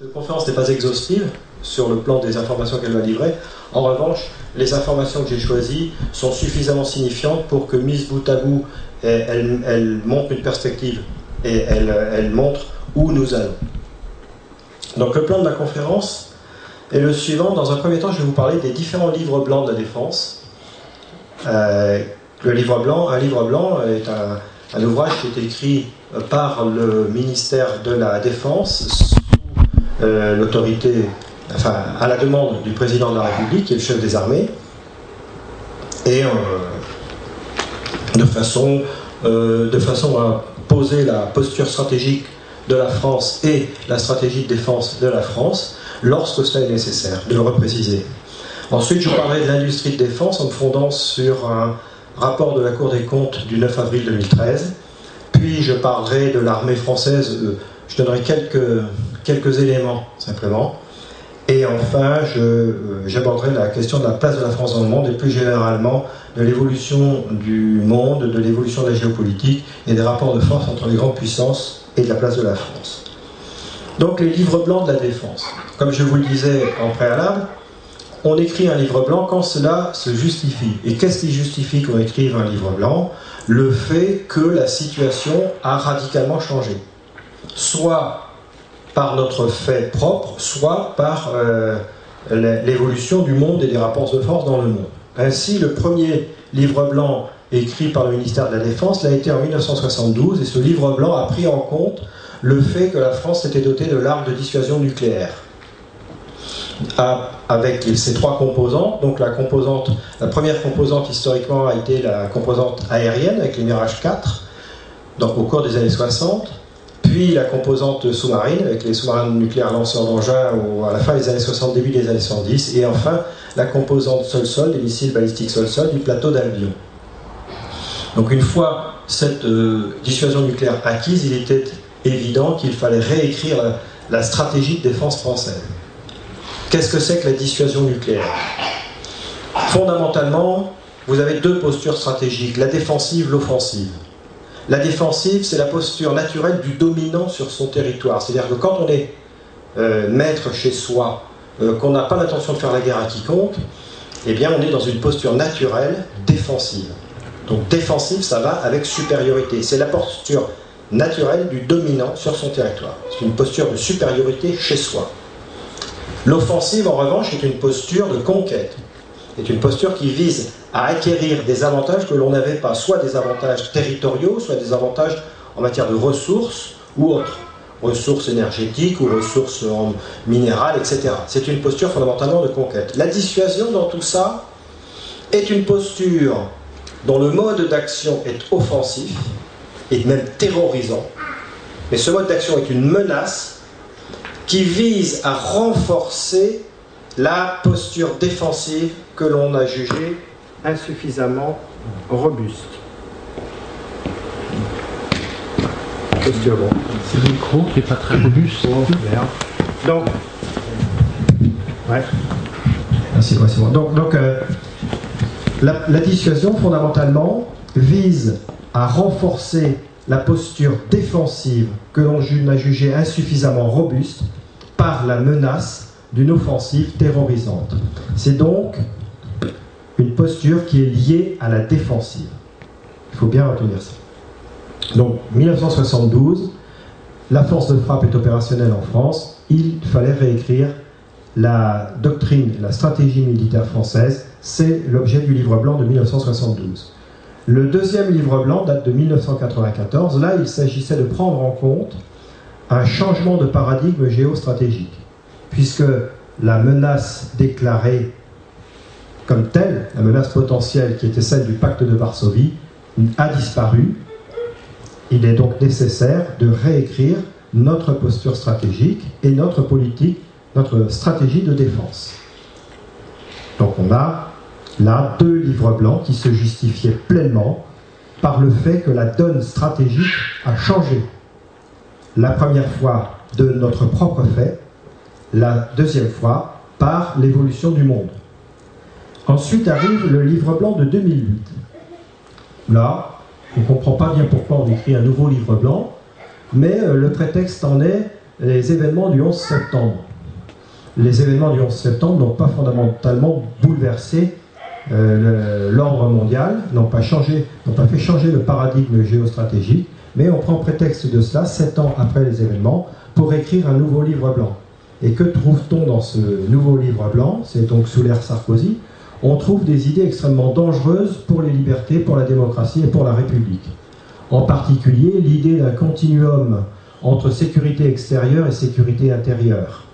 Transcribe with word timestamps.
Cette 0.00 0.14
conférence 0.14 0.48
n'est 0.48 0.54
pas 0.54 0.70
exhaustive 0.70 1.28
sur 1.60 1.90
le 1.90 1.96
plan 1.96 2.20
des 2.20 2.38
informations 2.38 2.78
qu'elle 2.78 2.94
va 2.94 3.02
livrer. 3.02 3.34
En 3.74 3.82
revanche, 3.82 4.30
les 4.56 4.72
informations 4.72 5.24
que 5.24 5.28
j'ai 5.28 5.38
choisies 5.38 5.92
sont 6.10 6.32
suffisamment 6.32 6.84
signifiantes 6.84 7.44
pour 7.48 7.66
que, 7.66 7.76
mise 7.76 8.08
bout 8.08 8.26
à 8.26 8.36
bout, 8.36 8.64
elle, 9.02 9.60
elle 9.66 10.00
montre 10.06 10.32
une 10.32 10.40
perspective 10.40 11.02
et 11.44 11.58
elle, 11.68 11.94
elle 12.14 12.30
montre 12.30 12.60
où 12.94 13.12
nous 13.12 13.34
allons. 13.34 13.52
Donc 14.96 15.16
le 15.16 15.26
plan 15.26 15.40
de 15.40 15.44
la 15.44 15.54
conférence 15.54 16.32
est 16.90 17.00
le 17.00 17.12
suivant. 17.12 17.52
Dans 17.52 17.70
un 17.70 17.76
premier 17.76 17.98
temps, 17.98 18.10
je 18.10 18.20
vais 18.20 18.24
vous 18.24 18.32
parler 18.32 18.58
des 18.58 18.70
différents 18.70 19.10
livres 19.10 19.40
blancs 19.40 19.66
de 19.66 19.72
la 19.72 19.78
défense. 19.78 20.44
Euh, 21.46 22.02
le 22.42 22.52
livre 22.52 22.78
blanc, 22.78 23.10
un 23.10 23.18
livre 23.18 23.44
blanc 23.44 23.80
est 23.82 24.08
un, 24.08 24.82
ouvrage 24.82 25.12
qui 25.20 25.38
est 25.38 25.44
écrit 25.44 25.86
par 26.30 26.64
le 26.64 27.06
ministère 27.12 27.82
de 27.82 27.92
la 27.92 28.18
Défense 28.18 29.19
euh, 30.02 30.36
l'autorité, 30.36 31.06
enfin 31.54 31.74
à 31.98 32.08
la 32.08 32.16
demande 32.16 32.62
du 32.62 32.70
président 32.70 33.10
de 33.10 33.16
la 33.16 33.24
République, 33.24 33.66
qui 33.66 33.74
est 33.74 33.76
le 33.76 33.82
chef 33.82 34.00
des 34.00 34.16
armées, 34.16 34.48
et 36.06 36.24
euh, 36.24 36.28
de, 38.16 38.24
façon, 38.24 38.82
de 39.24 39.78
façon 39.78 40.18
à 40.18 40.44
poser 40.68 41.04
la 41.04 41.20
posture 41.26 41.66
stratégique 41.66 42.24
de 42.68 42.76
la 42.76 42.88
France 42.88 43.40
et 43.44 43.68
la 43.88 43.98
stratégie 43.98 44.44
de 44.44 44.48
défense 44.48 44.98
de 45.00 45.08
la 45.08 45.20
France 45.20 45.76
lorsque 46.02 46.46
cela 46.46 46.64
est 46.64 46.70
nécessaire, 46.70 47.22
de 47.28 47.34
le 47.34 47.40
repréciser. 47.40 48.06
Ensuite, 48.70 49.02
je 49.02 49.10
parlerai 49.10 49.42
de 49.42 49.46
l'industrie 49.46 49.96
de 49.96 50.04
défense 50.04 50.40
en 50.40 50.46
me 50.46 50.50
fondant 50.50 50.90
sur 50.90 51.50
un 51.50 51.76
rapport 52.16 52.54
de 52.54 52.62
la 52.62 52.70
Cour 52.70 52.90
des 52.90 53.02
comptes 53.02 53.46
du 53.48 53.58
9 53.58 53.78
avril 53.78 54.04
2013. 54.04 54.74
Puis 55.32 55.62
je 55.62 55.72
parlerai 55.72 56.30
de 56.30 56.38
l'armée 56.38 56.76
française, 56.76 57.38
euh, 57.42 57.58
je 57.88 57.96
donnerai 57.96 58.20
quelques, 58.20 58.60
quelques 59.24 59.58
éléments 59.60 60.04
simplement. 60.18 60.76
Et 61.48 61.66
enfin, 61.66 62.20
euh, 62.36 63.02
j'aborderai 63.06 63.52
la 63.52 63.66
question 63.68 63.98
de 63.98 64.04
la 64.04 64.12
place 64.12 64.36
de 64.38 64.42
la 64.42 64.50
France 64.50 64.74
dans 64.74 64.82
le 64.82 64.88
monde 64.88 65.08
et 65.08 65.16
plus 65.16 65.30
généralement 65.30 66.04
de 66.36 66.42
l'évolution 66.44 67.24
du 67.28 67.80
monde, 67.84 68.30
de 68.30 68.38
l'évolution 68.38 68.84
de 68.84 68.90
la 68.90 68.94
géopolitique 68.94 69.64
et 69.88 69.94
des 69.94 70.02
rapports 70.02 70.34
de 70.34 70.40
force 70.40 70.68
entre 70.68 70.86
les 70.88 70.94
grandes 70.94 71.16
puissances 71.16 71.86
et 71.96 72.02
de 72.02 72.08
la 72.08 72.14
place 72.14 72.36
de 72.36 72.42
la 72.42 72.54
France. 72.54 73.04
Donc 73.98 74.20
les 74.20 74.30
livres 74.30 74.64
blancs 74.64 74.86
de 74.86 74.92
la 74.92 75.00
défense. 75.00 75.44
Comme 75.76 75.90
je 75.90 76.04
vous 76.04 76.16
le 76.16 76.24
disais 76.24 76.62
en 76.80 76.90
préalable, 76.90 77.48
on 78.22 78.36
écrit 78.36 78.68
un 78.68 78.76
livre 78.76 79.04
blanc 79.04 79.26
quand 79.28 79.42
cela 79.42 79.90
se 79.92 80.10
justifie. 80.14 80.76
Et 80.84 80.94
qu'est-ce 80.94 81.20
qui 81.20 81.32
justifie 81.32 81.82
qu'on 81.82 81.98
écrive 81.98 82.36
un 82.36 82.48
livre 82.48 82.70
blanc? 82.70 83.12
Le 83.48 83.72
fait 83.72 84.24
que 84.28 84.40
la 84.40 84.68
situation 84.68 85.50
a 85.64 85.78
radicalement 85.78 86.38
changé. 86.38 86.76
Soit 87.56 88.29
par 88.94 89.16
notre 89.16 89.48
fait 89.48 89.90
propre, 89.90 90.34
soit 90.38 90.94
par 90.96 91.32
euh, 91.34 91.76
l'évolution 92.30 93.22
du 93.22 93.32
monde 93.32 93.62
et 93.62 93.68
des 93.68 93.78
rapports 93.78 94.10
de 94.12 94.20
force 94.20 94.44
dans 94.44 94.60
le 94.60 94.68
monde. 94.68 94.86
Ainsi, 95.16 95.58
le 95.58 95.72
premier 95.74 96.28
livre 96.52 96.88
blanc 96.90 97.28
écrit 97.52 97.88
par 97.88 98.04
le 98.04 98.12
ministère 98.12 98.48
de 98.50 98.56
la 98.56 98.64
Défense, 98.64 99.02
l'a 99.02 99.10
été 99.10 99.30
en 99.30 99.40
1972, 99.40 100.40
et 100.40 100.44
ce 100.44 100.58
livre 100.58 100.92
blanc 100.96 101.16
a 101.16 101.26
pris 101.26 101.46
en 101.46 101.58
compte 101.58 102.00
le 102.42 102.60
fait 102.60 102.88
que 102.88 102.98
la 102.98 103.10
France 103.10 103.42
s'était 103.42 103.60
dotée 103.60 103.86
de 103.86 103.96
l'arme 103.96 104.24
de 104.24 104.32
dissuasion 104.32 104.78
nucléaire. 104.78 105.30
avec 107.48 107.82
ses 107.82 108.14
trois 108.14 108.38
composantes, 108.38 109.02
donc 109.02 109.18
la 109.18 109.30
composante, 109.30 109.90
la 110.20 110.28
première 110.28 110.62
composante 110.62 111.10
historiquement 111.10 111.66
a 111.66 111.74
été 111.74 112.00
la 112.00 112.26
composante 112.26 112.82
aérienne 112.90 113.40
avec 113.40 113.56
les 113.58 113.64
Mirage 113.64 114.00
4, 114.00 114.44
donc 115.18 115.36
au 115.36 115.42
cours 115.42 115.62
des 115.62 115.76
années 115.76 115.90
60, 115.90 116.59
puis 117.10 117.34
la 117.34 117.44
composante 117.44 118.12
sous-marine 118.12 118.64
avec 118.64 118.84
les 118.84 118.94
sous-marins 118.94 119.30
nucléaires 119.30 119.72
lanceurs 119.72 120.04
d'engins 120.04 120.52
à 120.88 120.92
la 120.92 120.98
fin 121.00 121.16
des 121.16 121.28
années 121.28 121.40
60, 121.40 121.74
début 121.74 121.90
des 121.90 122.08
années 122.08 122.20
110, 122.20 122.76
et 122.76 122.86
enfin 122.86 123.20
la 123.56 123.66
composante 123.66 124.24
sol-sol, 124.24 124.72
des 124.72 124.78
missiles 124.78 125.12
balistiques 125.12 125.50
sol-sol 125.50 125.90
du 125.92 125.98
plateau 125.98 126.30
d'Albion. 126.30 126.70
Donc 128.16 128.30
une 128.30 128.40
fois 128.40 128.94
cette 129.06 129.44
euh, 129.44 129.96
dissuasion 130.04 130.42
nucléaire 130.42 130.80
acquise, 130.84 131.26
il 131.26 131.32
était 131.32 131.64
évident 132.04 132.54
qu'il 132.54 132.72
fallait 132.72 133.00
réécrire 133.00 133.56
la, 134.08 134.22
stratégie 134.22 134.78
de 134.78 134.88
défense 134.88 135.18
française. 135.18 135.62
Qu'est-ce 136.70 136.92
que 136.92 137.00
c'est 137.00 137.20
que 137.20 137.26
la 137.26 137.32
dissuasion 137.34 137.82
nucléaire? 137.82 138.24
Fondamentalement, 139.68 140.74
vous 141.08 141.18
avez 141.18 141.40
deux 141.40 141.58
postures 141.58 141.96
stratégiques, 141.96 142.56
la 142.56 142.66
défensive, 142.66 143.30
l'offensive. 143.30 143.90
La 144.68 144.78
défensive, 144.78 145.44
c'est 145.44 145.58
la 145.58 145.64
posture 145.64 146.12
naturelle 146.12 146.60
du 146.60 146.74
dominant 146.74 147.28
sur 147.28 147.50
son 147.50 147.66
territoire. 147.66 148.22
C'est-à-dire 148.22 148.48
que 148.48 148.54
quand 148.54 148.78
on 148.80 148.88
est 148.88 149.12
euh, 149.78 150.08
maître 150.08 150.54
chez 150.54 150.70
soi, 150.70 151.24
euh, 151.62 151.76
qu'on 151.76 151.90
n'a 151.90 152.02
pas 152.02 152.16
l'intention 152.16 152.52
de 152.52 152.58
faire 152.58 152.72
la 152.72 152.80
guerre 152.80 152.98
à 152.98 153.06
quiconque, 153.06 153.54
eh 154.26 154.34
bien 154.34 154.52
on 154.56 154.62
est 154.62 154.70
dans 154.70 154.80
une 154.80 155.00
posture 155.00 155.34
naturelle 155.34 156.04
défensive. 156.26 156.90
Donc 157.48 157.66
défensive, 157.68 158.22
ça 158.22 158.40
va 158.40 158.50
avec 158.50 158.86
supériorité. 158.86 159.62
C'est 159.62 159.78
la 159.78 159.86
posture 159.86 160.48
naturelle 160.92 161.48
du 161.48 161.60
dominant 161.62 162.14
sur 162.14 162.36
son 162.36 162.50
territoire. 162.50 162.96
C'est 163.10 163.24
une 163.24 163.32
posture 163.32 163.70
de 163.70 163.76
supériorité 163.76 164.56
chez 164.56 164.76
soi. 164.76 165.10
L'offensive, 166.26 166.86
en 166.86 166.96
revanche, 166.96 167.32
est 167.32 167.42
une 167.42 167.58
posture 167.58 168.08
de 168.08 168.18
conquête. 168.18 168.76
C'est 169.36 169.48
une 169.48 169.58
posture 169.58 169.94
qui 169.94 170.10
vise 170.10 170.52
à 170.72 170.86
acquérir 170.86 171.44
des 171.44 171.64
avantages 171.64 172.06
que 172.06 172.14
l'on 172.14 172.30
n'avait 172.30 172.54
pas, 172.54 172.74
soit 172.74 172.98
des 172.98 173.16
avantages 173.16 173.72
territoriaux, 173.72 174.38
soit 174.38 174.56
des 174.56 174.72
avantages 174.72 175.22
en 175.56 175.60
matière 175.60 175.88
de 175.88 175.94
ressources 175.94 176.74
ou 176.96 177.14
autres, 177.14 177.38
ressources 177.82 178.28
énergétiques 178.28 179.00
ou 179.00 179.06
ressources 179.06 179.64
minérales, 180.26 180.78
etc. 180.78 181.10
C'est 181.26 181.48
une 181.48 181.60
posture 181.60 181.90
fondamentalement 181.90 182.42
de 182.42 182.48
conquête. 182.48 182.96
La 182.96 183.06
dissuasion 183.06 183.72
dans 183.72 183.84
tout 183.84 184.02
ça 184.02 184.44
est 185.32 185.50
une 185.50 185.64
posture 185.64 186.48
dont 187.04 187.18
le 187.18 187.30
mode 187.30 187.68
d'action 187.68 188.22
est 188.26 188.40
offensif 188.52 189.16
et 189.90 190.04
même 190.04 190.24
terrorisant. 190.38 191.04
Mais 191.90 191.98
ce 191.98 192.10
mode 192.10 192.28
d'action 192.28 192.58
est 192.58 192.70
une 192.70 192.84
menace 192.84 193.60
qui 194.46 194.62
vise 194.62 195.20
à 195.24 195.34
renforcer 195.34 196.62
la 197.16 197.58
posture 197.64 198.16
défensive 198.20 198.92
que 199.16 199.24
l'on 199.24 199.54
a 199.54 199.66
jugée 199.66 200.16
insuffisamment 200.64 201.58
robuste. 202.08 202.68
C'est 206.22 206.46
le 206.46 207.32
micro 207.32 207.62
qui 207.72 207.80
n'est 207.80 207.86
pas 207.86 207.94
très 207.96 208.20
robuste. 208.20 208.66
Donc, 209.86 210.04
ouais. 211.90 212.02
Merci, 213.14 213.38
merci. 213.40 213.60
Donc, 213.72 213.94
donc 213.94 214.14
euh, 214.14 214.40
la, 215.62 216.00
dissuasion, 216.00 216.56
fondamentalement, 216.56 217.48
vise 217.74 218.40
à 218.74 218.86
renforcer 218.86 219.78
la 220.08 220.18
posture 220.18 220.72
défensive 220.90 221.68
que 221.92 222.00
l'on 222.00 222.20
a 222.48 222.56
jugée 222.56 222.94
insuffisamment 222.94 223.68
robuste 223.68 224.22
par 224.76 225.06
la 225.06 225.20
menace 225.20 225.94
d'une 226.12 226.30
offensive 226.30 226.92
terrorisante. 226.92 227.74
C'est 228.16 228.36
donc 228.36 228.76
une 230.00 230.14
posture 230.14 230.66
qui 230.66 230.82
est 230.82 230.86
liée 230.86 231.38
à 231.40 231.48
la 231.48 231.60
défensive. 231.60 232.28
Il 233.12 233.18
faut 233.18 233.26
bien 233.26 233.46
retenir 233.46 233.80
ça. 233.80 233.92
Donc, 234.96 235.18
1972, 235.34 236.52
la 237.30 237.44
force 237.44 237.68
de 237.68 237.78
frappe 237.78 238.04
est 238.04 238.14
opérationnelle 238.14 238.72
en 238.72 238.82
France. 238.82 239.42
Il 239.50 239.80
fallait 239.82 240.12
réécrire 240.12 240.68
la 241.36 241.92
doctrine, 242.02 242.54
la 242.60 242.72
stratégie 242.72 243.24
militaire 243.24 243.66
française 243.66 244.26
c'est 244.40 244.82
l'objet 244.88 245.20
du 245.20 245.34
livre 245.34 245.56
blanc 245.58 245.76
de 245.76 245.84
1972. 245.84 246.92
Le 247.46 247.66
deuxième 247.66 248.10
livre 248.10 248.44
blanc 248.44 248.64
date 248.64 248.86
de 248.86 248.92
1994. 248.92 250.20
Là, 250.20 250.34
il 250.38 250.48
s'agissait 250.48 250.96
de 250.96 251.02
prendre 251.02 251.40
en 251.42 251.50
compte 251.50 251.96
un 252.70 252.84
changement 252.84 253.36
de 253.36 253.46
paradigme 253.46 254.08
géostratégique, 254.08 254.98
puisque 255.50 255.84
la 256.42 256.58
menace 256.58 257.32
déclarée 257.36 258.14
comme 259.30 259.46
telle, 259.46 259.86
la 259.94 260.02
menace 260.02 260.30
potentielle 260.30 260.96
qui 260.96 261.06
était 261.06 261.20
celle 261.20 261.46
du 261.46 261.52
pacte 261.52 261.84
de 261.84 261.94
Varsovie, 261.94 262.52
a 263.16 263.28
disparu. 263.28 263.94
Il 265.12 265.24
est 265.24 265.34
donc 265.34 265.60
nécessaire 265.60 266.26
de 266.40 266.50
réécrire 266.50 267.14
notre 267.54 267.92
posture 267.92 268.34
stratégique 268.34 269.04
et 269.22 269.30
notre 269.30 269.62
politique, 269.62 270.18
notre 270.56 270.90
stratégie 270.90 271.42
de 271.42 271.52
défense. 271.52 272.16
Donc 273.60 273.76
on 273.78 273.92
a 273.92 274.32
là 274.80 275.14
deux 275.20 275.36
livres 275.36 275.76
blancs 275.78 276.02
qui 276.02 276.14
se 276.14 276.32
justifiaient 276.32 276.98
pleinement 277.06 277.64
par 278.20 278.40
le 278.40 278.50
fait 278.50 278.80
que 278.80 278.90
la 278.90 279.04
donne 279.04 279.42
stratégique 279.42 280.12
a 280.44 280.56
changé. 280.56 281.04
La 282.16 282.32
première 282.32 282.68
fois 282.68 283.12
de 283.38 283.44
notre 283.44 283.86
propre 283.86 284.24
fait, 284.34 284.58
la 285.32 285.68
deuxième 285.76 286.10
fois 286.10 286.62
par 286.80 287.14
l'évolution 287.20 287.70
du 287.70 287.84
monde. 287.84 288.08
Ensuite 289.30 289.68
arrive 289.68 290.10
le 290.10 290.24
livre 290.24 290.58
blanc 290.58 290.72
de 290.72 290.84
2008. 290.84 291.24
Là, 292.72 293.10
on 293.56 293.60
ne 293.60 293.64
comprend 293.64 293.92
pas 293.92 294.12
bien 294.12 294.24
pourquoi 294.24 294.64
on 294.66 294.72
écrit 294.72 294.96
un 294.96 295.02
nouveau 295.02 295.28
livre 295.28 295.54
blanc, 295.54 295.92
mais 296.52 296.80
euh, 296.80 296.94
le 296.94 297.12
prétexte 297.12 297.62
en 297.62 297.80
est 297.80 298.10
les 298.40 298.72
événements 298.72 299.08
du 299.08 299.22
11 299.22 299.36
septembre. 299.36 299.98
Les 300.96 301.22
événements 301.22 301.52
du 301.54 301.60
11 301.60 301.72
septembre 301.72 302.18
n'ont 302.18 302.34
pas 302.34 302.48
fondamentalement 302.48 303.44
bouleversé 303.62 304.34
euh, 304.90 305.70
l'ordre 305.70 306.08
mondial, 306.08 306.62
n'ont 306.72 306.86
pas, 306.86 306.98
n'ont 306.98 307.72
pas 307.74 307.86
fait 307.86 307.98
changer 307.98 308.32
le 308.32 308.40
paradigme 308.40 309.04
géostratégique, 309.04 309.88
mais 310.16 310.28
on 310.28 310.38
prend 310.38 310.56
prétexte 310.56 311.08
de 311.08 311.20
cela, 311.20 311.44
sept 311.44 311.78
ans 311.78 311.94
après 311.98 312.24
les 312.24 312.42
événements, 312.42 312.88
pour 313.14 313.32
écrire 313.32 313.68
un 313.68 313.74
nouveau 313.74 314.02
livre 314.02 314.34
blanc. 314.34 314.56
Et 315.04 315.12
que 315.12 315.22
trouve-t-on 315.22 315.86
dans 315.86 316.00
ce 316.00 316.18
nouveau 316.48 316.76
livre 316.76 317.08
blanc? 317.14 317.42
C'est 317.44 317.68
donc 317.68 317.86
sous 317.86 318.02
l'ère 318.02 318.20
Sarkozy. 318.20 318.78
On 319.22 319.36
trouve 319.36 319.64
des 319.64 319.88
idées 319.88 320.06
extrêmement 320.06 320.52
dangereuses 320.52 321.18
pour 321.26 321.42
les 321.42 321.50
libertés, 321.50 321.98
pour 321.98 322.16
la 322.16 322.24
démocratie 322.24 322.82
et 322.82 322.86
pour 322.86 323.04
la 323.04 323.12
République. 323.12 323.68
En 324.30 324.42
particulier, 324.42 325.20
l'idée 325.20 325.56
d'un 325.56 325.72
continuum 325.72 326.64
entre 327.02 327.30
sécurité 327.30 327.86
extérieure 327.88 328.46
et 328.46 328.52
sécurité 328.52 329.12
intérieure. 329.12 329.84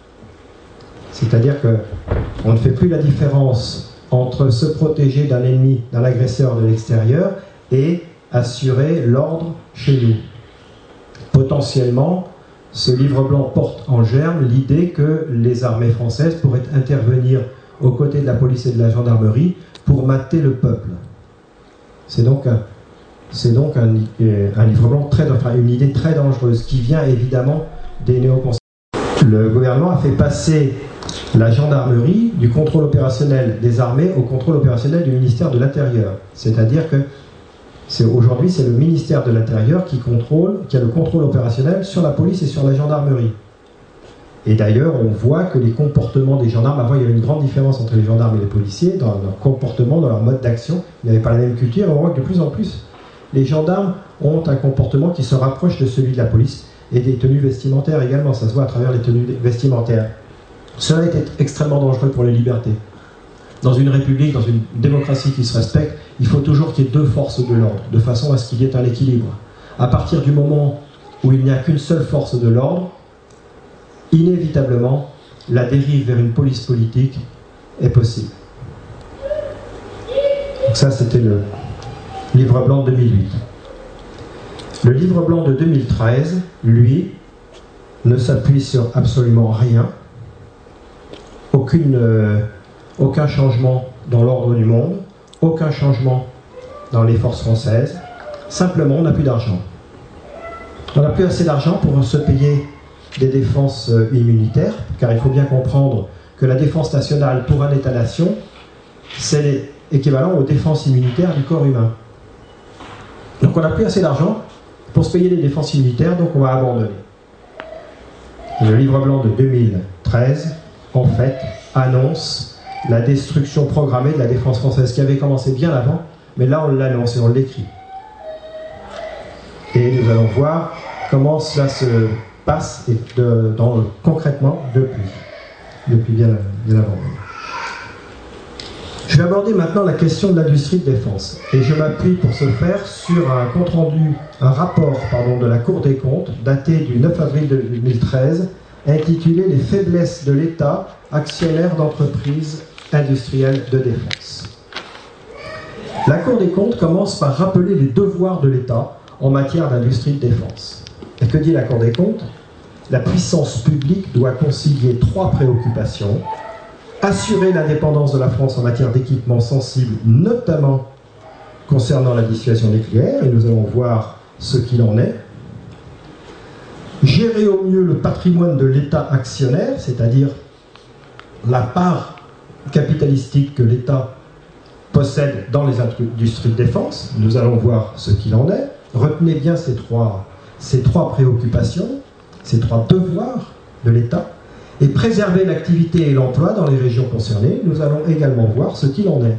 C'est-à-dire 1.12 1.56
qu'on 1.60 2.52
ne 2.52 2.58
fait 2.58 2.70
plus 2.70 2.88
la 2.88 2.98
différence 2.98 3.94
entre 4.10 4.50
se 4.50 4.66
protéger 4.66 5.24
d'un 5.24 5.42
ennemi, 5.42 5.80
d'un 5.92 6.04
agresseur 6.04 6.56
de 6.56 6.66
l'extérieur 6.66 7.32
et 7.72 8.02
assurer 8.30 9.04
l'ordre 9.06 9.54
chez 9.74 10.00
nous. 10.00 10.14
Potentiellement, 11.32 12.28
ce 12.72 12.92
livre 12.92 13.22
blanc 13.24 13.50
porte 13.54 13.88
en 13.88 14.04
germe 14.04 14.44
l'idée 14.46 14.90
que 14.90 15.26
les 15.32 15.64
armées 15.64 15.90
françaises 15.90 16.36
pourraient 16.36 16.62
intervenir 16.74 17.40
aux 17.80 17.90
côtés 17.90 18.20
de 18.20 18.26
la 18.26 18.34
police 18.34 18.66
et 18.66 18.72
de 18.72 18.78
la 18.78 18.90
gendarmerie 18.90 19.56
pour 19.84 20.06
mater 20.06 20.40
le 20.40 20.52
peuple. 20.52 20.88
C'est 22.08 22.22
donc 22.22 22.46
un, 22.46 22.60
c'est 23.30 23.52
donc 23.52 23.76
un, 23.76 23.86
livre 23.86 24.88
blanc 24.88 25.08
très, 25.10 25.30
enfin 25.30 25.54
une 25.54 25.70
idée 25.70 25.92
très 25.92 26.14
dangereuse 26.14 26.62
qui 26.64 26.80
vient 26.80 27.04
évidemment 27.04 27.66
des 28.04 28.20
néoconservateurs. 28.20 28.60
Le 29.28 29.48
gouvernement 29.48 29.90
a 29.90 29.96
fait 29.96 30.10
passer 30.10 30.74
la 31.34 31.50
gendarmerie 31.50 32.32
du 32.36 32.48
contrôle 32.48 32.84
opérationnel 32.84 33.58
des 33.60 33.80
armées 33.80 34.12
au 34.16 34.22
contrôle 34.22 34.56
opérationnel 34.56 35.04
du 35.04 35.10
ministère 35.10 35.50
de 35.50 35.58
l'Intérieur. 35.58 36.12
C'est-à-dire 36.34 36.88
que 36.88 36.96
aujourd'hui, 38.04 38.50
c'est 38.50 38.64
le 38.64 38.70
ministère 38.70 39.24
de 39.24 39.32
l'Intérieur 39.32 39.84
qui 39.84 39.98
contrôle, 39.98 40.60
qui 40.68 40.76
a 40.76 40.80
le 40.80 40.88
contrôle 40.88 41.24
opérationnel 41.24 41.84
sur 41.84 42.02
la 42.02 42.10
police 42.10 42.42
et 42.42 42.46
sur 42.46 42.66
la 42.66 42.74
gendarmerie. 42.74 43.32
Et 44.46 44.54
d'ailleurs, 44.54 44.94
on 44.94 45.08
voit 45.08 45.44
que 45.44 45.58
les 45.58 45.70
comportements 45.70 46.40
des 46.40 46.48
gendarmes, 46.48 46.78
avant 46.78 46.94
il 46.94 47.00
y 47.00 47.04
avait 47.04 47.12
une 47.12 47.20
grande 47.20 47.42
différence 47.42 47.80
entre 47.80 47.96
les 47.96 48.04
gendarmes 48.04 48.36
et 48.36 48.40
les 48.40 48.46
policiers, 48.46 48.92
dans 48.92 49.20
leur 49.20 49.38
comportement, 49.40 50.00
dans 50.00 50.08
leur 50.08 50.22
mode 50.22 50.40
d'action, 50.40 50.84
ils 51.02 51.08
n'avaient 51.08 51.22
pas 51.22 51.32
la 51.32 51.38
même 51.38 51.56
culture, 51.56 51.86
on 51.90 52.00
voit 52.00 52.10
que 52.10 52.20
de 52.20 52.24
plus 52.24 52.40
en 52.40 52.46
plus, 52.46 52.84
les 53.34 53.44
gendarmes 53.44 53.94
ont 54.22 54.42
un 54.46 54.54
comportement 54.54 55.10
qui 55.10 55.24
se 55.24 55.34
rapproche 55.34 55.80
de 55.80 55.86
celui 55.86 56.12
de 56.12 56.16
la 56.16 56.26
police, 56.26 56.66
et 56.92 57.00
des 57.00 57.16
tenues 57.16 57.40
vestimentaires 57.40 58.00
également, 58.02 58.32
ça 58.32 58.48
se 58.48 58.54
voit 58.54 58.62
à 58.62 58.66
travers 58.66 58.92
les 58.92 59.00
tenues 59.00 59.26
vestimentaires. 59.42 60.10
Cela 60.78 61.06
est 61.06 61.40
extrêmement 61.40 61.80
dangereux 61.80 62.10
pour 62.10 62.22
les 62.22 62.32
libertés. 62.32 62.70
Dans 63.62 63.72
une 63.72 63.88
république, 63.88 64.32
dans 64.32 64.42
une 64.42 64.60
démocratie 64.76 65.32
qui 65.32 65.44
se 65.44 65.56
respecte, 65.56 65.98
il 66.20 66.26
faut 66.26 66.40
toujours 66.40 66.72
qu'il 66.72 66.84
y 66.84 66.88
ait 66.88 66.90
deux 66.90 67.06
forces 67.06 67.40
de 67.40 67.54
l'ordre, 67.54 67.82
de 67.92 67.98
façon 67.98 68.32
à 68.32 68.36
ce 68.36 68.50
qu'il 68.50 68.62
y 68.62 68.64
ait 68.64 68.76
un 68.76 68.84
équilibre. 68.84 69.26
À 69.78 69.88
partir 69.88 70.22
du 70.22 70.30
moment 70.30 70.80
où 71.24 71.32
il 71.32 71.42
n'y 71.42 71.50
a 71.50 71.56
qu'une 71.56 71.78
seule 71.78 72.04
force 72.04 72.38
de 72.38 72.48
l'ordre, 72.48 72.90
inévitablement, 74.16 75.10
la 75.48 75.64
dérive 75.64 76.06
vers 76.06 76.18
une 76.18 76.32
police 76.32 76.60
politique 76.60 77.18
est 77.80 77.90
possible. 77.90 78.30
Donc 80.66 80.76
ça, 80.76 80.90
c'était 80.90 81.18
le 81.18 81.42
livre 82.34 82.64
blanc 82.64 82.82
de 82.82 82.90
2008. 82.90 83.30
Le 84.84 84.92
livre 84.92 85.22
blanc 85.22 85.44
de 85.44 85.52
2013, 85.52 86.40
lui, 86.64 87.12
ne 88.04 88.16
s'appuie 88.16 88.60
sur 88.60 88.90
absolument 88.94 89.50
rien, 89.50 89.88
euh, 91.74 92.40
aucun 92.98 93.26
changement 93.26 93.86
dans 94.08 94.22
l'ordre 94.22 94.54
du 94.54 94.64
monde, 94.64 94.96
aucun 95.40 95.70
changement 95.70 96.26
dans 96.92 97.02
les 97.02 97.16
forces 97.16 97.40
françaises, 97.40 97.98
simplement 98.48 98.96
on 98.96 99.02
n'a 99.02 99.12
plus 99.12 99.24
d'argent. 99.24 99.58
On 100.94 101.02
n'a 101.02 101.10
plus 101.10 101.24
assez 101.24 101.44
d'argent 101.44 101.78
pour 101.82 102.02
se 102.04 102.16
payer 102.16 102.64
des 103.18 103.28
défenses 103.28 103.90
euh, 103.90 104.08
immunitaires, 104.12 104.74
car 104.98 105.12
il 105.12 105.18
faut 105.18 105.28
bien 105.28 105.44
comprendre 105.44 106.08
que 106.38 106.46
la 106.46 106.54
défense 106.54 106.92
nationale 106.92 107.44
pour 107.46 107.62
un 107.62 107.72
État-nation, 107.72 108.34
c'est 109.18 109.70
équivalent 109.90 110.32
aux 110.32 110.42
défenses 110.42 110.86
immunitaires 110.86 111.34
du 111.34 111.42
corps 111.42 111.64
humain. 111.64 111.92
Donc 113.42 113.56
on 113.56 113.60
n'a 113.60 113.70
plus 113.70 113.84
assez 113.84 114.00
d'argent 114.00 114.42
pour 114.92 115.04
se 115.04 115.12
payer 115.12 115.30
les 115.30 115.42
défenses 115.42 115.74
immunitaires, 115.74 116.16
donc 116.16 116.30
on 116.34 116.40
va 116.40 116.54
abandonner. 116.54 116.90
Le 118.62 118.74
livre 118.76 118.98
blanc 119.00 119.22
de 119.22 119.28
2013, 119.30 120.54
en 120.94 121.04
fait, 121.04 121.36
annonce 121.74 122.58
la 122.88 123.00
destruction 123.00 123.66
programmée 123.66 124.12
de 124.12 124.18
la 124.18 124.26
défense 124.26 124.58
française, 124.58 124.92
qui 124.92 125.00
avait 125.00 125.16
commencé 125.16 125.52
bien 125.52 125.70
avant, 125.70 126.02
mais 126.36 126.46
là 126.46 126.64
on 126.66 126.72
l'annonce 126.72 127.16
et 127.16 127.20
on 127.20 127.28
l'écrit. 127.28 127.66
Et 129.74 129.92
nous 129.92 130.10
allons 130.10 130.26
voir 130.26 130.72
comment 131.10 131.38
cela 131.38 131.68
se 131.68 131.84
passe 132.46 132.84
et 132.88 132.96
concrètement 134.02 134.62
depuis, 134.74 135.02
depuis 135.88 136.12
bien, 136.14 136.30
avant. 136.70 136.96
Je 139.08 139.16
vais 139.18 139.24
aborder 139.24 139.52
maintenant 139.52 139.84
la 139.84 139.92
question 139.92 140.32
de 140.32 140.40
l'industrie 140.40 140.78
de 140.78 140.90
défense 140.90 141.38
et 141.52 141.62
je 141.62 141.74
m'appuie 141.74 142.14
pour 142.14 142.32
ce 142.32 142.44
faire 142.44 142.86
sur 142.86 143.30
un 143.30 143.46
compte 143.46 143.70
rendu, 143.70 144.14
un 144.40 144.50
rapport 144.50 144.98
de 145.40 145.46
la 145.46 145.58
Cour 145.58 145.80
des 145.80 145.96
comptes 145.96 146.30
daté 146.44 146.78
du 146.78 146.98
9 146.98 147.20
avril 147.20 147.48
2013 147.48 148.48
intitulé 148.86 149.44
Les 149.48 149.58
faiblesses 149.58 150.24
de 150.24 150.32
l'État, 150.32 150.88
actionnaire 151.10 151.74
d'entreprises 151.76 152.62
industrielles 152.92 153.62
de 153.72 153.78
défense. 153.78 154.44
La 156.06 156.18
Cour 156.18 156.38
des 156.38 156.48
comptes 156.48 156.78
commence 156.78 157.18
par 157.18 157.36
rappeler 157.36 157.74
les 157.74 157.88
devoirs 157.88 158.40
de 158.40 158.48
l'État 158.48 158.98
en 159.20 159.30
matière 159.30 159.68
d'industrie 159.70 160.12
de 160.12 160.28
défense. 160.28 160.85
Et 161.20 161.26
que 161.26 161.38
dit 161.38 161.52
la 161.52 161.62
Cour 161.62 161.78
des 161.78 161.92
comptes? 161.92 162.24
La 162.90 163.00
puissance 163.00 163.62
publique 163.62 164.12
doit 164.12 164.32
concilier 164.32 164.98
trois 164.98 165.30
préoccupations. 165.30 166.20
Assurer 167.02 167.52
l'indépendance 167.52 168.12
de 168.12 168.18
la 168.18 168.28
France 168.28 168.56
en 168.58 168.62
matière 168.62 168.92
d'équipements 168.92 169.40
sensibles, 169.40 169.96
notamment 170.04 170.86
concernant 171.68 172.14
la 172.14 172.22
dissuasion 172.22 172.68
nucléaire, 172.68 173.24
et 173.24 173.28
nous 173.28 173.44
allons 173.46 173.62
voir 173.62 174.18
ce 174.38 174.58
qu'il 174.58 174.82
en 174.82 174.96
est. 174.98 175.14
Gérer 177.02 177.46
au 177.46 177.62
mieux 177.64 177.82
le 177.82 177.98
patrimoine 177.98 178.56
de 178.56 178.66
l'État 178.66 179.08
actionnaire, 179.10 179.78
c'est-à-dire 179.78 180.28
la 181.48 181.62
part 181.62 182.20
capitalistique 182.72 183.54
que 183.54 183.62
l'État 183.62 184.14
possède 184.92 185.46
dans 185.52 185.66
les 185.66 185.80
industries 185.80 186.50
de 186.50 186.54
défense. 186.54 187.12
Nous 187.18 187.36
allons 187.36 187.56
voir 187.56 187.92
ce 187.96 188.10
qu'il 188.12 188.34
en 188.34 188.48
est. 188.48 188.70
Retenez 188.94 189.34
bien 189.34 189.56
ces 189.56 189.74
trois, 189.74 190.24
ces 190.58 190.82
trois 190.82 191.10
préoccupations, 191.10 191.88
ces 192.42 192.60
trois 192.60 192.86
devoirs 192.88 193.52
de 193.84 193.90
l'État, 193.90 194.30
et 194.80 194.88
préserver 194.88 195.44
l'activité 195.44 196.10
et 196.10 196.12
l'emploi 196.12 196.52
dans 196.52 196.66
les 196.66 196.76
régions 196.76 197.08
concernées. 197.08 197.60
Nous 197.64 197.80
allons 197.80 198.06
également 198.08 198.46
voir 198.46 198.76
ce 198.76 198.86
qu'il 198.86 199.08
en 199.08 199.24
est. 199.24 199.38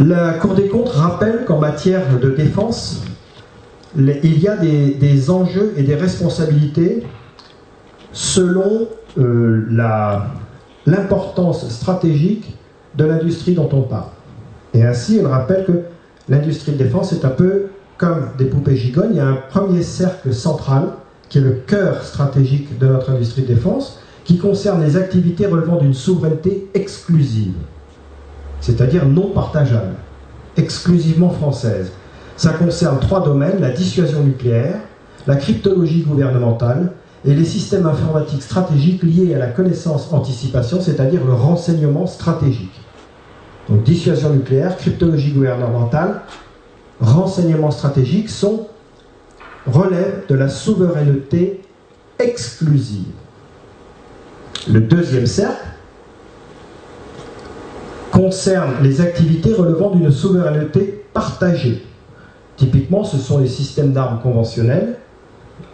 La 0.00 0.34
Cour 0.34 0.54
des 0.54 0.68
comptes 0.68 0.88
rappelle 0.88 1.44
qu'en 1.44 1.58
matière 1.58 2.18
de 2.18 2.30
défense, 2.30 3.02
il 3.96 4.38
y 4.40 4.48
a 4.48 4.56
des, 4.56 5.30
enjeux 5.30 5.72
et 5.76 5.82
des 5.82 5.94
responsabilités 5.94 7.04
selon 8.12 8.88
euh, 9.18 9.66
l'importance 10.86 11.68
stratégique 11.68 12.56
de 12.96 13.04
l'industrie 13.04 13.54
dont 13.54 13.68
on 13.72 13.82
parle. 13.82 14.08
Et 14.72 14.84
ainsi, 14.84 15.18
elle 15.18 15.26
rappelle 15.26 15.64
que 15.64 15.82
l'industrie 16.28 16.72
de 16.72 16.78
défense 16.78 17.12
est 17.12 17.24
un 17.24 17.30
peu 17.30 17.66
comme 17.98 18.28
des 18.38 18.46
poupées 18.46 18.76
gigognes. 18.76 19.10
Il 19.12 19.16
y 19.16 19.20
a 19.20 19.26
un 19.26 19.38
premier 19.50 19.82
cercle 19.82 20.32
central, 20.32 20.88
qui 21.28 21.38
est 21.38 21.42
le 21.42 21.62
cœur 21.66 22.02
stratégique 22.02 22.78
de 22.78 22.86
notre 22.86 23.10
industrie 23.10 23.42
de 23.42 23.48
défense, 23.48 24.00
qui 24.24 24.38
concerne 24.38 24.82
les 24.82 24.96
activités 24.96 25.46
relevant 25.46 25.76
d'une 25.76 25.94
souveraineté 25.94 26.68
exclusive, 26.74 27.54
c'est-à-dire 28.60 29.06
non 29.06 29.30
partageable, 29.30 29.94
exclusivement 30.56 31.30
française. 31.30 31.92
Ça 32.36 32.50
concerne 32.52 32.98
trois 33.00 33.22
domaines, 33.22 33.60
la 33.60 33.70
dissuasion 33.70 34.22
nucléaire, 34.22 34.76
la 35.26 35.36
cryptologie 35.36 36.02
gouvernementale 36.02 36.92
et 37.24 37.34
les 37.34 37.44
systèmes 37.44 37.86
informatiques 37.86 38.42
stratégiques 38.42 39.02
liés 39.02 39.34
à 39.34 39.38
la 39.38 39.46
connaissance 39.46 40.12
anticipation, 40.12 40.80
c'est-à-dire 40.80 41.24
le 41.24 41.32
renseignement 41.32 42.06
stratégique. 42.06 42.80
Donc 43.68 43.82
dissuasion 43.82 44.30
nucléaire, 44.30 44.76
cryptologie 44.76 45.32
gouvernementale, 45.32 46.20
renseignement 47.00 47.70
stratégique 47.70 48.28
sont 48.28 48.68
relèvent 49.66 50.26
de 50.28 50.34
la 50.34 50.48
souveraineté 50.48 51.62
exclusive. 52.18 53.06
Le 54.68 54.80
deuxième 54.80 55.26
cercle 55.26 55.66
concerne 58.12 58.74
les 58.82 59.00
activités 59.00 59.52
relevant 59.52 59.90
d'une 59.90 60.10
souveraineté 60.10 61.04
partagée. 61.12 61.84
Typiquement, 62.56 63.04
ce 63.04 63.18
sont 63.18 63.38
les 63.38 63.48
systèmes 63.48 63.92
d'armes 63.92 64.20
conventionnels 64.22 64.98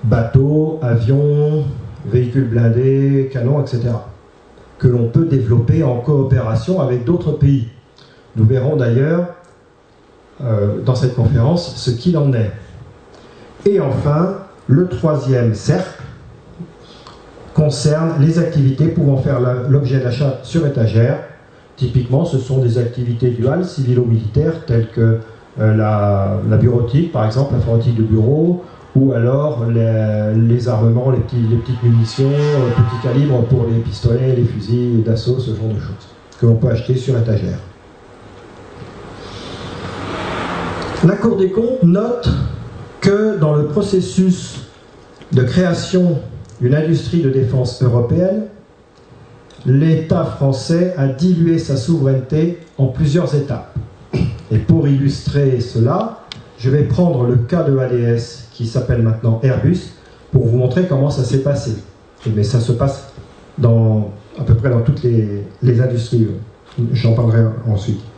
bateaux, 0.05 0.79
avions, 0.83 1.65
véhicules 2.07 2.49
blindés, 2.49 3.31
canons, 3.33 3.61
etc. 3.61 3.83
Que 4.79 4.89
l'on 4.89 5.09
peut 5.09 5.27
développer 5.27 5.83
en 5.83 6.01
coopération 6.01 6.81
avec 6.81 7.05
d'autres 7.05 7.33
pays. 7.33 7.69
Nous 8.37 8.45
verrons 8.45 8.77
d'ailleurs 8.77 9.27
dans 10.85 10.95
cette 10.95 11.15
conférence 11.15 11.77
ce 11.77 11.91
qu'il 11.91 12.17
en 12.17 12.33
est. 12.33 12.51
Et 13.67 13.79
enfin, 13.81 14.39
le 14.69 14.89
troisième 14.89 15.55
cercle 15.55 16.03
concerne 17.55 18.13
les 18.21 18.39
activités 18.39 18.87
pouvant 18.87 19.19
faire 19.19 19.39
l'objet 19.69 20.01
d'achat 20.01 20.39
sur 20.43 20.67
étagère. 20.67 21.19
Typiquement, 21.77 22.25
ce 22.25 22.39
sont 22.39 22.59
des 22.59 22.79
activités 22.79 23.31
duales, 23.31 23.65
civilo-militaires, 23.65 24.65
telles 24.67 24.89
que 24.91 25.19
euh, 25.61 25.75
la, 25.77 26.57
bureautique, 26.57 27.13
par 27.13 27.27
exemple, 27.27 27.55
l'informatique 27.55 27.97
de 27.97 28.03
bureau, 28.03 28.65
ou 28.95 29.13
alors 29.13 29.65
les, 29.67 30.69
armements, 30.69 31.11
les, 31.11 31.19
petites 31.19 31.83
munitions, 31.83 32.31
euh, 32.31 32.71
petits 32.71 33.03
calibres 33.03 33.43
pour 33.45 33.67
les 33.67 33.81
pistolets, 33.81 34.35
les 34.37 34.45
fusils 34.45 35.03
d'assaut, 35.03 35.39
ce 35.39 35.51
genre 35.51 35.69
de 35.69 35.81
choses, 35.81 36.09
que 36.41 36.47
l'on 36.47 36.57
peut 36.57 36.69
acheter 36.69 36.97
sur 36.97 37.19
étagère. 37.19 37.59
La 41.03 41.17
Cour 41.17 41.37
des 41.39 41.51
comptes 41.51 41.83
note 41.83 42.29
que 43.01 43.39
dans 43.39 43.55
le 43.55 43.69
processus 43.69 44.67
de 45.33 45.43
création 45.43 46.19
d'une 46.61 46.75
industrie 46.75 47.23
de 47.23 47.31
défense 47.31 47.83
européenne, 47.83 48.49
l'État 49.65 50.27
français 50.27 50.93
a 50.99 51.09
dilué 51.09 51.59
sa 51.59 51.79
souveraineté 51.79 52.59
en 52.77 52.89
plusieurs 52.89 53.35
étapes. 53.35 53.75
Et 54.51 54.59
pour 54.59 54.89
illustrer 54.89 55.61
cela, 55.61 56.21
je 56.59 56.69
vais 56.69 56.83
prendre 56.83 57.25
le 57.25 57.37
cas 57.37 57.63
de 57.63 57.79
ADS 57.79 58.49
qui 58.53 58.67
s'appelle 58.67 59.01
maintenant 59.01 59.41
Airbus 59.43 59.95
pour 60.33 60.47
vous 60.49 60.59
montrer 60.59 60.85
comment 60.87 61.09
ça 61.09 61.25
s'est 61.25 61.43
passé. 61.43 61.77
Mais 62.27 62.43
ça 62.43 62.61
se 62.61 62.73
passe 62.73 63.15
à 63.59 64.43
peu 64.45 64.55
près 64.55 64.69
dans 64.69 64.83
toutes 64.83 65.03
les 65.03 65.81
industries. 65.81 66.29
J'en 66.93 67.15
parlerai 67.15 67.45
ensuite. 67.67 68.10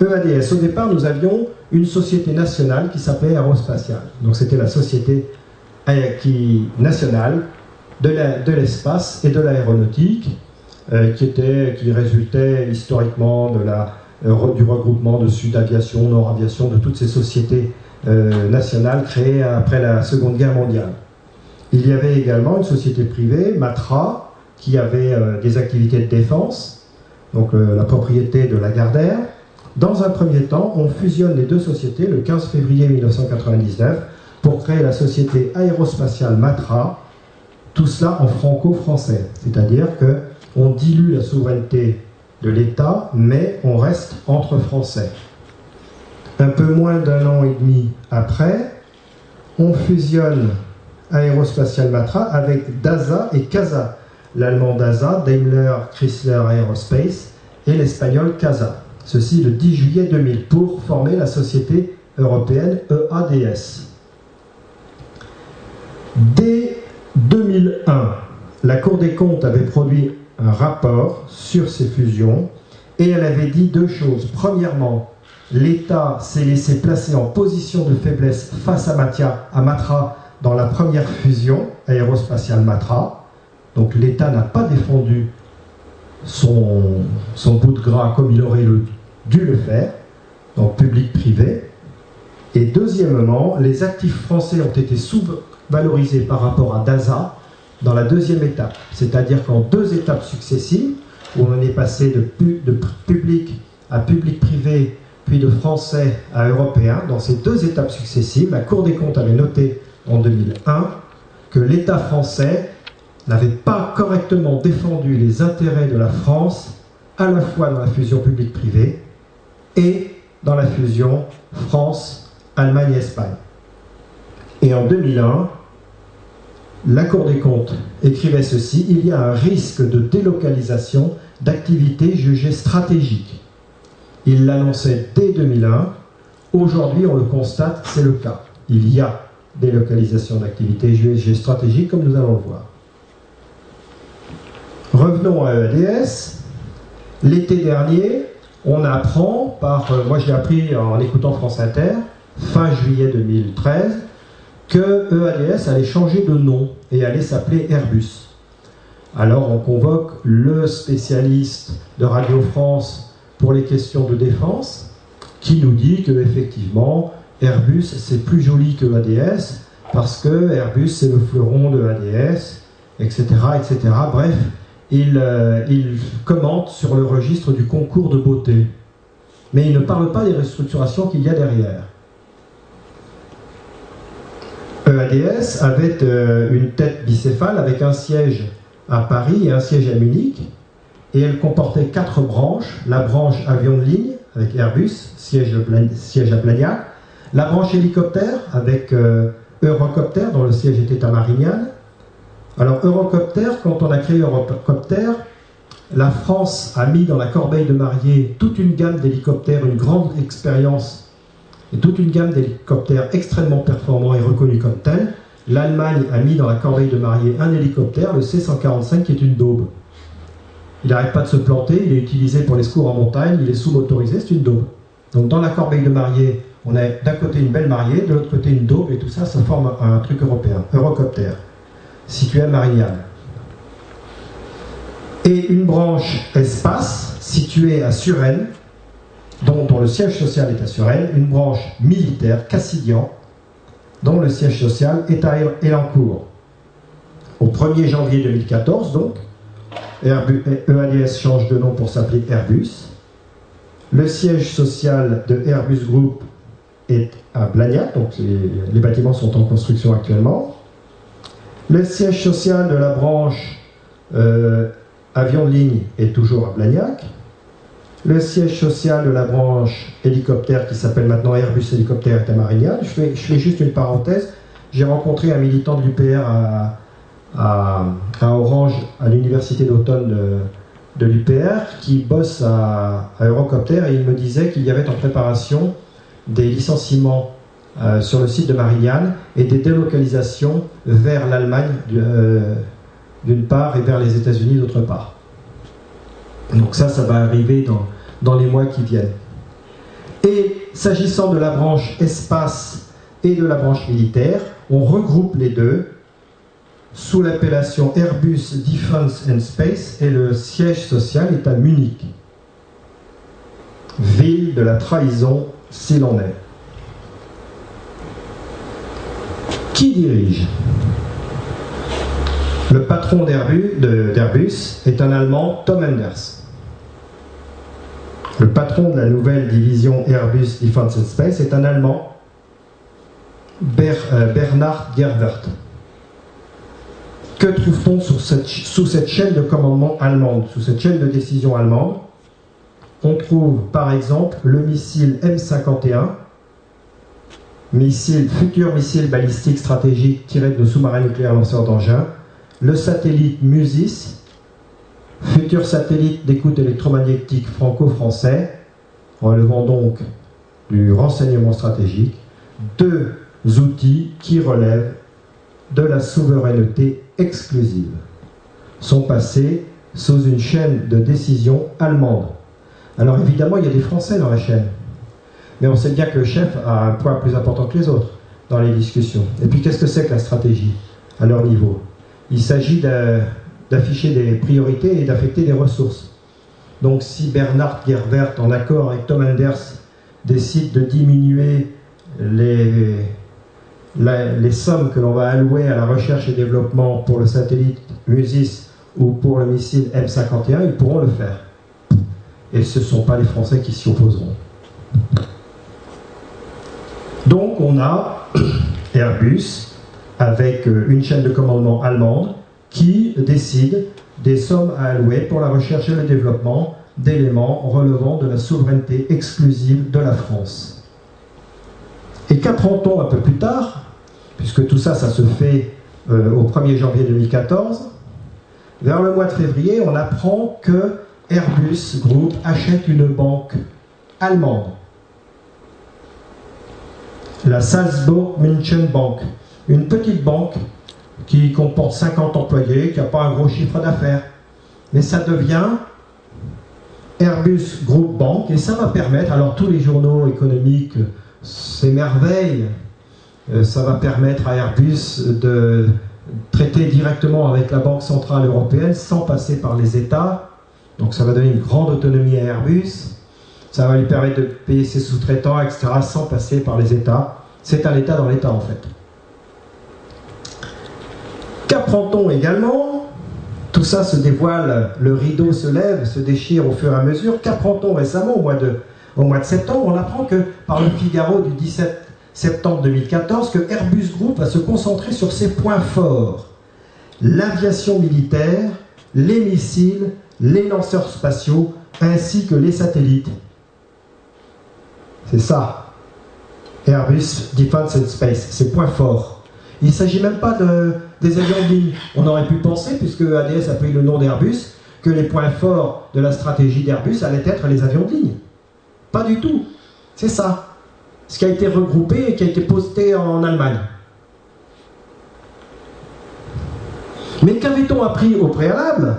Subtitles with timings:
[0.00, 4.02] EADS, au départ, nous avions une société nationale qui s'appelait Aerospatiale.
[4.22, 5.26] Donc c'était la société
[5.88, 7.42] euh, nationale
[8.00, 10.38] de l'espace et de l'aéronautique,
[10.92, 13.94] euh, qui, qui résultait historiquement de la
[14.26, 17.72] euh, du regroupement de Sud Aviation, Nord Aviation, de toutes ces sociétés
[18.04, 20.90] nationales créées après la Seconde Guerre mondiale.
[21.72, 26.86] Il y avait également une société privée, Matra, qui avait des activités de défense,
[27.34, 29.18] donc la propriété de Lagardère.
[29.78, 33.98] Dans un premier temps, on fusionne les deux sociétés le 15 février 1999
[34.42, 36.98] pour créer la société aérospatiale Matra,
[37.74, 40.16] tout cela en franco-français, c'est-à-dire que
[40.56, 42.00] on dilue la souveraineté
[42.42, 45.12] de l'État, mais on reste entre Français.
[46.40, 48.72] Un peu moins d'un an et demi après,
[49.60, 50.50] on fusionne
[51.12, 53.96] Aérospatial Matra avec DASA et CASA.
[54.34, 57.30] L'allemand DASA, Daimler Chrysler Aerospace,
[57.68, 58.82] et l'espagnol CASA.
[59.08, 63.86] Ceci le 10 juillet 2000 pour former la société européenne EADS.
[66.36, 66.76] Dès
[67.16, 68.10] 2001,
[68.64, 72.50] la Cour des comptes avait produit un rapport sur ces fusions
[72.98, 74.26] et elle avait dit deux choses.
[74.26, 75.10] Premièrement,
[75.52, 81.68] l'État s'est laissé placer en position de faiblesse face à, Matra dans la première fusion
[81.86, 83.24] aérospatiale Matra.
[83.74, 85.30] Donc l'État n'a pas défendu
[86.24, 88.66] son, son, bout de gras comme il aurait
[89.28, 89.92] dû le faire,
[90.56, 91.64] donc public-privé.
[92.54, 97.34] Et deuxièmement, les actifs français ont été sous-valorisés par rapport à DASA,
[97.82, 100.94] dans la deuxième étape, c'est-à-dire qu'en deux étapes successives,
[101.36, 102.26] où on est passé de,
[102.64, 108.60] de public à public-privé, puis de français à européen, dans ces deux étapes successives, la
[108.60, 109.80] Cour des comptes avait noté
[110.10, 110.88] en 2001
[111.50, 112.70] que l'État français
[113.28, 116.74] n'avait pas correctement défendu les intérêts de la France,
[117.18, 119.02] à la fois dans la fusion public-privé
[119.78, 120.10] et
[120.42, 123.36] dans la fusion France-Allemagne-Espagne.
[124.60, 125.48] Et en 2001,
[126.88, 132.52] la Cour des comptes écrivait ceci, il y a un risque de délocalisation d'activités jugées
[132.52, 133.40] stratégiques.
[134.26, 135.92] Il l'annonçait dès 2001.
[136.52, 138.42] Aujourd'hui, on le constate, c'est le cas.
[138.68, 139.22] Il y a
[139.56, 142.64] délocalisation d'activités jugées stratégiques, comme nous allons le voir.
[144.92, 146.36] Revenons à EADS.
[147.22, 148.27] L'été dernier,
[148.64, 151.92] on apprend par, euh, moi je l'ai appris en écoutant France Inter,
[152.36, 153.98] fin juillet 2013,
[154.68, 158.28] que EADS allait changer de nom et allait s'appeler Airbus.
[159.16, 164.90] Alors on convoque le spécialiste de Radio France pour les questions de défense
[165.40, 169.60] qui nous dit que effectivement Airbus c'est plus joli que ADS
[169.92, 172.60] parce que Airbus c'est le fleuron de ADS,
[173.00, 173.24] etc.
[173.56, 173.78] etc.
[174.12, 174.34] Bref,
[174.90, 178.66] il, euh, il commente sur le registre du concours de beauté.
[179.52, 181.84] Mais il ne parle pas des restructurations qu'il y a derrière.
[184.86, 188.50] EADS avait euh, une tête bicéphale avec un siège
[188.88, 190.40] à Paris et un siège à Munich,
[191.14, 196.86] et elle comportait quatre branches, la branche avion de ligne avec Airbus, siège, à Blagnac,
[197.34, 199.30] la branche hélicoptère avec euh,
[199.62, 201.68] Eurocopter, dont le siège était à Marignane.
[202.60, 205.12] Alors Eurocopter, quand on a créé Eurocopter,
[205.94, 210.10] la France a mis dans la corbeille de mariée toute une gamme d'hélicoptères, une grande
[210.18, 211.08] expérience
[211.72, 215.14] et toute une gamme d'hélicoptères extrêmement performants et reconnus comme tels.
[215.46, 219.36] L'Allemagne a mis dans la corbeille de mariée un hélicoptère, le C-145, qui est une
[219.36, 219.66] daube.
[220.84, 223.48] Il n'arrête pas de se planter, il est utilisé pour les secours en montagne, il
[223.48, 224.64] est sous-motorisé, c'est une daube.
[225.14, 228.30] Donc dans la corbeille de mariée, On a d'un côté une belle mariée, de l'autre
[228.30, 231.30] côté une daube, et tout ça, ça forme un truc européen, Eurocopter,
[232.08, 232.98] situé à Marignane.
[235.24, 238.46] Et une branche espace, située à Suresnes,
[239.42, 243.10] dont, le siège social est à Suresnes, une branche militaire, Cassidian,
[244.02, 246.26] dont le siège social est à Elancourt.
[247.40, 249.14] Au 1er janvier 2014, donc,
[250.04, 252.88] EADS change de nom pour s'appeler Airbus.
[253.92, 256.22] Le siège social de Airbus Group
[256.88, 260.57] est à Blagnac, donc les, bâtiments sont en construction actuellement.
[261.70, 263.58] Le siège social de la branche
[264.14, 264.70] euh,
[265.14, 267.04] avion de ligne est toujours à Blagnac.
[268.06, 272.78] Le siège social de la branche hélicoptère, qui s'appelle maintenant Airbus Hélicoptère, est à.
[272.80, 274.32] Je fais, juste une parenthèse.
[274.72, 276.78] J'ai rencontré un militant de l'UPR à,
[277.36, 280.40] à, Orange, à l'université d'automne
[280.96, 285.74] de, l'UPR, qui bosse à, Eurocopter, et il me disait qu'il y avait en préparation
[286.28, 287.34] des licenciements
[287.80, 292.54] euh, sur le site de Marignane et des délocalisations vers l'Allemagne euh,
[293.24, 295.14] d'une part et vers les États-Unis d'autre part.
[296.54, 297.86] Donc ça, ça va arriver dans,
[298.22, 299.12] dans les mois qui viennent.
[300.26, 302.88] Et s'agissant de la branche espace
[303.22, 305.88] et de la branche militaire, on regroupe les deux
[306.92, 312.04] sous l'appellation Airbus Defense and Space et le siège social est à Munich,
[314.00, 316.34] ville de la trahison s'il en est.
[319.78, 320.44] Qui dirige?
[322.72, 326.42] Le patron d'Airbus est un Allemand, Tom Enders.
[328.40, 332.16] Le patron de la nouvelle division Airbus Defense and Space est un Allemand,
[333.78, 335.42] euh, Bernard Gerwert.
[337.38, 338.18] Que trouve-t-on sous
[338.86, 341.98] cette chaîne de commandement allemande, sous cette chaîne de décision allemande?
[343.04, 346.16] On trouve par exemple le missile M51,
[347.72, 352.06] missile, futur missile balistique stratégique tiré de sous-marins nucléaires lanceurs d'engins,
[352.60, 354.22] le satellite MUSIS,
[355.20, 358.58] futur satellite d'écoute électromagnétique franco-français,
[359.20, 359.98] relevant donc
[360.70, 362.16] du renseignement stratégique,
[362.78, 364.94] deux outils qui relèvent
[365.74, 367.90] de la souveraineté exclusive
[368.80, 372.28] sont passés sous une chaîne de décision allemande.
[372.96, 374.66] Alors évidemment, il y a des Français dans la chaîne,
[375.60, 378.10] mais on sait bien que le chef a un poids plus important que les autres
[378.48, 379.24] dans les discussions.
[379.42, 380.72] Et puis qu'est-ce que c'est que la stratégie
[381.20, 381.80] à leur niveau?
[382.30, 382.80] Il s'agit
[383.70, 386.12] d'afficher des priorités et d'affecter des ressources.
[386.80, 389.74] Donc si Bernard Gerwert, en accord avec Tom Anders,
[390.24, 391.74] décide de diminuer
[392.20, 393.06] les
[394.52, 399.12] sommes que l'on va allouer à la recherche et développement pour le satellite MUSIS ou
[399.12, 401.40] pour le missile M51, ils pourront le faire.
[402.52, 404.34] Et ce ne sont pas les Français qui s'y opposeront.
[407.28, 408.28] Donc on a
[408.94, 409.68] Airbus
[410.18, 412.34] avec euh, une chaîne de commandement allemande
[412.70, 413.86] qui décide
[414.24, 419.06] des sommes à allouer pour la recherche et le développement d'éléments relevant de la souveraineté
[419.10, 420.82] exclusive de la France.
[422.30, 423.84] Et qu'apprend-on un peu plus tard
[424.38, 425.74] puisque tout ça, ça se fait
[426.10, 427.90] euh, au 1er janvier 2014,
[428.80, 433.54] vers le mois de février, on apprend que Airbus Group achète une banque
[434.20, 434.70] allemande,
[437.46, 439.20] la Salzburg München Bank,
[439.68, 440.54] une petite banque
[441.26, 444.22] qui comporte 50 employés, qui n'a pas un gros chiffre d'affaires.
[444.92, 445.66] Mais ça devient
[447.20, 450.94] Airbus Group Bank et ça va permettre, alors tous les journaux économiques
[451.42, 452.66] s'émerveillent
[453.52, 455.88] euh, ça va permettre à Airbus de
[456.50, 460.50] traiter directement avec la Banque Centrale Européenne sans passer par les États.
[460.98, 463.16] Donc ça va donner une grande autonomie à Airbus.
[463.70, 467.36] Ça va lui permettre de payer ses sous-traitants, etc., sans passer par les États.
[467.62, 468.80] C'est un État dans l'État, en fait.
[471.68, 473.06] Qu'apprend-on également?
[473.72, 477.40] Tout ça se dévoile, le rideau se lève, se déchire au fur et à mesure.
[477.42, 478.76] Qu'apprend-on récemment, au mois, de,
[479.16, 479.84] au mois de septembre?
[479.86, 484.58] On apprend que par le Figaro du 17 septembre 2014 que Airbus Group va se
[484.58, 486.46] concentrer sur ses points forts.
[487.20, 488.70] L'aviation militaire,
[489.14, 493.28] les missiles, les lanceurs spatiaux, ainsi que les satellites.
[495.30, 495.86] C'est ça.
[496.86, 499.42] Airbus Defense and Space, ses points forts.
[499.82, 501.92] Il ne s'agit même pas de, des avions de ligne.
[502.16, 506.08] On aurait pu penser, puisque ADS a pris le nom d'Airbus, que les points forts
[506.14, 508.34] de la stratégie d'Airbus allaient être les avions de ligne.
[509.12, 509.66] Pas du tout.
[510.16, 510.68] C'est ça
[511.28, 513.78] ce qui a été regroupé et qui a été posté en Allemagne.
[517.42, 519.16] Mais qu'avait-on appris au préalable,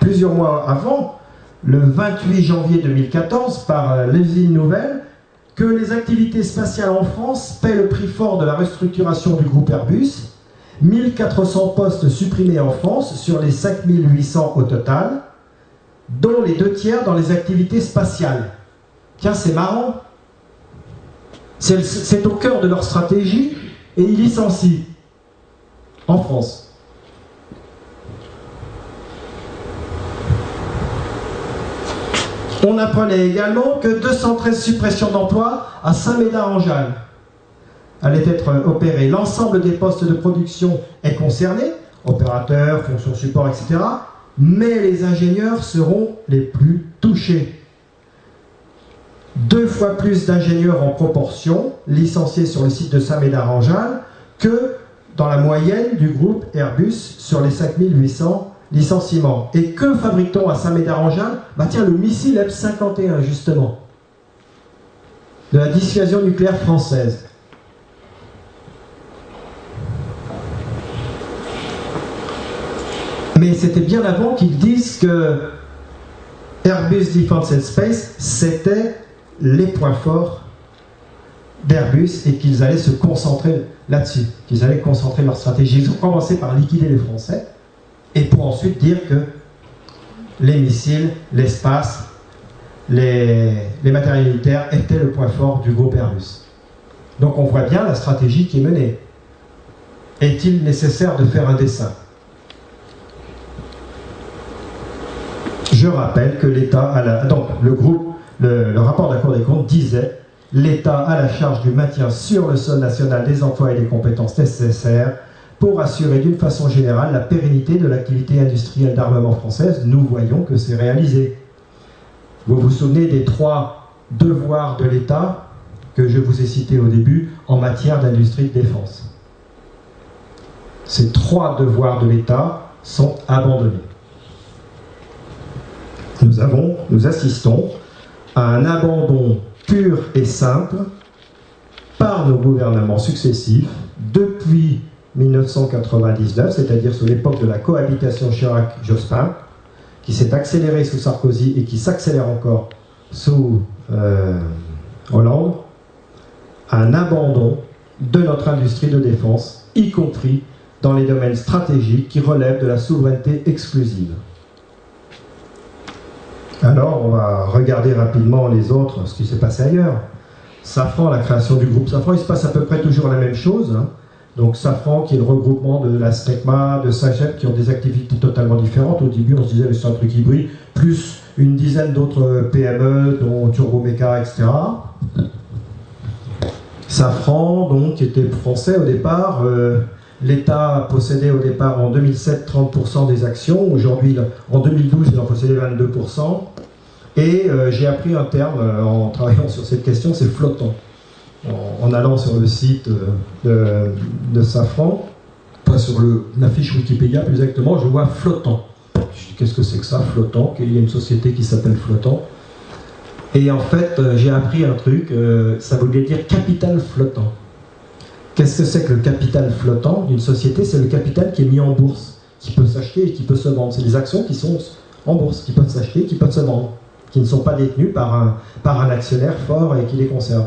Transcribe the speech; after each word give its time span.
plusieurs 0.00 0.34
mois 0.34 0.68
avant, 0.68 1.20
le 1.64 1.78
28 1.78 2.42
janvier 2.42 2.82
2014, 2.82 3.64
par 3.66 3.92
euh, 3.92 4.06
l'usine 4.08 4.52
nouvelle 4.52 5.04
que 5.54 5.64
les 5.64 5.92
activités 5.92 6.42
spatiales 6.42 6.90
en 6.90 7.04
France 7.04 7.58
paient 7.60 7.74
le 7.74 7.88
prix 7.88 8.06
fort 8.06 8.38
de 8.38 8.46
la 8.46 8.54
restructuration 8.54 9.36
du 9.36 9.44
groupe 9.44 9.70
Airbus. 9.70 10.28
1400 10.80 11.68
postes 11.68 12.08
supprimés 12.08 12.58
en 12.58 12.70
France 12.70 13.20
sur 13.20 13.40
les 13.40 13.50
5800 13.50 14.54
au 14.56 14.62
total, 14.62 15.22
dont 16.08 16.42
les 16.44 16.54
deux 16.54 16.72
tiers 16.72 17.04
dans 17.04 17.14
les 17.14 17.30
activités 17.30 17.80
spatiales. 17.80 18.50
Tiens, 19.18 19.34
c'est 19.34 19.52
marrant. 19.52 19.96
C'est 21.58 22.26
au 22.26 22.34
cœur 22.34 22.60
de 22.60 22.66
leur 22.66 22.82
stratégie 22.82 23.56
et 23.96 24.02
ils 24.02 24.16
licencient 24.16 24.80
en 26.08 26.18
France. 26.18 26.71
On 32.64 32.78
apprenait 32.78 33.26
également 33.26 33.78
que 33.82 34.00
213 34.00 34.60
suppressions 34.62 35.10
d'emplois 35.10 35.66
à 35.82 35.92
Saint-Médard-en-Jalles 35.92 36.94
allaient 38.02 38.28
être 38.28 38.66
opérées. 38.66 39.08
L'ensemble 39.08 39.60
des 39.60 39.72
postes 39.72 40.04
de 40.04 40.12
production 40.12 40.80
est 41.02 41.16
concerné, 41.16 41.72
opérateurs, 42.04 42.84
fonctions 42.84 43.14
support, 43.14 43.48
etc. 43.48 43.80
Mais 44.38 44.80
les 44.80 45.04
ingénieurs 45.04 45.64
seront 45.64 46.16
les 46.28 46.40
plus 46.40 46.86
touchés. 47.00 47.60
Deux 49.34 49.66
fois 49.66 49.96
plus 49.96 50.26
d'ingénieurs 50.26 50.82
en 50.82 50.90
proportion 50.90 51.72
licenciés 51.88 52.46
sur 52.46 52.62
le 52.62 52.70
site 52.70 52.92
de 52.92 53.00
Saint-Médard-en-Jalles 53.00 54.02
que 54.38 54.76
dans 55.16 55.28
la 55.28 55.38
moyenne 55.38 55.96
du 55.98 56.10
groupe 56.10 56.44
Airbus 56.54 56.92
sur 56.92 57.40
les 57.40 57.50
5800 57.50 58.51
licenciements. 58.72 59.50
Et 59.54 59.72
que 59.72 59.94
fabrique-t-on 59.94 60.48
à 60.48 60.54
Saint-Médard-en-Jalles? 60.54 61.38
Bah 61.56 61.66
tiens, 61.68 61.84
le 61.84 61.92
missile 61.92 62.38
F-51, 62.38 63.20
justement, 63.20 63.78
de 65.52 65.58
la 65.58 65.68
dissuasion 65.68 66.22
nucléaire 66.22 66.58
française. 66.58 67.26
Mais 73.38 73.54
c'était 73.54 73.80
bien 73.80 74.04
avant 74.04 74.34
qu'ils 74.34 74.56
disent 74.56 74.98
que 74.98 75.50
Airbus 76.64 77.06
Defence 77.14 77.52
and 77.52 77.60
Space, 77.60 78.14
c'était 78.18 78.94
les 79.40 79.66
points 79.66 79.94
forts 79.94 80.42
d'Airbus 81.64 82.26
et 82.26 82.34
qu'ils 82.34 82.62
allaient 82.62 82.78
se 82.78 82.90
concentrer 82.90 83.66
là-dessus, 83.88 84.26
qu'ils 84.46 84.64
allaient 84.64 84.78
concentrer 84.78 85.22
leur 85.24 85.36
stratégie. 85.36 85.80
Ils 85.82 85.90
ont 85.90 85.94
commencé 85.94 86.36
par 86.36 86.54
liquider 86.56 86.88
les 86.88 86.98
Français, 86.98 87.46
et 88.14 88.22
pour 88.22 88.46
ensuite 88.46 88.78
dire 88.78 88.98
que 89.08 89.24
les 90.40 90.58
missiles, 90.58 91.10
l'espace, 91.32 92.08
les, 92.88 93.70
matériels 93.84 94.26
militaires 94.26 94.68
étaient 94.72 94.98
le 94.98 95.10
point 95.10 95.28
fort 95.28 95.60
du 95.60 95.72
groupe 95.72 95.94
Airbus. 95.94 96.42
Donc 97.20 97.38
on 97.38 97.44
voit 97.44 97.62
bien 97.62 97.84
la 97.84 97.94
stratégie 97.94 98.46
qui 98.46 98.60
est 98.60 98.62
menée. 98.62 98.98
Est-il 100.20 100.62
nécessaire 100.62 101.16
de 101.16 101.24
faire 101.24 101.48
un 101.48 101.54
dessin? 101.54 101.92
Je 105.72 105.88
rappelle 105.88 106.38
que 106.38 106.46
l'État 106.46 106.92
a 106.92 107.02
la... 107.02 107.24
Donc 107.24 107.48
le 107.62 107.72
groupe, 107.72 108.16
le, 108.40 108.72
le 108.72 108.80
rapport 108.80 109.08
de 109.08 109.14
la 109.14 109.20
Cour 109.20 109.32
des 109.32 109.42
comptes 109.42 109.66
disait 109.66 110.18
l'État 110.52 110.98
a 110.98 111.22
la 111.22 111.28
charge 111.28 111.62
du 111.62 111.70
maintien 111.70 112.10
sur 112.10 112.50
le 112.50 112.56
sol 112.56 112.78
national 112.78 113.24
des 113.24 113.42
emplois 113.42 113.72
et 113.72 113.80
des 113.80 113.86
compétences 113.86 114.36
nécessaires 114.36 115.14
pour 115.62 115.80
assurer 115.80 116.18
d'une 116.18 116.38
façon 116.38 116.68
générale 116.68 117.12
la 117.12 117.20
pérennité 117.20 117.78
de 117.78 117.86
l'activité 117.86 118.40
industrielle 118.40 118.96
d'armement 118.96 119.30
française. 119.30 119.82
Nous 119.86 120.00
voyons 120.00 120.42
que 120.42 120.56
c'est 120.56 120.74
réalisé. 120.74 121.38
Vous 122.48 122.56
vous 122.56 122.68
souvenez 122.68 123.06
des 123.06 123.24
trois 123.24 123.92
devoirs 124.10 124.76
de 124.78 124.86
l'État 124.86 125.46
que 125.94 126.08
je 126.08 126.18
vous 126.18 126.40
ai 126.40 126.46
cités 126.46 126.80
au 126.80 126.88
début 126.88 127.30
en 127.46 127.58
matière 127.58 128.00
d'industrie 128.00 128.48
de 128.48 128.60
défense. 128.60 129.14
Ces 130.84 131.12
trois 131.12 131.56
devoirs 131.56 132.02
de 132.02 132.10
l'État 132.10 132.62
sont 132.82 133.14
abandonnés. 133.28 133.84
Nous, 136.22 136.40
avons, 136.40 136.76
nous 136.90 137.06
assistons 137.06 137.70
à 138.34 138.48
un 138.48 138.64
abandon 138.64 139.38
pur 139.68 140.00
et 140.16 140.24
simple 140.24 140.78
par 141.98 142.26
nos 142.26 142.38
gouvernements 142.38 142.98
successifs 142.98 143.70
depuis 144.12 144.80
1999, 145.16 146.52
c'est-à-dire 146.52 146.94
sous 146.94 147.06
l'époque 147.06 147.40
de 147.40 147.46
la 147.46 147.58
cohabitation 147.58 148.30
Chirac-Jospin, 148.30 149.34
qui 150.02 150.12
s'est 150.12 150.32
accélérée 150.34 150.84
sous 150.84 150.98
Sarkozy 150.98 151.54
et 151.56 151.64
qui 151.64 151.78
s'accélère 151.78 152.28
encore 152.28 152.70
sous 153.10 153.62
euh, 153.92 154.40
Hollande, 155.12 155.54
un 156.70 156.94
abandon 156.94 157.58
de 158.00 158.20
notre 158.20 158.48
industrie 158.48 158.88
de 158.88 158.98
défense, 158.98 159.68
y 159.74 159.90
compris 159.90 160.42
dans 160.80 160.94
les 160.94 161.06
domaines 161.06 161.36
stratégiques 161.36 162.08
qui 162.08 162.20
relèvent 162.20 162.60
de 162.60 162.66
la 162.66 162.78
souveraineté 162.78 163.42
exclusive. 163.46 164.12
Alors, 166.62 167.04
on 167.04 167.10
va 167.10 167.46
regarder 167.46 167.92
rapidement 167.92 168.48
les 168.48 168.70
autres, 168.72 169.06
ce 169.06 169.14
qui 169.14 169.26
s'est 169.26 169.38
passé 169.38 169.64
ailleurs. 169.64 170.00
Safran, 170.62 171.10
la 171.10 171.18
création 171.18 171.56
du 171.56 171.66
groupe 171.66 171.88
Safran, 171.88 172.12
il 172.14 172.18
se 172.18 172.24
passe 172.24 172.44
à 172.44 172.48
peu 172.48 172.64
près 172.64 172.80
toujours 172.80 173.08
la 173.08 173.18
même 173.18 173.34
chose. 173.34 173.76
Hein. 173.76 173.88
Donc 174.36 174.56
Safran, 174.56 175.02
qui 175.02 175.14
est 175.14 175.18
le 175.18 175.24
regroupement 175.24 175.84
de 175.84 175.98
la 175.98 176.10
STECMA, 176.10 176.82
de 176.84 176.90
Sagep, 176.90 177.36
qui 177.38 177.46
ont 177.46 177.52
des 177.52 177.68
activités 177.68 178.16
totalement 178.16 178.56
différentes. 178.56 179.02
Au 179.02 179.08
début, 179.08 179.34
on 179.38 179.44
se 179.46 179.54
disait 179.54 179.72
c'est 179.72 179.86
un 179.86 179.92
truc 179.92 180.14
hybride, 180.14 180.48
plus 180.74 181.18
une 181.36 181.56
dizaine 181.56 181.92
d'autres 181.92 182.48
PME, 182.52 183.18
dont 183.20 183.48
Turbomeca, 183.48 184.20
etc. 184.20 184.44
Safran, 186.88 187.68
donc, 187.72 188.00
était 188.00 188.24
français 188.24 188.78
au 188.78 188.84
départ. 188.84 189.42
Euh, 189.44 189.80
L'État 190.24 190.86
possédait 190.88 191.32
au 191.32 191.38
départ 191.38 191.80
en 191.80 191.90
2007 191.90 192.48
30% 192.48 193.08
des 193.08 193.24
actions. 193.24 193.72
Aujourd'hui, 193.72 194.16
en 194.52 194.60
2012, 194.60 195.08
il 195.12 195.18
en 195.18 195.24
possédait 195.24 195.54
22%. 195.54 196.42
Et 197.16 197.50
euh, 197.50 197.70
j'ai 197.70 197.86
appris 197.86 198.14
un 198.14 198.24
terme 198.24 198.60
euh, 198.60 198.84
en 198.84 199.08
travaillant 199.08 199.42
sur 199.48 199.64
cette 199.64 199.82
question, 199.82 200.14
c'est 200.14 200.26
flottant 200.26 200.74
en, 201.48 201.92
allant 201.92 202.16
sur 202.16 202.38
le 202.38 202.46
site 202.46 202.88
euh, 203.46 203.88
de, 204.32 204.42
Safran, 204.42 205.08
pas 205.64 205.78
sur 205.78 206.00
la 206.38 206.48
fiche 206.48 206.74
Wikipédia 206.74 207.20
plus 207.20 207.34
exactement, 207.34 207.78
je 207.78 207.86
vois 207.86 208.06
flottant. 208.06 208.66
Qu'est-ce 209.36 209.54
que 209.54 209.62
c'est 209.62 209.78
que 209.78 209.86
ça, 209.86 210.00
flottant? 210.00 210.54
Il 210.60 210.72
y 210.72 210.76
a 210.76 210.80
une 210.80 210.88
société 210.88 211.32
qui 211.32 211.42
s'appelle 211.42 211.76
Flottant. 211.76 212.22
Et 213.34 213.50
en 213.50 213.58
fait, 213.58 213.98
euh, 213.98 214.16
j'ai 214.16 214.30
appris 214.30 214.64
un 214.64 214.74
truc, 214.74 215.10
euh, 215.10 215.56
ça 215.58 215.76
voulait 215.78 216.02
dire 216.02 216.26
capital 216.26 216.80
flottant. 216.80 217.32
Qu'est-ce 218.34 218.58
que 218.58 218.64
c'est 218.64 218.84
que 218.84 218.92
le 218.92 219.00
capital 219.00 219.50
flottant 219.50 220.04
d'une 220.08 220.20
société? 220.20 220.64
C'est 220.64 220.78
le 220.78 220.86
capital 220.86 221.32
qui 221.32 221.42
est 221.42 221.46
mis 221.46 221.60
en 221.60 221.72
bourse, 221.72 222.18
qui 222.40 222.52
peut 222.52 222.66
s'acheter 222.66 223.08
et 223.08 223.12
qui 223.12 223.22
peut 223.22 223.36
se 223.36 223.48
vendre. 223.48 223.72
C'est 223.72 223.82
les 223.82 223.96
actions 223.96 224.24
qui 224.24 224.34
sont 224.34 224.58
en 225.06 225.14
bourse, 225.14 225.42
qui 225.42 225.52
peuvent 225.52 225.68
s'acheter, 225.68 226.04
qui 226.04 226.14
peuvent 226.14 226.30
se 226.30 226.40
vendre, 226.40 226.72
qui 227.10 227.20
ne 227.20 227.24
sont 227.24 227.40
pas 227.40 227.54
détenues 227.54 227.92
par 227.92 228.36
un 228.64 228.90
actionnaire 228.90 229.34
fort 229.46 229.76
et 229.76 229.84
qui 229.86 229.96
les 229.96 230.06
conserve. 230.06 230.46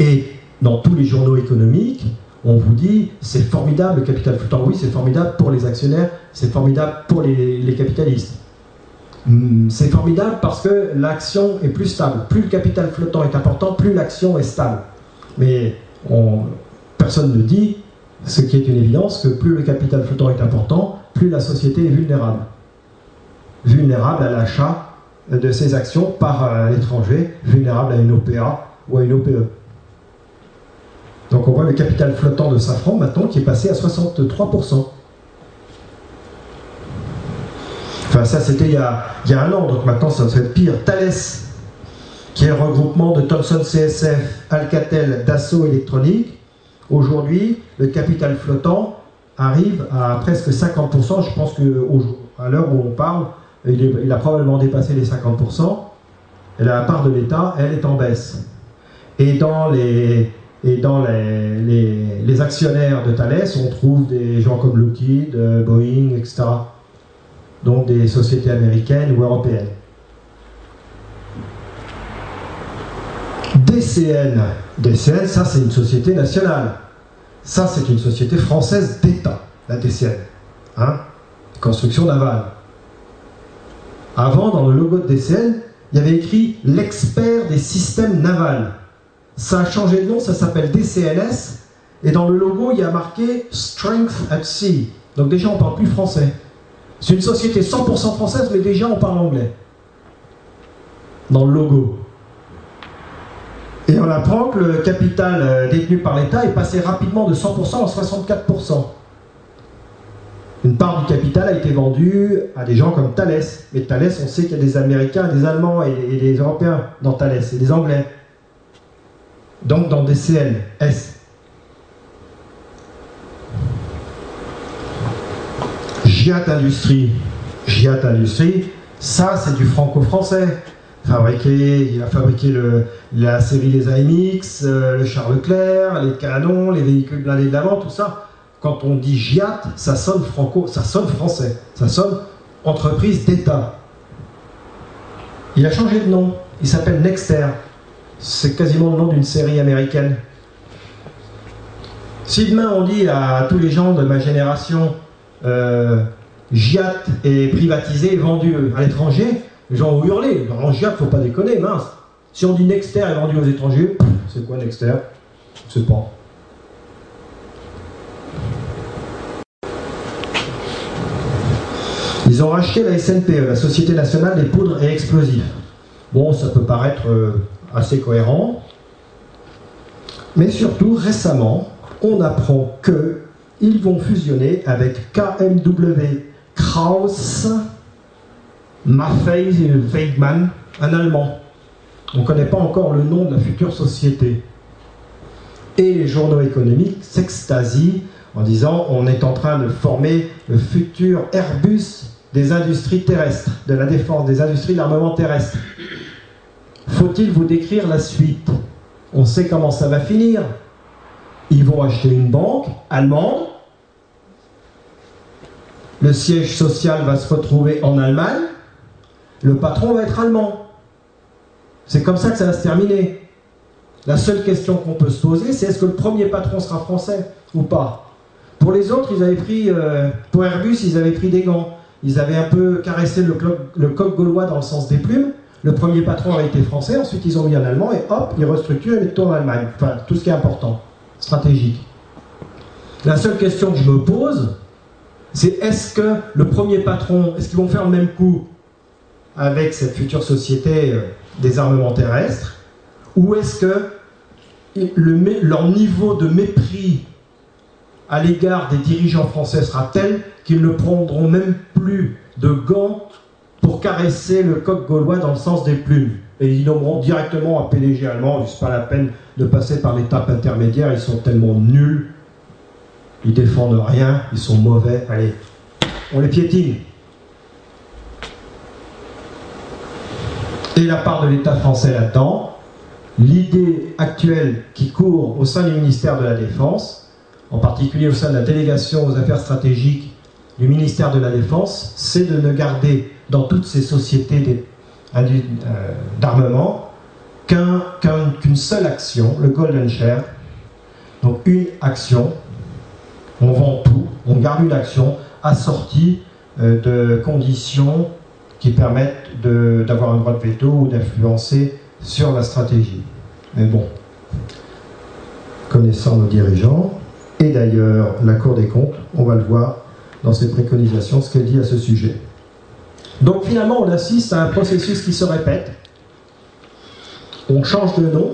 Et 0.00 0.24
dans 0.62 0.78
tous 0.78 0.94
les 0.94 1.04
journaux 1.04 1.36
économiques, 1.36 2.06
on 2.44 2.56
vous 2.56 2.72
dit 2.72 3.12
c'est 3.20 3.42
formidable 3.42 4.00
le 4.00 4.06
capital 4.06 4.38
flottant. 4.38 4.64
Oui, 4.66 4.74
c'est 4.76 4.90
formidable 4.90 5.34
pour 5.36 5.50
les 5.50 5.66
actionnaires, 5.66 6.10
c'est 6.32 6.50
formidable 6.50 7.04
pour 7.06 7.22
les, 7.22 7.74
capitalistes. 7.76 8.38
Hmm, 9.26 9.68
c'est 9.68 9.90
formidable 9.90 10.38
parce 10.40 10.62
que 10.62 10.92
l'action 10.96 11.58
est 11.62 11.68
plus 11.68 11.86
stable. 11.86 12.24
Plus 12.30 12.42
le 12.42 12.48
capital 12.48 12.90
flottant 12.90 13.24
est 13.24 13.36
important, 13.36 13.74
plus 13.74 13.92
l'action 13.92 14.38
est 14.38 14.42
stable. 14.42 14.78
Mais 15.36 15.76
personne 16.96 17.36
ne 17.36 17.42
dit, 17.42 17.76
ce 18.24 18.40
qui 18.40 18.56
est 18.56 18.66
une 18.66 18.78
évidence, 18.78 19.22
que 19.22 19.28
plus 19.28 19.54
le 19.54 19.62
capital 19.62 20.02
flottant 20.04 20.30
est 20.30 20.40
important, 20.40 20.98
plus 21.12 21.28
la 21.28 21.40
société 21.40 21.84
est 21.84 21.90
vulnérable. 21.90 22.40
Vulnérable 23.66 24.24
à 24.24 24.30
l'achat 24.30 24.94
de 25.30 25.52
ses 25.52 25.74
actions 25.74 26.10
par 26.18 26.70
l'étranger, 26.70 27.34
vulnérable 27.44 27.92
à 27.92 27.96
une 27.96 28.12
OPA 28.12 28.66
ou 28.88 28.96
à 28.96 29.04
une 29.04 29.12
OPE. 29.12 29.59
Donc 31.30 31.46
on 31.46 31.52
voit 31.52 31.64
le 31.64 31.72
capital 31.72 32.14
flottant 32.14 32.50
de 32.50 32.58
Safran 32.58 32.96
maintenant 32.96 33.26
qui 33.28 33.38
est 33.38 33.42
passé 33.42 33.70
à 33.70 33.72
63%. 33.72 34.86
Enfin 38.08 38.24
ça 38.24 38.40
c'était 38.40 38.64
il, 38.64 38.72
y 38.72 38.76
a 38.76 39.04
un 39.28 39.52
an, 39.52 39.68
donc 39.68 39.86
maintenant 39.86 40.10
ça 40.10 40.24
doit 40.24 40.36
être 40.36 40.52
pire. 40.52 40.84
Thales, 40.84 41.12
qui 42.34 42.46
est 42.46 42.50
un 42.50 42.56
regroupement 42.56 43.12
de 43.12 43.22
Thomson 43.22 43.60
CSF, 43.62 44.44
Alcatel, 44.50 45.24
Dassault 45.24 45.66
Électronique. 45.66 46.36
Aujourd'hui, 46.90 47.62
le 47.78 47.86
capital 47.86 48.36
flottant 48.36 48.96
arrive 49.38 49.86
à 49.92 50.18
presque 50.20 50.48
50%. 50.48 51.28
Je 51.28 51.34
pense 51.36 51.54
qu'à 51.54 52.48
l'heure 52.48 52.72
où 52.72 52.88
on 52.88 52.90
parle, 52.90 53.26
il, 53.64 54.00
il, 54.04 54.10
a 54.10 54.16
probablement 54.16 54.58
dépassé 54.58 54.94
les 54.94 55.04
50%. 55.04 55.78
Et 56.58 56.64
la 56.64 56.80
part 56.82 57.04
de 57.04 57.10
l'État, 57.10 57.54
elle 57.58 57.74
est 57.74 57.84
en 57.84 57.94
baisse. 57.94 58.48
Et 59.20 59.34
dans 59.34 59.70
les, 59.70 60.32
et 60.62 60.76
dans 60.76 61.04
les, 61.04 62.40
actionnaires 62.40 63.04
de 63.04 63.12
Thales, 63.12 63.48
on 63.58 63.68
trouve 63.70 64.06
des 64.06 64.40
gens 64.40 64.56
comme 64.56 64.78
Lockheed, 64.78 65.34
euh, 65.34 65.62
Boeing, 65.62 66.16
etc. 66.16 66.42
Donc 67.64 67.86
des 67.86 68.08
sociétés 68.08 68.50
américaines 68.50 69.14
ou 69.18 69.22
européennes. 69.22 69.68
DCN, 73.66 74.40
DCN, 74.78 75.26
ça 75.26 75.44
c'est 75.44 75.58
une 75.58 75.70
société 75.70 76.14
nationale. 76.14 76.76
Ça 77.42 77.66
c'est 77.66 77.88
une 77.90 77.98
société 77.98 78.36
française 78.36 79.00
d'État, 79.02 79.40
la 79.68 79.76
DCN. 79.76 80.16
Hein 80.76 81.00
Construction 81.60 82.06
navale. 82.06 82.44
Avant, 84.16 84.50
dans 84.50 84.68
le 84.68 84.76
logo 84.76 84.98
de 84.98 85.06
DCN, 85.06 85.60
il 85.92 85.98
y 85.98 86.02
avait 86.02 86.16
écrit 86.16 86.58
l'expert 86.64 87.48
des 87.48 87.58
systèmes 87.58 88.22
navals. 88.22 88.72
Ça 89.36 89.60
a 89.60 89.70
changé 89.70 90.02
de 90.02 90.08
nom, 90.08 90.20
ça 90.20 90.34
s'appelle 90.34 90.70
DCNS. 90.70 91.60
Et 92.02 92.12
dans 92.12 92.28
le 92.28 92.38
logo, 92.38 92.70
il 92.72 92.78
y 92.78 92.82
a 92.82 92.90
marqué 92.90 93.46
Strength 93.50 94.30
at 94.30 94.44
Sea. 94.44 94.90
Donc 95.16 95.28
déjà, 95.28 95.48
on 95.48 95.58
parle 95.58 95.76
plus 95.76 95.86
français. 95.86 96.32
C'est 97.00 97.14
une 97.14 97.20
société 97.20 97.60
100% 97.60 98.16
française, 98.16 98.50
mais 98.52 98.60
déjà, 98.60 98.86
on 98.86 98.96
parle 98.96 99.18
anglais. 99.18 99.52
Dans 101.30 101.46
le 101.46 101.52
logo. 101.52 101.98
Et 103.88 103.98
on 103.98 104.10
apprend 104.10 104.44
que 104.44 104.58
le 104.58 104.74
capital 104.78 105.40
euh, 105.42 105.70
détenu 105.70 105.98
par 105.98 106.16
l'État 106.16 106.44
est 106.44 106.52
passé 106.52 106.80
rapidement 106.80 107.28
de 107.28 107.34
100% 107.34 107.84
à 107.84 107.86
64%. 107.86 108.84
Une 110.64 110.76
part 110.76 111.00
du 111.00 111.06
capital 111.06 111.48
a 111.48 111.52
été 111.52 111.72
vendue 111.72 112.40
à 112.54 112.64
des 112.64 112.76
gens 112.76 112.90
comme 112.90 113.14
Thales. 113.14 113.42
Mais 113.72 113.80
Thales, 113.80 114.12
on 114.22 114.28
sait 114.28 114.42
qu'il 114.42 114.52
y 114.52 114.60
a 114.60 114.62
des 114.62 114.76
Américains, 114.76 115.28
des 115.28 115.44
Allemands 115.44 115.82
et 115.82 116.18
des 116.18 116.36
Européens 116.36 116.82
dans 117.02 117.14
Thales, 117.14 117.40
et 117.52 117.56
des 117.56 117.72
Anglais. 117.72 118.06
Donc 119.64 119.88
dans 119.88 120.04
DCN, 120.04 120.56
S. 120.80 121.20
Giat 126.04 126.44
Industrie. 126.48 127.10
Giat 127.66 128.00
Industrie, 128.04 128.70
ça 128.98 129.36
c'est 129.36 129.56
du 129.56 129.64
franco-français. 129.64 130.62
Fabriqué, 131.04 131.92
il 131.94 132.02
a 132.02 132.06
fabriqué 132.06 132.54
la 133.14 133.40
série 133.40 133.70
des 133.70 133.88
AMX, 133.88 134.64
euh, 134.64 134.98
le 134.98 135.06
Charles 135.06 135.36
Leclerc, 135.36 136.02
les 136.02 136.12
canons, 136.18 136.70
les 136.70 136.82
véhicules 136.82 137.22
blindés 137.22 137.46
de 137.46 137.52
l'avant, 137.52 137.76
tout 137.76 137.88
ça 137.88 138.26
quand 138.60 138.84
on 138.84 138.96
dit 138.96 139.18
GIAT, 139.18 139.62
ça 139.76 139.96
sonne 139.96 140.22
franco, 140.22 140.66
ça 140.66 140.82
sonne 140.82 141.08
français, 141.08 141.56
ça 141.74 141.88
sonne 141.88 142.20
entreprise 142.64 143.24
d'État. 143.24 143.78
Il 145.56 145.66
a 145.66 145.70
changé 145.70 146.00
de 146.00 146.06
nom, 146.06 146.36
il 146.60 146.68
s'appelle 146.68 147.00
Nexter. 147.00 147.46
C'est 148.20 148.54
quasiment 148.54 148.90
le 148.90 148.98
nom 148.98 149.06
d'une 149.06 149.24
série 149.24 149.58
américaine. 149.58 150.16
Si 152.24 152.50
demain 152.50 152.70
on 152.74 152.84
dit 152.84 153.08
à 153.08 153.46
tous 153.48 153.58
les 153.58 153.70
gens 153.70 153.94
de 153.94 154.02
ma 154.02 154.18
génération, 154.18 154.94
euh, 155.44 156.04
Giat 156.52 156.96
est 157.24 157.48
privatisé, 157.48 158.16
vendu 158.16 158.54
à 158.76 158.82
l'étranger, 158.82 159.40
les 159.70 159.76
gens 159.76 159.92
vont 159.92 160.04
hurler. 160.04 160.46
Alors 160.50 160.72
Giat, 160.72 160.90
faut 160.92 161.06
pas 161.06 161.18
déconner, 161.18 161.58
mince. 161.58 161.84
Si 162.32 162.44
on 162.44 162.52
dit 162.52 162.64
Nexter 162.64 163.00
est 163.00 163.14
vendu 163.14 163.38
aux 163.38 163.44
étrangers, 163.44 163.96
c'est 164.28 164.46
quoi 164.46 164.58
Nexter? 164.58 164.92
C'est 165.68 165.86
pas. 165.86 166.10
Ils 172.28 172.44
ont 172.44 172.50
racheté 172.50 172.82
la 172.82 172.98
SNPE, 172.98 173.48
la 173.48 173.56
Société 173.56 173.94
nationale 173.94 174.36
des 174.36 174.48
poudres 174.48 174.80
et 174.82 174.92
explosifs. 174.92 175.42
Bon, 176.12 176.32
ça 176.32 176.48
peut 176.48 176.62
paraître 176.62 177.08
euh, 177.08 177.42
assez 177.74 178.00
cohérent, 178.00 178.62
mais 180.36 180.50
surtout 180.50 180.94
récemment, 180.94 181.68
on 182.02 182.20
apprend 182.20 182.78
que 182.82 183.22
ils 183.60 183.80
vont 183.80 183.98
fusionner 183.98 184.62
avec 184.66 185.12
KMW 185.12 186.22
Krauss 186.54 187.46
Maffei 188.86 189.50
Weidmann, 189.92 190.50
un 190.80 190.94
Allemand. 190.94 191.38
On 192.14 192.20
ne 192.20 192.24
connaît 192.24 192.46
pas 192.46 192.56
encore 192.56 192.94
le 192.94 193.02
nom 193.02 193.26
de 193.26 193.34
la 193.34 193.40
future 193.40 193.72
société. 193.72 194.42
Et 195.76 195.94
les 195.94 196.06
journaux 196.06 196.40
économiques 196.40 196.98
s'extasient 197.02 198.02
en 198.34 198.42
disant 198.42 198.86
on 198.88 199.06
est 199.06 199.22
en 199.24 199.32
train 199.32 199.58
de 199.58 199.68
former 199.68 200.28
le 200.48 200.56
futur 200.56 201.26
Airbus 201.32 202.06
des 202.32 202.52
industries 202.52 203.04
terrestres, 203.04 203.50
de 203.66 203.74
la 203.74 203.86
défense, 203.86 204.26
des 204.26 204.40
industries 204.40 204.72
de 204.72 204.78
l'armement 204.78 205.14
terrestre. 205.14 205.58
Faut-il 206.92 207.30
vous 207.30 207.44
décrire 207.44 207.88
la 207.88 207.98
suite? 207.98 208.50
On 209.12 209.24
sait 209.24 209.48
comment 209.48 209.70
ça 209.70 209.88
va 209.88 210.00
finir. 210.00 210.42
Ils 211.50 211.64
vont 211.64 211.82
acheter 211.82 212.08
une 212.08 212.30
banque 212.30 212.66
allemande. 212.88 213.46
Le 216.02 216.12
siège 216.12 216.56
social 216.56 217.04
va 217.04 217.16
se 217.16 217.32
retrouver 217.32 217.82
en 217.82 217.98
Allemagne. 217.98 218.42
Le 219.42 219.56
patron 219.56 219.94
va 219.94 220.02
être 220.02 220.18
allemand. 220.18 220.66
C'est 221.86 222.02
comme 222.02 222.16
ça 222.16 222.30
que 222.30 222.38
ça 222.38 222.46
va 222.46 222.52
se 222.52 222.62
terminer. 222.62 223.20
La 224.06 224.16
seule 224.16 224.44
question 224.44 224.76
qu'on 224.76 224.94
peut 224.94 225.10
se 225.10 225.20
poser, 225.20 225.52
c'est 225.52 225.66
est-ce 225.66 225.78
que 225.78 225.86
le 225.86 225.94
premier 225.94 226.26
patron 226.26 226.60
sera 226.60 226.78
français 226.78 227.26
ou 227.54 227.62
pas? 227.62 228.10
Pour 228.58 228.72
les 228.72 228.92
autres, 228.92 229.10
ils 229.16 229.22
avaient 229.22 229.36
pris, 229.36 229.70
euh, 229.70 230.08
pour 230.30 230.44
Airbus, 230.44 230.78
ils 230.84 230.96
avaient 230.96 231.12
pris 231.12 231.28
des 231.28 231.42
gants. 231.42 231.76
Ils 232.02 232.18
avaient 232.18 232.36
un 232.36 232.48
peu 232.48 232.76
caressé 232.76 233.22
le, 233.22 233.88
coq 233.88 234.16
gaulois 234.16 234.46
dans 234.46 234.56
le 234.56 234.62
sens 234.62 234.88
des 234.88 234.98
plumes. 234.98 235.32
Le 235.62 235.74
premier 235.74 236.02
patron 236.02 236.34
avait 236.34 236.46
été 236.46 236.62
français, 236.62 236.96
ensuite 236.96 237.22
ils 237.26 237.38
ont 237.38 237.44
mis 237.44 237.54
un 237.54 237.64
allemand 237.64 237.92
et 237.92 238.02
hop, 238.08 238.34
ils 238.38 238.44
restructurent 238.46 238.96
et 238.96 239.00
mettent 239.00 239.18
en 239.18 239.32
Allemagne. 239.32 239.68
Enfin, 239.76 239.98
tout 240.06 240.14
ce 240.14 240.24
qui 240.24 240.30
est 240.30 240.32
important, 240.32 240.80
stratégique. 241.18 241.84
La 243.04 243.16
seule 243.16 243.36
question 243.36 243.72
que 243.72 243.78
je 243.78 243.90
me 243.90 243.98
pose, 243.98 244.56
c'est 245.32 245.58
est-ce 245.60 245.94
que 245.94 246.16
le 246.34 246.48
premier 246.48 246.78
patron, 246.78 247.34
est-ce 247.36 247.50
qu'ils 247.50 247.58
vont 247.58 247.68
faire 247.68 247.84
le 247.84 247.90
même 247.90 248.08
coup 248.08 248.46
avec 249.36 249.74
cette 249.74 249.94
future 249.94 250.22
société 250.22 250.92
euh, 250.92 251.02
des 251.40 251.58
armements 251.58 251.92
terrestres 251.92 252.56
Ou 253.16 253.34
est-ce 253.34 253.60
que 253.60 253.90
leur 255.42 255.68
niveau 255.68 256.14
de 256.14 256.28
mépris 256.28 257.04
à 258.08 258.22
l'égard 258.22 258.68
des 258.68 258.78
dirigeants 258.78 259.26
français 259.26 259.62
sera 259.62 259.90
tel 259.92 260.22
qu'ils 260.44 260.62
ne 260.62 260.70
prendront 260.70 261.28
même 261.28 261.54
plus 261.74 262.18
de 262.38 262.50
gants 262.50 263.08
pour 263.60 263.80
caresser 263.80 264.42
le 264.42 264.54
coq 264.54 264.86
gaulois 264.86 265.18
dans 265.18 265.30
le 265.30 265.36
sens 265.36 265.64
des 265.64 265.74
plumes. 265.74 266.12
Et 266.40 266.54
ils 266.54 266.64
nommeront 266.64 267.00
directement 267.00 267.60
un 267.60 267.64
PDG 267.64 268.06
allemand, 268.06 268.46
c'est 268.46 268.60
pas 268.60 268.70
la 268.70 268.80
peine 268.80 269.10
de 269.36 269.44
passer 269.44 269.82
par 269.82 269.96
l'étape 269.96 270.30
intermédiaire, 270.30 270.92
ils 270.92 271.00
sont 271.00 271.18
tellement 271.18 271.54
nuls, 271.54 272.12
ils 273.24 273.34
défendent 273.34 273.80
rien, 273.86 274.22
ils 274.32 274.38
sont 274.38 274.56
mauvais, 274.56 275.06
allez, 275.10 275.34
on 276.14 276.20
les 276.20 276.28
piétine. 276.28 276.76
Et 280.76 280.84
la 280.84 280.96
part 280.96 281.22
de 281.24 281.28
l'État 281.28 281.56
français 281.56 281.92
là-dedans, 281.92 282.56
l'idée 283.18 283.94
actuelle 283.98 284.62
qui 284.72 284.90
court 284.90 285.38
au 285.38 285.44
sein 285.44 285.68
du 285.68 285.72
ministère 285.72 286.18
de 286.18 286.24
la 286.24 286.34
Défense, 286.34 287.10
en 287.50 287.58
particulier 287.58 288.08
au 288.08 288.12
sein 288.12 288.30
de 288.30 288.36
la 288.36 288.42
délégation 288.42 289.06
aux 289.06 289.16
affaires 289.16 289.40
stratégiques 289.40 290.14
du 290.58 290.68
ministère 290.68 291.12
de 291.12 291.18
la 291.18 291.30
Défense, 291.30 291.92
c'est 291.96 292.24
de 292.24 292.40
ne 292.40 292.52
garder 292.52 293.12
dans 293.30 293.44
toutes 293.44 293.64
ces 293.64 293.82
sociétés 293.82 294.66
euh, 295.16 295.22
d'armement 296.20 296.90
qu'une 297.46 298.56
seule 298.56 298.86
action, 298.86 299.36
le 299.40 299.48
Golden 299.48 299.88
Share. 299.88 300.22
Donc 301.22 301.40
une 301.46 301.66
action, 301.80 302.32
on 303.40 303.52
vend 303.52 303.82
tout, 303.84 304.06
on 304.26 304.36
garde 304.36 304.64
une 304.64 304.72
action 304.72 305.16
assortie 305.42 306.20
euh, 306.60 306.80
de 306.80 307.22
conditions 307.22 308.08
qui 308.58 308.70
permettent 308.70 309.40
d'avoir 309.42 310.12
un 310.12 310.18
droit 310.18 310.34
de 310.34 310.38
veto 310.38 310.68
ou 310.68 310.88
d'influencer 310.88 311.78
sur 312.02 312.32
la 312.32 312.42
stratégie. 312.42 313.02
Mais 313.56 313.64
bon, 313.64 313.86
connaissant 315.68 316.16
nos 316.16 316.26
dirigeants, 316.26 316.92
et 317.38 317.50
d'ailleurs 317.50 318.16
la 318.22 318.34
Cour 318.34 318.54
des 318.54 318.68
comptes, 318.68 318.94
on 319.16 319.24
va 319.24 319.34
le 319.34 319.44
voir 319.44 319.78
dans 320.22 320.32
ses 320.32 320.50
préconisations, 320.50 321.22
ce 321.22 321.32
qu'elle 321.32 321.46
dit 321.46 321.58
à 321.58 321.64
ce 321.64 321.78
sujet. 321.78 322.16
Donc 323.20 323.44
finalement, 323.44 323.82
on 323.82 323.90
assiste 323.90 324.32
à 324.32 324.42
un 324.42 324.46
processus 324.46 325.02
qui 325.02 325.12
se 325.12 325.24
répète. 325.24 325.72
On 327.48 327.62
change 327.62 327.96
de 327.96 328.06
nom. 328.06 328.32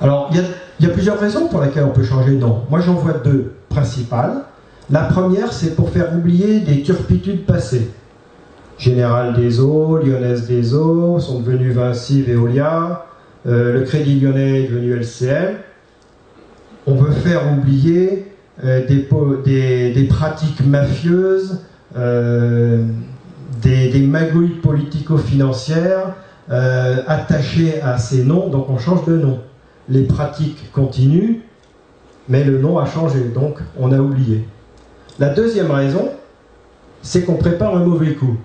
Alors, 0.00 0.30
il 0.32 0.84
y, 0.84 0.86
a 0.86 0.92
plusieurs 0.92 1.18
raisons 1.18 1.48
pour 1.48 1.60
lesquelles 1.60 1.84
on 1.84 1.92
peut 1.92 2.02
changer 2.02 2.32
de 2.32 2.38
nom. 2.38 2.62
Moi, 2.70 2.80
j'en 2.80 2.94
vois 2.94 3.12
deux 3.12 3.52
principales. 3.68 4.44
La 4.90 5.04
première, 5.04 5.52
c'est 5.52 5.76
pour 5.76 5.90
faire 5.90 6.14
oublier 6.14 6.60
des 6.60 6.82
turpitudes 6.82 7.44
passées. 7.46 7.90
Général 8.78 9.34
des 9.34 9.60
Eaux, 9.60 9.98
Lyonnaise 9.98 10.46
des 10.46 10.74
Eaux 10.74 11.20
sont 11.20 11.40
devenus 11.40 11.74
Vinci, 11.74 12.22
Veolia. 12.22 13.06
Euh, 13.46 13.74
le 13.74 13.80
Crédit 13.82 14.18
Lyonnais 14.18 14.62
est 14.62 14.68
devenu 14.68 14.94
LCL 14.94 15.58
on 16.86 16.94
veut 16.94 17.12
faire 17.12 17.52
oublier 17.52 18.26
euh, 18.64 18.86
des, 18.86 20.04
pratiques 20.04 20.64
mafieuses, 20.66 21.60
euh, 21.96 22.84
des, 23.62 24.00
magouilles 24.00 24.60
politico-financières 24.60 26.14
euh, 26.50 26.96
attachées 27.06 27.80
à 27.80 27.98
ces 27.98 28.24
noms, 28.24 28.48
donc 28.48 28.68
on 28.68 28.78
change 28.78 29.04
de 29.06 29.16
nom. 29.16 29.40
Les 29.88 30.02
pratiques 30.02 30.70
continuent, 30.72 31.40
mais 32.28 32.44
le 32.44 32.58
nom 32.58 32.78
a 32.78 32.86
changé, 32.86 33.20
donc 33.34 33.58
on 33.78 33.92
a 33.92 33.98
oublié. 33.98 34.46
La 35.18 35.28
deuxième 35.28 35.70
raison, 35.70 36.10
c'est 37.02 37.24
qu'on 37.24 37.34
prépare 37.34 37.76
un 37.76 37.84
mauvais 37.84 38.14
coup, 38.14 38.36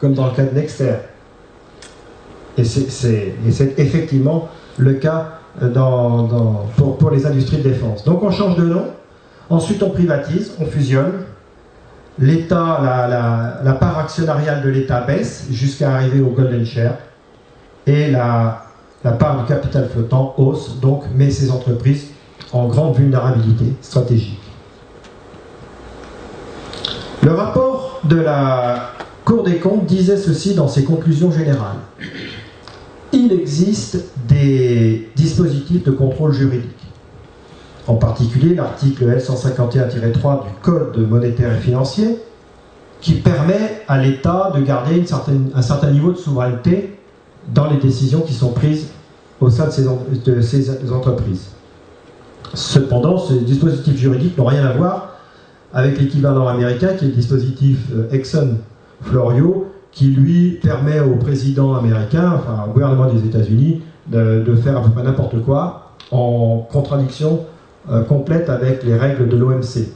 comme 0.00 0.14
dans 0.14 0.26
le 0.26 0.32
cas 0.32 0.44
de 0.44 0.54
Nexter. 0.54 0.94
Et 2.56 2.64
c'est 2.64 3.34
effectivement 3.78 4.48
le 4.78 4.94
cas 4.94 5.40
dans, 5.60 6.66
pour, 6.76 7.10
les 7.10 7.26
industries 7.26 7.58
de 7.58 7.62
défense. 7.68 8.04
Donc 8.04 8.22
on 8.22 8.30
change 8.30 8.56
de 8.56 8.64
nom, 8.64 8.86
ensuite 9.50 9.82
on 9.82 9.90
privatise, 9.90 10.52
on 10.60 10.66
fusionne, 10.66 11.24
l'État, 12.18 13.58
la, 13.62 13.72
part 13.72 13.98
actionnariale 13.98 14.62
de 14.62 14.68
l'État 14.68 15.00
baisse 15.00 15.46
jusqu'à 15.50 15.94
arriver 15.94 16.20
au 16.20 16.30
golden 16.30 16.64
share, 16.64 16.94
et 17.86 18.10
la, 18.10 18.66
la 19.02 19.12
part 19.12 19.40
du 19.40 19.46
capital 19.46 19.88
flottant 19.88 20.34
hausse, 20.38 20.78
donc 20.80 21.04
met 21.14 21.30
ces 21.30 21.50
entreprises 21.50 22.08
en 22.52 22.68
grande 22.68 22.96
vulnérabilité 22.96 23.74
stratégique. 23.82 24.40
Le 27.22 27.32
rapport 27.32 28.00
de 28.04 28.16
la 28.16 28.90
Cour 29.24 29.42
des 29.42 29.56
comptes 29.56 29.86
disait 29.86 30.18
ceci 30.18 30.54
dans 30.54 30.68
ses 30.68 30.84
conclusions 30.84 31.32
générales. 31.32 31.78
Il 33.12 33.32
existe 33.32 34.04
des 34.28 35.08
dispositifs 35.16 35.82
de 35.82 35.90
contrôle 35.90 36.34
juridique. 36.34 36.83
En 37.86 37.96
particulier 37.96 38.54
l'article 38.54 39.04
L151-3 39.04 40.44
du 40.44 40.50
Code 40.62 40.96
monétaire 41.08 41.54
et 41.54 41.60
financier 41.60 42.18
qui 43.00 43.14
permet 43.14 43.82
à 43.86 43.98
l'État 43.98 44.52
de 44.54 44.62
garder 44.62 45.04
un 45.54 45.62
certain 45.62 45.90
niveau 45.90 46.12
de 46.12 46.16
souveraineté 46.16 46.98
dans 47.52 47.70
les 47.70 47.76
décisions 47.76 48.20
qui 48.20 48.32
sont 48.32 48.52
prises 48.52 48.88
au 49.40 49.50
sein 49.50 49.66
de 49.66 50.40
ces, 50.40 50.90
entreprises. 50.90 51.48
Cependant, 52.54 53.18
ces 53.18 53.40
dispositifs 53.40 53.98
juridiques 53.98 54.38
n'ont 54.38 54.46
rien 54.46 54.64
à 54.64 54.72
voir 54.72 55.10
avec 55.74 55.98
l'équivalent 55.98 56.46
américain 56.48 56.94
qui 56.96 57.04
est 57.04 57.08
le 57.08 57.14
dispositif 57.14 57.78
euh, 57.92 58.08
Exxon 58.12 58.58
Florio 59.02 59.66
qui 59.90 60.06
lui 60.06 60.58
permet 60.62 61.00
au 61.00 61.16
président 61.16 61.74
américain, 61.74 62.32
enfin 62.34 62.64
au 62.66 62.72
gouvernement 62.72 63.12
des 63.12 63.24
États-Unis, 63.26 63.82
de, 64.06 64.54
faire 64.62 64.78
à 64.78 64.82
peu 64.82 65.02
n'importe 65.02 65.40
quoi 65.42 65.92
en 66.10 66.66
contradiction 66.70 67.40
euh, 67.90 68.02
complète 68.02 68.48
avec 68.48 68.82
les 68.84 68.96
règles 68.96 69.28
de 69.28 69.36
l'OMC. 69.36 69.88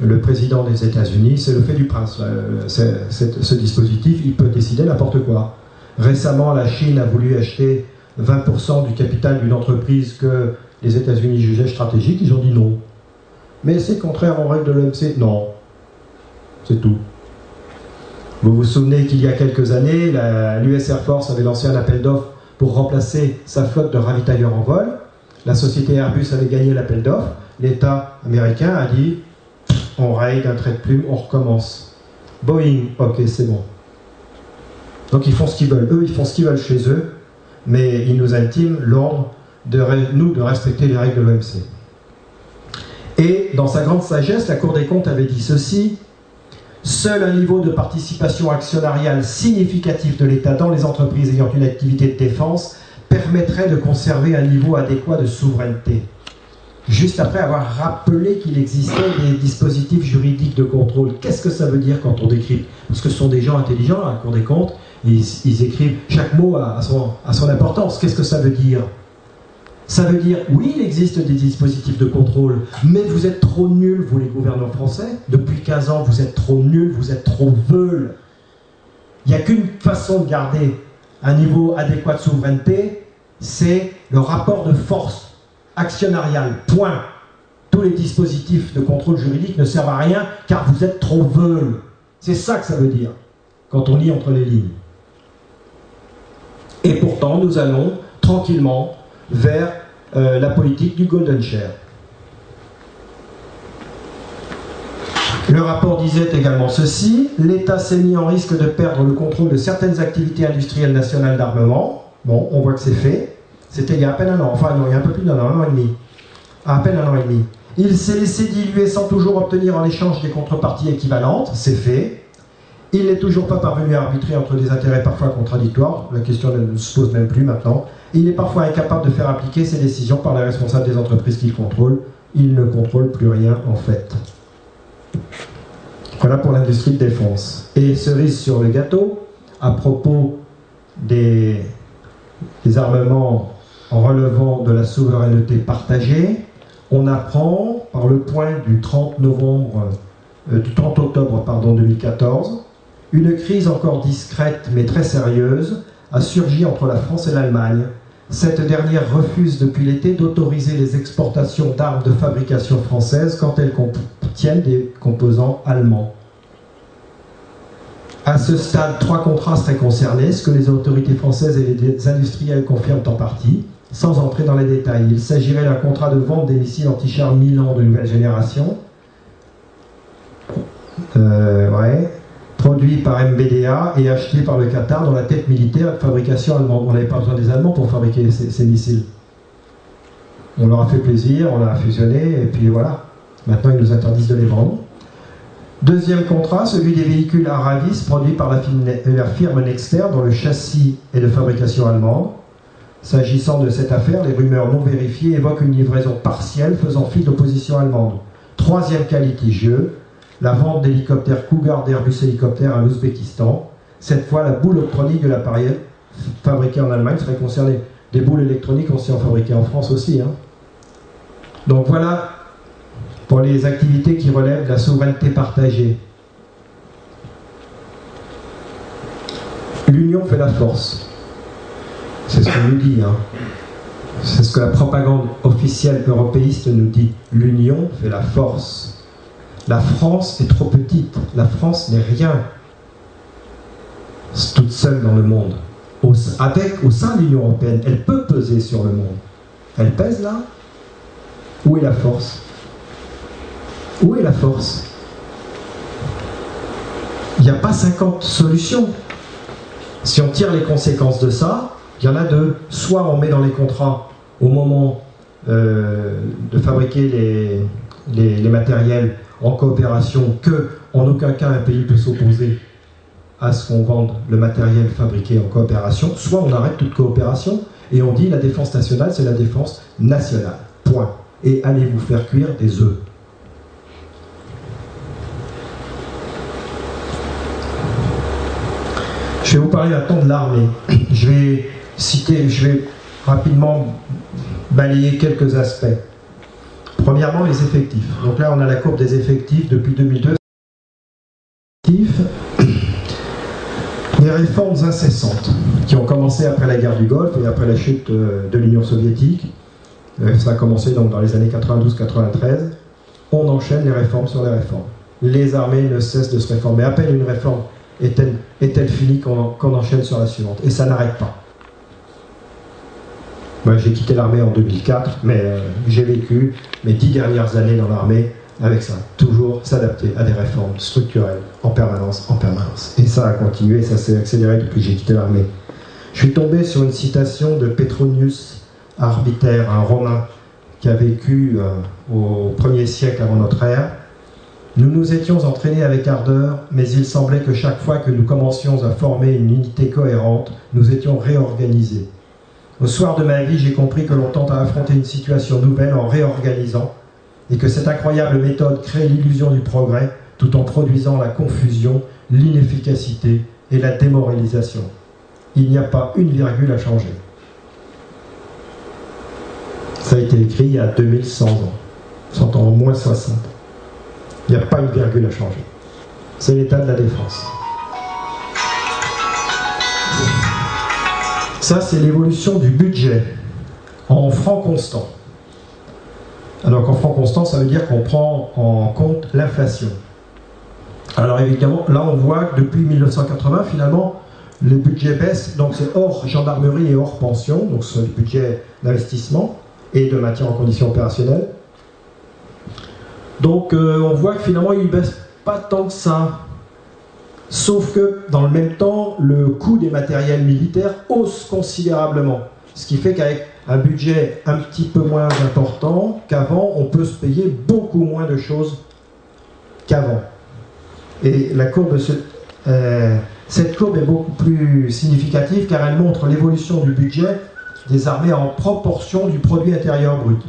Le 0.00 0.20
président 0.20 0.64
des 0.64 0.84
États-Unis, 0.84 1.36
c'est 1.38 1.52
le 1.52 1.60
fait 1.60 1.74
du 1.74 1.84
prince. 1.84 2.18
Euh, 2.20 2.68
ce 2.68 3.54
dispositif, 3.54 4.22
il 4.24 4.34
peut 4.34 4.48
décider 4.48 4.84
n'importe 4.84 5.22
quoi. 5.24 5.56
Récemment, 5.98 6.54
la 6.54 6.66
Chine 6.66 6.98
a 6.98 7.04
voulu 7.04 7.36
acheter 7.36 7.84
20% 8.20 8.88
du 8.88 8.94
capital 8.94 9.40
d'une 9.40 9.52
entreprise 9.52 10.14
que 10.14 10.54
les 10.82 10.96
États-Unis 10.96 11.40
jugeaient 11.40 11.68
stratégique. 11.68 12.20
Ils 12.22 12.32
ont 12.32 12.38
dit 12.38 12.52
non. 12.52 12.78
Mais 13.64 13.78
c'est 13.78 13.98
contraire 13.98 14.40
aux 14.44 14.48
règles 14.48 14.64
de 14.64 14.72
l'OMC 14.72 15.18
Non. 15.18 15.48
C'est 16.64 16.80
tout. 16.80 16.96
Vous 18.42 18.54
vous 18.54 18.64
souvenez 18.64 19.04
qu'il 19.04 19.20
y 19.20 19.28
a 19.28 19.32
quelques 19.32 19.72
années, 19.72 20.12
l'US 20.62 20.88
Air 20.88 21.00
Force 21.00 21.30
avait 21.30 21.42
lancé 21.42 21.66
un 21.66 21.76
appel 21.76 22.00
d'offres 22.00 22.32
pour 22.56 22.74
remplacer 22.74 23.38
sa 23.44 23.64
flotte 23.64 23.92
de 23.92 23.98
ravitailleurs 23.98 24.54
en 24.54 24.62
vol. 24.62 24.99
La 25.46 25.54
société 25.54 25.94
Airbus 25.94 26.26
avait 26.32 26.46
gagné 26.46 26.74
l'appel 26.74 27.02
d'offres. 27.02 27.32
L'État 27.60 28.18
américain 28.24 28.74
a 28.74 28.86
dit 28.86 29.18
on 29.98 30.14
raye 30.14 30.42
d'un 30.42 30.54
trait 30.54 30.72
de 30.72 30.76
plume, 30.76 31.04
on 31.08 31.16
recommence. 31.16 31.94
Boeing, 32.42 32.86
ok, 32.98 33.20
c'est 33.26 33.46
bon. 33.46 33.62
Donc 35.12 35.26
ils 35.26 35.32
font 35.32 35.46
ce 35.46 35.56
qu'ils 35.56 35.68
veulent. 35.68 35.88
Eux, 35.90 36.04
ils 36.06 36.14
font 36.14 36.24
ce 36.24 36.34
qu'ils 36.34 36.46
veulent 36.46 36.58
chez 36.58 36.88
eux, 36.88 37.14
mais 37.66 38.06
ils 38.06 38.16
nous 38.16 38.34
intiment 38.34 38.78
l'ordre 38.80 39.34
de 39.66 39.84
nous 40.14 40.32
de 40.32 40.40
respecter 40.40 40.86
les 40.86 40.96
règles 40.96 41.16
de 41.16 41.20
l'OMC. 41.20 41.62
Et 43.18 43.50
dans 43.54 43.66
sa 43.66 43.82
grande 43.82 44.02
sagesse, 44.02 44.48
la 44.48 44.56
Cour 44.56 44.72
des 44.72 44.86
comptes 44.86 45.06
avait 45.06 45.26
dit 45.26 45.42
ceci 45.42 45.98
Seul 46.82 47.22
un 47.22 47.34
niveau 47.34 47.60
de 47.60 47.70
participation 47.70 48.50
actionnariale 48.50 49.22
significatif 49.22 50.16
de 50.16 50.24
l'État 50.24 50.54
dans 50.54 50.70
les 50.70 50.86
entreprises 50.86 51.28
ayant 51.28 51.52
une 51.54 51.62
activité 51.62 52.06
de 52.08 52.16
défense 52.16 52.76
permettrait 53.10 53.68
de 53.68 53.76
conserver 53.76 54.34
un 54.34 54.42
niveau 54.42 54.76
adéquat 54.76 55.18
de 55.18 55.26
souveraineté. 55.26 56.02
Juste 56.88 57.20
après 57.20 57.40
avoir 57.40 57.76
rappelé 57.76 58.38
qu'il 58.38 58.56
existait 58.56 59.10
des 59.20 59.36
dispositifs 59.36 60.02
juridiques 60.02 60.56
de 60.56 60.64
contrôle. 60.64 61.12
Qu'est-ce 61.20 61.42
que 61.42 61.50
ça 61.50 61.66
veut 61.66 61.78
dire 61.78 62.00
quand 62.00 62.16
on 62.22 62.26
décrit 62.26 62.64
Parce 62.88 63.02
que 63.02 63.10
ce 63.10 63.18
sont 63.18 63.28
des 63.28 63.42
gens 63.42 63.58
intelligents 63.58 64.00
à 64.02 64.12
la 64.12 64.18
Cour 64.18 64.32
des 64.32 64.42
comptes, 64.42 64.72
ils, 65.04 65.62
écrivent 65.62 65.98
chaque 66.08 66.34
mot 66.34 66.56
à 66.56 66.80
son, 66.82 67.10
son 67.32 67.48
importance. 67.48 67.98
Qu'est-ce 67.98 68.16
que 68.16 68.22
ça 68.22 68.40
veut 68.40 68.50
dire? 68.50 68.80
Ça 69.86 70.04
veut 70.04 70.18
dire, 70.18 70.38
oui, 70.50 70.74
il 70.76 70.82
existe 70.82 71.18
des 71.18 71.34
dispositifs 71.34 71.98
de 71.98 72.04
contrôle, 72.04 72.60
mais 72.84 73.02
vous 73.02 73.26
êtes 73.26 73.40
trop 73.40 73.68
nuls, 73.68 74.06
vous 74.08 74.20
les 74.20 74.26
gouvernants 74.26 74.70
français. 74.70 75.18
Depuis 75.28 75.60
15 75.62 75.90
ans, 75.90 76.02
vous 76.04 76.20
êtes 76.20 76.36
trop 76.36 76.62
nuls, 76.62 76.92
vous 76.96 77.10
êtes 77.10 77.24
trop 77.24 77.52
veules. 77.68 78.14
Il 79.26 79.30
n'y 79.30 79.34
a 79.34 79.40
qu'une 79.40 79.66
façon 79.80 80.20
de 80.20 80.30
garder 80.30 80.76
un 81.22 81.34
niveau 81.34 81.74
adéquat 81.76 82.14
de 82.14 82.20
souveraineté, 82.20 82.99
c'est 83.40 83.92
le 84.10 84.20
rapport 84.20 84.64
de 84.64 84.72
force 84.72 85.32
actionnariale. 85.76 86.56
Point. 86.66 87.02
Tous 87.70 87.82
les 87.82 87.90
dispositifs 87.90 88.74
de 88.74 88.80
contrôle 88.80 89.16
juridique 89.16 89.56
ne 89.56 89.64
servent 89.64 89.88
à 89.88 89.98
rien 89.98 90.26
car 90.46 90.70
vous 90.70 90.84
êtes 90.84 91.00
trop 91.00 91.22
veules. 91.22 91.80
C'est 92.18 92.34
ça 92.34 92.58
que 92.58 92.66
ça 92.66 92.76
veut 92.76 92.88
dire 92.88 93.10
quand 93.70 93.88
on 93.88 93.96
lit 93.96 94.10
entre 94.10 94.30
les 94.30 94.44
lignes. 94.44 94.70
Et 96.82 96.94
pourtant, 96.94 97.38
nous 97.38 97.58
allons 97.58 97.98
tranquillement 98.20 98.96
vers 99.30 99.72
euh, 100.16 100.40
la 100.40 100.50
politique 100.50 100.96
du 100.96 101.04
Golden 101.04 101.40
Share. 101.40 101.70
Le 105.48 105.62
rapport 105.62 106.00
disait 106.00 106.30
également 106.32 106.68
ceci 106.68 107.30
l'État 107.38 107.78
s'est 107.78 107.96
mis 107.96 108.16
en 108.16 108.26
risque 108.26 108.56
de 108.56 108.66
perdre 108.66 109.02
le 109.02 109.12
contrôle 109.12 109.48
de 109.48 109.56
certaines 109.56 109.98
activités 109.98 110.46
industrielles 110.46 110.92
nationales 110.92 111.36
d'armement. 111.36 111.99
Bon, 112.24 112.48
on 112.52 112.60
voit 112.60 112.74
que 112.74 112.80
c'est 112.80 112.92
fait. 112.92 113.36
C'était 113.70 113.94
il 113.94 114.00
y 114.00 114.04
a 114.04 114.10
à 114.10 114.12
peine 114.14 114.28
un 114.28 114.40
an, 114.40 114.50
enfin 114.52 114.74
non, 114.76 114.86
il 114.88 114.90
y 114.90 114.94
a 114.94 114.98
un 114.98 115.00
peu 115.00 115.12
plus 115.12 115.24
d'un 115.24 115.38
an, 115.38 115.48
un 115.48 115.60
an 115.60 115.64
et 115.64 115.70
demi. 115.70 115.94
À 116.66 116.78
peine 116.80 116.98
un 116.98 117.08
an 117.08 117.16
et 117.16 117.22
demi. 117.22 117.44
Il 117.78 117.96
s'est 117.96 118.18
laissé 118.18 118.48
diluer 118.48 118.86
sans 118.86 119.08
toujours 119.08 119.36
obtenir 119.36 119.76
en 119.76 119.84
échange 119.84 120.20
des 120.22 120.30
contreparties 120.30 120.90
équivalentes, 120.90 121.50
c'est 121.54 121.74
fait. 121.74 122.24
Il 122.92 123.06
n'est 123.06 123.18
toujours 123.18 123.46
pas 123.46 123.58
parvenu 123.58 123.94
à 123.94 124.02
arbitrer 124.02 124.36
entre 124.36 124.54
des 124.54 124.70
intérêts 124.70 125.02
parfois 125.04 125.28
contradictoires, 125.28 126.08
la 126.12 126.20
question 126.20 126.50
ne 126.56 126.76
se 126.76 126.98
pose 126.98 127.12
même 127.12 127.28
plus 127.28 127.44
maintenant. 127.44 127.86
Il 128.12 128.26
est 128.26 128.32
parfois 128.32 128.64
incapable 128.64 129.06
de 129.06 129.10
faire 129.12 129.30
appliquer 129.30 129.64
ses 129.64 129.78
décisions 129.78 130.16
par 130.16 130.34
les 130.34 130.42
responsables 130.42 130.88
des 130.88 130.96
entreprises 130.96 131.38
qu'il 131.38 131.54
contrôle. 131.54 132.00
Il 132.34 132.54
ne 132.54 132.64
contrôle 132.64 133.12
plus 133.12 133.28
rien 133.28 133.60
en 133.68 133.76
fait. 133.76 134.12
Voilà 136.18 136.38
pour 136.38 136.50
l'industrie 136.50 136.92
de 136.92 136.98
défense. 136.98 137.70
Et 137.76 137.94
cerise 137.94 138.40
sur 138.40 138.60
le 138.60 138.68
gâteau, 138.68 139.20
à 139.60 139.70
propos 139.70 140.40
des, 140.96 141.62
des 142.64 142.78
armements 142.78 143.52
en 143.90 144.00
relevant 144.00 144.62
de 144.62 144.72
la 144.72 144.84
souveraineté 144.84 145.56
partagée, 145.56 146.46
on 146.90 147.06
apprend 147.06 147.86
par 147.92 148.08
le 148.08 148.18
point 148.18 148.58
du 148.66 148.80
30 148.80 149.18
novembre, 149.20 149.88
euh, 150.52 150.58
du 150.58 150.74
30 150.74 150.98
octobre 150.98 151.42
pardon, 151.44 151.74
2014, 151.74 152.64
une 153.12 153.36
crise 153.36 153.68
encore 153.68 154.00
discrète 154.00 154.70
mais 154.74 154.84
très 154.84 155.02
sérieuse 155.02 155.82
a 156.12 156.20
surgi 156.20 156.64
entre 156.64 156.86
la 156.86 156.96
France 156.96 157.26
et 157.28 157.32
l'Allemagne. 157.32 157.84
Cette 158.28 158.60
dernière 158.60 159.12
refuse 159.12 159.58
depuis 159.58 159.84
l'été 159.84 160.12
d'autoriser 160.12 160.76
les 160.76 160.96
exportations 160.96 161.74
d'armes 161.76 162.02
de 162.04 162.12
fabrication 162.12 162.78
française 162.78 163.36
quand 163.38 163.58
elles 163.58 163.72
contiennent 163.72 164.62
des 164.62 164.92
composants 165.00 165.62
allemands. 165.66 166.14
À 168.26 168.38
ce 168.38 168.56
stade, 168.56 168.98
trois 168.98 169.22
contrats 169.22 169.56
seraient 169.56 169.76
concernés, 169.76 170.32
ce 170.32 170.44
que 170.44 170.50
les 170.50 170.68
autorités 170.68 171.14
françaises 171.14 171.58
et 171.58 171.74
les 171.74 172.08
industriels 172.08 172.64
confirment 172.64 173.02
en 173.06 173.14
partie, 173.14 173.64
sans 173.92 174.18
entrer 174.18 174.44
dans 174.44 174.56
les 174.56 174.66
détails. 174.66 175.06
Il 175.10 175.20
s'agirait 175.20 175.64
d'un 175.64 175.74
contrat 175.74 176.10
de 176.10 176.18
vente 176.18 176.46
des 176.46 176.54
missiles 176.54 176.88
anti-chars 176.88 177.34
Milan 177.34 177.74
de 177.74 177.82
nouvelle 177.82 178.06
génération. 178.06 178.76
Euh, 181.16 181.70
produit 182.58 182.98
par 182.98 183.24
MBDA 183.24 183.94
et 183.96 184.10
acheté 184.10 184.42
par 184.42 184.58
le 184.58 184.66
Qatar 184.66 185.04
dans 185.04 185.12
la 185.12 185.22
tête 185.22 185.48
militaire 185.48 185.94
de 185.94 185.98
fabrication 185.98 186.56
allemande. 186.56 186.84
On 186.88 186.92
n'avait 186.92 187.06
pas 187.06 187.18
besoin 187.18 187.34
des 187.34 187.50
Allemands 187.50 187.72
pour 187.72 187.90
fabriquer 187.90 188.30
ces, 188.30 188.64
missiles. 188.66 189.04
On 190.58 190.66
leur 190.66 190.82
a 190.82 190.86
fait 190.86 190.98
plaisir, 190.98 191.48
on 191.52 191.64
a 191.66 191.74
fusionné, 191.76 192.42
et 192.42 192.46
puis 192.46 192.68
voilà. 192.68 193.04
Maintenant, 193.46 193.70
ils 193.70 193.80
nous 193.80 193.92
interdisent 193.92 194.28
de 194.28 194.34
les 194.34 194.44
vendre. 194.44 194.78
Deuxième 195.82 196.26
contrat, 196.26 196.66
celui 196.66 196.92
des 196.92 197.04
véhicules 197.04 197.48
Aravis 197.48 198.04
produits 198.06 198.34
par 198.34 198.50
la 198.50 198.60
firme 199.24 199.62
Nexter, 199.62 200.04
dont 200.12 200.20
le 200.20 200.30
châssis 200.30 200.98
est 201.14 201.20
de 201.20 201.28
fabrication 201.28 201.86
allemande. 201.86 202.32
S'agissant 203.00 203.60
de 203.60 203.70
cette 203.70 203.90
affaire, 203.90 204.22
les 204.22 204.34
rumeurs 204.34 204.70
non 204.70 204.80
vérifiées 204.80 205.36
évoquent 205.36 205.62
une 205.62 205.72
livraison 205.72 206.18
partielle 206.22 206.76
faisant 206.76 207.06
fi 207.06 207.20
d'opposition 207.20 207.78
allemande. 207.78 208.18
Troisième 208.58 209.06
cas 209.06 209.20
litigieux, 209.20 209.94
la 210.42 210.52
vente 210.52 210.82
d'hélicoptères 210.82 211.46
Cougar 211.46 211.84
d'Airbus 211.84 212.24
Hélicoptère 212.24 212.76
à 212.76 212.82
l'Ouzbékistan. 212.82 213.70
Cette 214.00 214.28
fois, 214.28 214.42
la 214.42 214.50
boule 214.50 214.76
électronique 214.76 215.22
de 215.22 215.28
l'appareil 215.28 215.78
fabriqué 216.44 216.82
en 216.82 216.90
Allemagne 216.90 217.16
serait 217.16 217.36
concernée. 217.36 217.80
Des 218.12 218.20
boules 218.20 218.42
électroniques 218.42 218.90
aussi 218.90 219.12
en 219.12 219.18
fabriquées 219.18 219.54
en 219.54 219.64
France 219.64 219.90
aussi. 219.90 220.20
Hein. 220.20 220.32
Donc 221.66 221.86
voilà 221.86 222.39
pour 223.30 223.38
les 223.42 223.64
activités 223.64 224.16
qui 224.16 224.28
relèvent 224.28 224.64
de 224.64 224.70
la 224.70 224.76
souveraineté 224.76 225.28
partagée. 225.30 225.96
L'union 229.86 230.24
fait 230.24 230.36
la 230.36 230.48
force. 230.48 231.06
C'est 232.26 232.42
ce 232.42 232.50
qu'on 232.50 232.68
nous 232.72 232.78
dit. 232.78 233.00
Hein. 233.00 233.14
C'est 234.24 234.42
ce 234.42 234.52
que 234.52 234.58
la 234.58 234.66
propagande 234.66 235.28
officielle 235.44 236.02
européiste 236.08 236.66
nous 236.66 236.88
dit. 236.88 237.12
L'union 237.32 237.88
fait 238.02 238.08
la 238.08 238.20
force. 238.20 239.04
La 239.68 239.78
France 239.78 240.40
est 240.40 240.48
trop 240.48 240.64
petite. 240.64 241.16
La 241.36 241.46
France 241.46 241.90
n'est 241.90 242.02
rien. 242.02 242.32
toute 244.56 244.72
seule 244.72 245.02
dans 245.02 245.14
le 245.14 245.22
monde. 245.22 245.54
avec, 246.40 246.82
au 246.82 246.90
sein 246.90 247.14
de 247.14 247.22
l'Union 247.22 247.44
européenne, 247.44 247.80
elle 247.86 248.04
peut 248.04 248.26
peser 248.26 248.58
sur 248.58 248.82
le 248.82 248.90
monde. 248.90 249.16
Elle 249.78 249.92
pèse 249.92 250.20
là 250.20 250.42
Où 251.64 251.76
est 251.76 251.82
la 251.82 251.92
force? 251.92 252.40
Où 254.02 254.14
est 254.16 254.22
la 254.22 254.32
force? 254.32 254.84
Il 257.38 257.44
n'y 257.44 257.50
a 257.50 257.54
pas 257.54 257.72
50 257.72 258.22
solutions. 258.22 258.88
Si 260.04 260.22
on 260.22 260.28
tire 260.28 260.52
les 260.52 260.62
conséquences 260.62 261.20
de 261.20 261.30
ça, 261.30 261.76
il 262.00 262.06
y 262.06 262.08
en 262.08 262.16
a 262.16 262.24
deux. 262.24 262.56
Soit 262.70 263.06
on 263.06 263.18
met 263.18 263.28
dans 263.28 263.40
les 263.40 263.50
contrats 263.50 264.08
au 264.40 264.48
moment 264.48 265.02
euh, 265.48 266.20
de 266.50 266.58
fabriquer 266.58 267.66
les, 268.12 268.48
matériels 268.48 269.16
en 269.42 269.52
coopération 269.52 270.36
que 270.42 270.70
en 270.92 271.06
aucun 271.06 271.32
cas 271.32 271.48
un 271.48 271.60
pays 271.60 271.84
peut 271.84 271.96
s'opposer 271.96 272.58
à 273.40 273.52
ce 273.52 273.68
qu'on 273.68 273.84
vende 273.84 274.12
le 274.28 274.36
matériel 274.36 274.88
fabriqué 274.88 275.38
en 275.38 275.48
coopération, 275.48 276.10
soit 276.16 276.42
on 276.42 276.52
arrête 276.52 276.76
toute 276.76 276.92
coopération 276.92 277.62
et 277.90 278.02
on 278.02 278.12
dit 278.12 278.28
la 278.28 278.36
défense 278.36 278.74
nationale, 278.74 279.12
c'est 279.14 279.24
la 279.24 279.32
défense 279.32 279.82
nationale. 279.98 280.58
Point. 280.84 281.10
Et 281.42 281.62
allez 281.64 281.86
vous 281.86 282.00
faire 282.00 282.26
cuire 282.28 282.48
des 282.58 282.82
œufs? 282.82 282.98
Je 289.50 289.56
vais 289.56 289.64
vous 289.64 289.68
parler 289.68 289.90
maintenant 289.90 290.22
de 290.22 290.28
l'armée. 290.28 290.68
Je 291.10 291.28
vais 291.28 291.70
citer, 291.96 292.48
je 292.48 292.68
vais 292.68 292.84
rapidement 293.26 293.96
balayer 294.70 295.18
quelques 295.18 295.56
aspects. 295.56 295.98
Premièrement, 296.98 297.44
les 297.44 297.60
effectifs. 297.60 298.06
Donc 298.24 298.38
là, 298.38 298.54
on 298.56 298.60
a 298.60 298.66
la 298.66 298.76
courbe 298.76 298.96
des 298.96 299.12
effectifs 299.12 299.68
depuis 299.68 299.92
2002. 299.92 300.36
Les 304.22 304.30
réformes 304.30 304.84
incessantes 304.84 305.50
qui 305.88 305.96
ont 305.96 306.04
commencé 306.04 306.46
après 306.46 306.68
la 306.68 306.76
guerre 306.76 306.96
du 306.96 307.06
Golfe 307.06 307.36
et 307.42 307.46
après 307.48 307.66
la 307.66 307.74
chute 307.74 308.08
euh, 308.10 308.48
de 308.48 308.56
l'Union 308.56 308.84
soviétique. 308.84 309.52
Euh, 310.22 310.38
ça 310.38 310.52
a 310.52 310.54
commencé 310.54 310.92
donc 310.92 311.10
dans 311.10 311.20
les 311.20 311.34
années 311.34 311.50
92-93. 311.50 312.70
On 313.32 313.48
enchaîne 313.48 313.84
les 313.84 313.90
réformes 313.90 314.28
sur 314.28 314.44
les 314.44 314.50
réformes. 314.50 314.84
Les 315.22 315.56
armées 315.56 315.88
ne 315.88 315.98
cessent 315.98 316.32
de 316.32 316.38
se 316.38 316.52
réformer. 316.52 316.84
À 316.84 316.92
peine 316.92 317.16
une 317.16 317.24
réforme 317.24 317.62
est-elle 318.02 318.36
est 318.60 318.86
finie 318.86 319.20
qu'on 319.20 319.74
enchaîne 319.74 320.02
sur 320.02 320.18
la 320.18 320.26
suivante. 320.26 320.60
Et 320.64 320.70
ça 320.70 320.86
n'arrête 320.86 321.18
pas. 321.18 321.36
Moi, 323.64 323.76
j'ai 323.76 323.92
quitté 323.92 324.14
l'armée 324.14 324.40
en 324.40 324.50
2004, 324.50 325.18
mais 325.22 325.40
euh, 325.42 325.60
j'ai 325.86 326.02
vécu 326.02 326.54
mes 326.82 326.94
dix 326.94 327.10
dernières 327.10 327.56
années 327.56 327.76
dans 327.76 327.88
l'armée 327.88 328.32
avec 328.62 328.82
ça. 328.82 328.94
Toujours 329.16 329.60
s'adapter 329.64 330.12
à 330.16 330.24
des 330.24 330.32
réformes 330.32 330.78
structurelles 330.78 331.40
en 331.62 331.70
permanence, 331.70 332.26
en 332.30 332.36
permanence. 332.36 332.94
Et 332.98 333.06
ça 333.06 333.28
a 333.28 333.32
continué, 333.32 333.82
ça 333.82 333.98
s'est 333.98 334.16
accéléré 334.16 334.58
depuis 334.58 334.80
que 334.80 334.86
j'ai 334.86 334.94
quitté 334.94 335.12
l'armée. 335.12 335.44
Je 336.14 336.20
suis 336.20 336.32
tombé 336.32 336.64
sur 336.64 336.82
une 336.82 336.92
citation 336.92 337.58
de 337.58 337.68
Petronius 337.68 338.62
Arbiter, 338.98 339.64
un 339.68 339.80
Romain 339.80 340.26
qui 340.80 340.88
a 340.88 340.94
vécu 340.94 341.58
euh, 341.58 341.74
au 342.12 342.54
1er 342.58 342.86
siècle 342.86 343.22
avant 343.22 343.36
notre 343.36 343.62
ère. 343.62 343.92
Nous 344.80 344.88
nous 344.88 345.12
étions 345.12 345.44
entraînés 345.44 345.82
avec 345.82 346.08
ardeur, 346.08 346.60
mais 346.72 346.88
il 346.88 347.04
semblait 347.04 347.40
que 347.40 347.52
chaque 347.52 347.80
fois 347.80 347.98
que 347.98 348.10
nous 348.10 348.22
commencions 348.22 348.82
à 348.82 348.88
former 348.92 349.32
une 349.32 349.52
unité 349.52 349.90
cohérente, 349.90 350.52
nous 350.72 350.90
étions 350.90 351.18
réorganisés. 351.18 352.08
Au 352.80 352.86
soir 352.86 353.14
de 353.16 353.22
ma 353.22 353.42
vie, 353.42 353.58
j'ai 353.58 353.74
compris 353.74 354.06
que 354.06 354.14
l'on 354.14 354.30
tente 354.30 354.50
à 354.50 354.62
affronter 354.62 354.94
une 354.94 355.04
situation 355.04 355.60
nouvelle 355.60 355.92
en 355.92 356.08
réorganisant, 356.08 356.94
et 357.50 357.58
que 357.58 357.68
cette 357.68 357.88
incroyable 357.88 358.38
méthode 358.38 358.80
crée 358.80 359.06
l'illusion 359.06 359.50
du 359.50 359.60
progrès 359.60 360.16
tout 360.38 360.56
en 360.56 360.64
produisant 360.64 361.18
la 361.18 361.28
confusion, 361.28 362.00
l'inefficacité 362.30 363.42
et 363.70 363.78
la 363.78 363.98
démoralisation. 363.98 364.84
Il 365.56 365.68
n'y 365.68 365.76
a 365.76 365.82
pas 365.82 366.14
une 366.16 366.30
virgule 366.30 366.72
à 366.72 366.78
changer. 366.78 367.12
Ça 370.00 370.16
a 370.16 370.20
été 370.20 370.40
écrit 370.40 370.64
il 370.64 370.72
y 370.72 370.78
a 370.78 370.86
2100 370.86 371.48
ans, 371.50 371.72
100 372.32 372.56
ans, 372.56 372.68
au 372.68 372.70
moins 372.70 372.94
60. 372.94 373.49
Il 374.50 374.56
n'y 374.56 374.62
a 374.64 374.66
pas 374.66 374.80
une 374.80 374.90
virgule 374.90 375.26
à 375.26 375.30
changer. 375.30 375.64
C'est 376.40 376.56
l'état 376.56 376.80
de 376.80 376.88
la 376.88 376.94
défense. 376.94 377.46
Ça, 381.60 381.80
c'est 381.80 382.00
l'évolution 382.00 382.58
du 382.58 382.70
budget 382.70 383.22
en 384.08 384.28
francs 384.30 384.64
constants. 384.64 385.08
Alors 386.64 386.84
qu'en 386.84 386.94
francs 386.94 387.14
constants, 387.14 387.44
ça 387.44 387.60
veut 387.60 387.66
dire 387.66 387.86
qu'on 387.86 388.00
prend 388.00 388.50
en 388.56 388.88
compte 388.88 389.28
l'inflation. 389.34 389.90
Alors 391.16 391.38
évidemment, 391.38 391.84
là 391.88 392.02
on 392.02 392.16
voit 392.16 392.46
que 392.46 392.60
depuis 392.60 392.80
1980, 392.80 393.66
finalement, 393.70 394.20
le 394.64 394.74
budget 394.74 395.14
baisse, 395.14 395.56
donc 395.56 395.76
c'est 395.76 395.96
hors 395.96 396.26
gendarmerie 396.26 396.90
et 396.90 396.96
hors 396.96 397.20
pension, 397.20 397.66
donc 397.66 397.84
c'est 397.84 398.00
le 398.00 398.06
budget 398.06 398.64
d'investissement 398.82 399.60
et 399.94 400.10
de 400.10 400.18
maintien 400.18 400.46
en 400.46 400.54
condition 400.54 400.88
opérationnelle. 400.90 401.50
Donc 403.40 403.72
euh, 403.72 404.00
on 404.02 404.14
voit 404.14 404.36
que 404.36 404.42
finalement 404.42 404.72
il 404.72 404.84
ne 404.84 404.88
baisse 404.88 405.16
pas 405.44 405.58
tant 405.58 405.84
que 405.84 405.92
ça. 405.92 406.40
Sauf 407.48 407.94
que 407.94 408.20
dans 408.30 408.42
le 408.42 408.50
même 408.50 408.76
temps, 408.76 409.16
le 409.18 409.48
coût 409.48 409.76
des 409.76 409.90
matériels 409.90 410.44
militaires 410.44 410.94
hausse 411.08 411.46
considérablement. 411.50 412.40
Ce 412.74 412.86
qui 412.86 412.96
fait 412.96 413.14
qu'avec 413.14 413.46
un 413.66 413.78
budget 413.78 414.42
un 414.46 414.58
petit 414.58 414.84
peu 414.84 415.00
moins 415.00 415.28
important 415.42 416.20
qu'avant, 416.28 416.74
on 416.76 416.84
peut 416.84 417.04
se 417.04 417.14
payer 417.14 417.48
beaucoup 417.66 418.04
moins 418.04 418.26
de 418.26 418.36
choses 418.36 418.78
qu'avant. 419.86 420.22
Et 421.24 421.52
la 421.54 421.66
courbe, 421.66 421.98
euh, 422.68 423.16
cette 423.48 423.76
courbe 423.76 423.96
est 423.96 424.06
beaucoup 424.06 424.32
plus 424.32 424.90
significative 424.90 425.66
car 425.66 425.86
elle 425.86 425.96
montre 425.96 426.26
l'évolution 426.26 426.84
du 426.84 426.92
budget 426.92 427.40
des 427.88 428.06
armées 428.06 428.32
en 428.32 428.48
proportion 428.48 429.26
du 429.26 429.38
produit 429.38 429.74
intérieur 429.74 430.18
brut. 430.18 430.40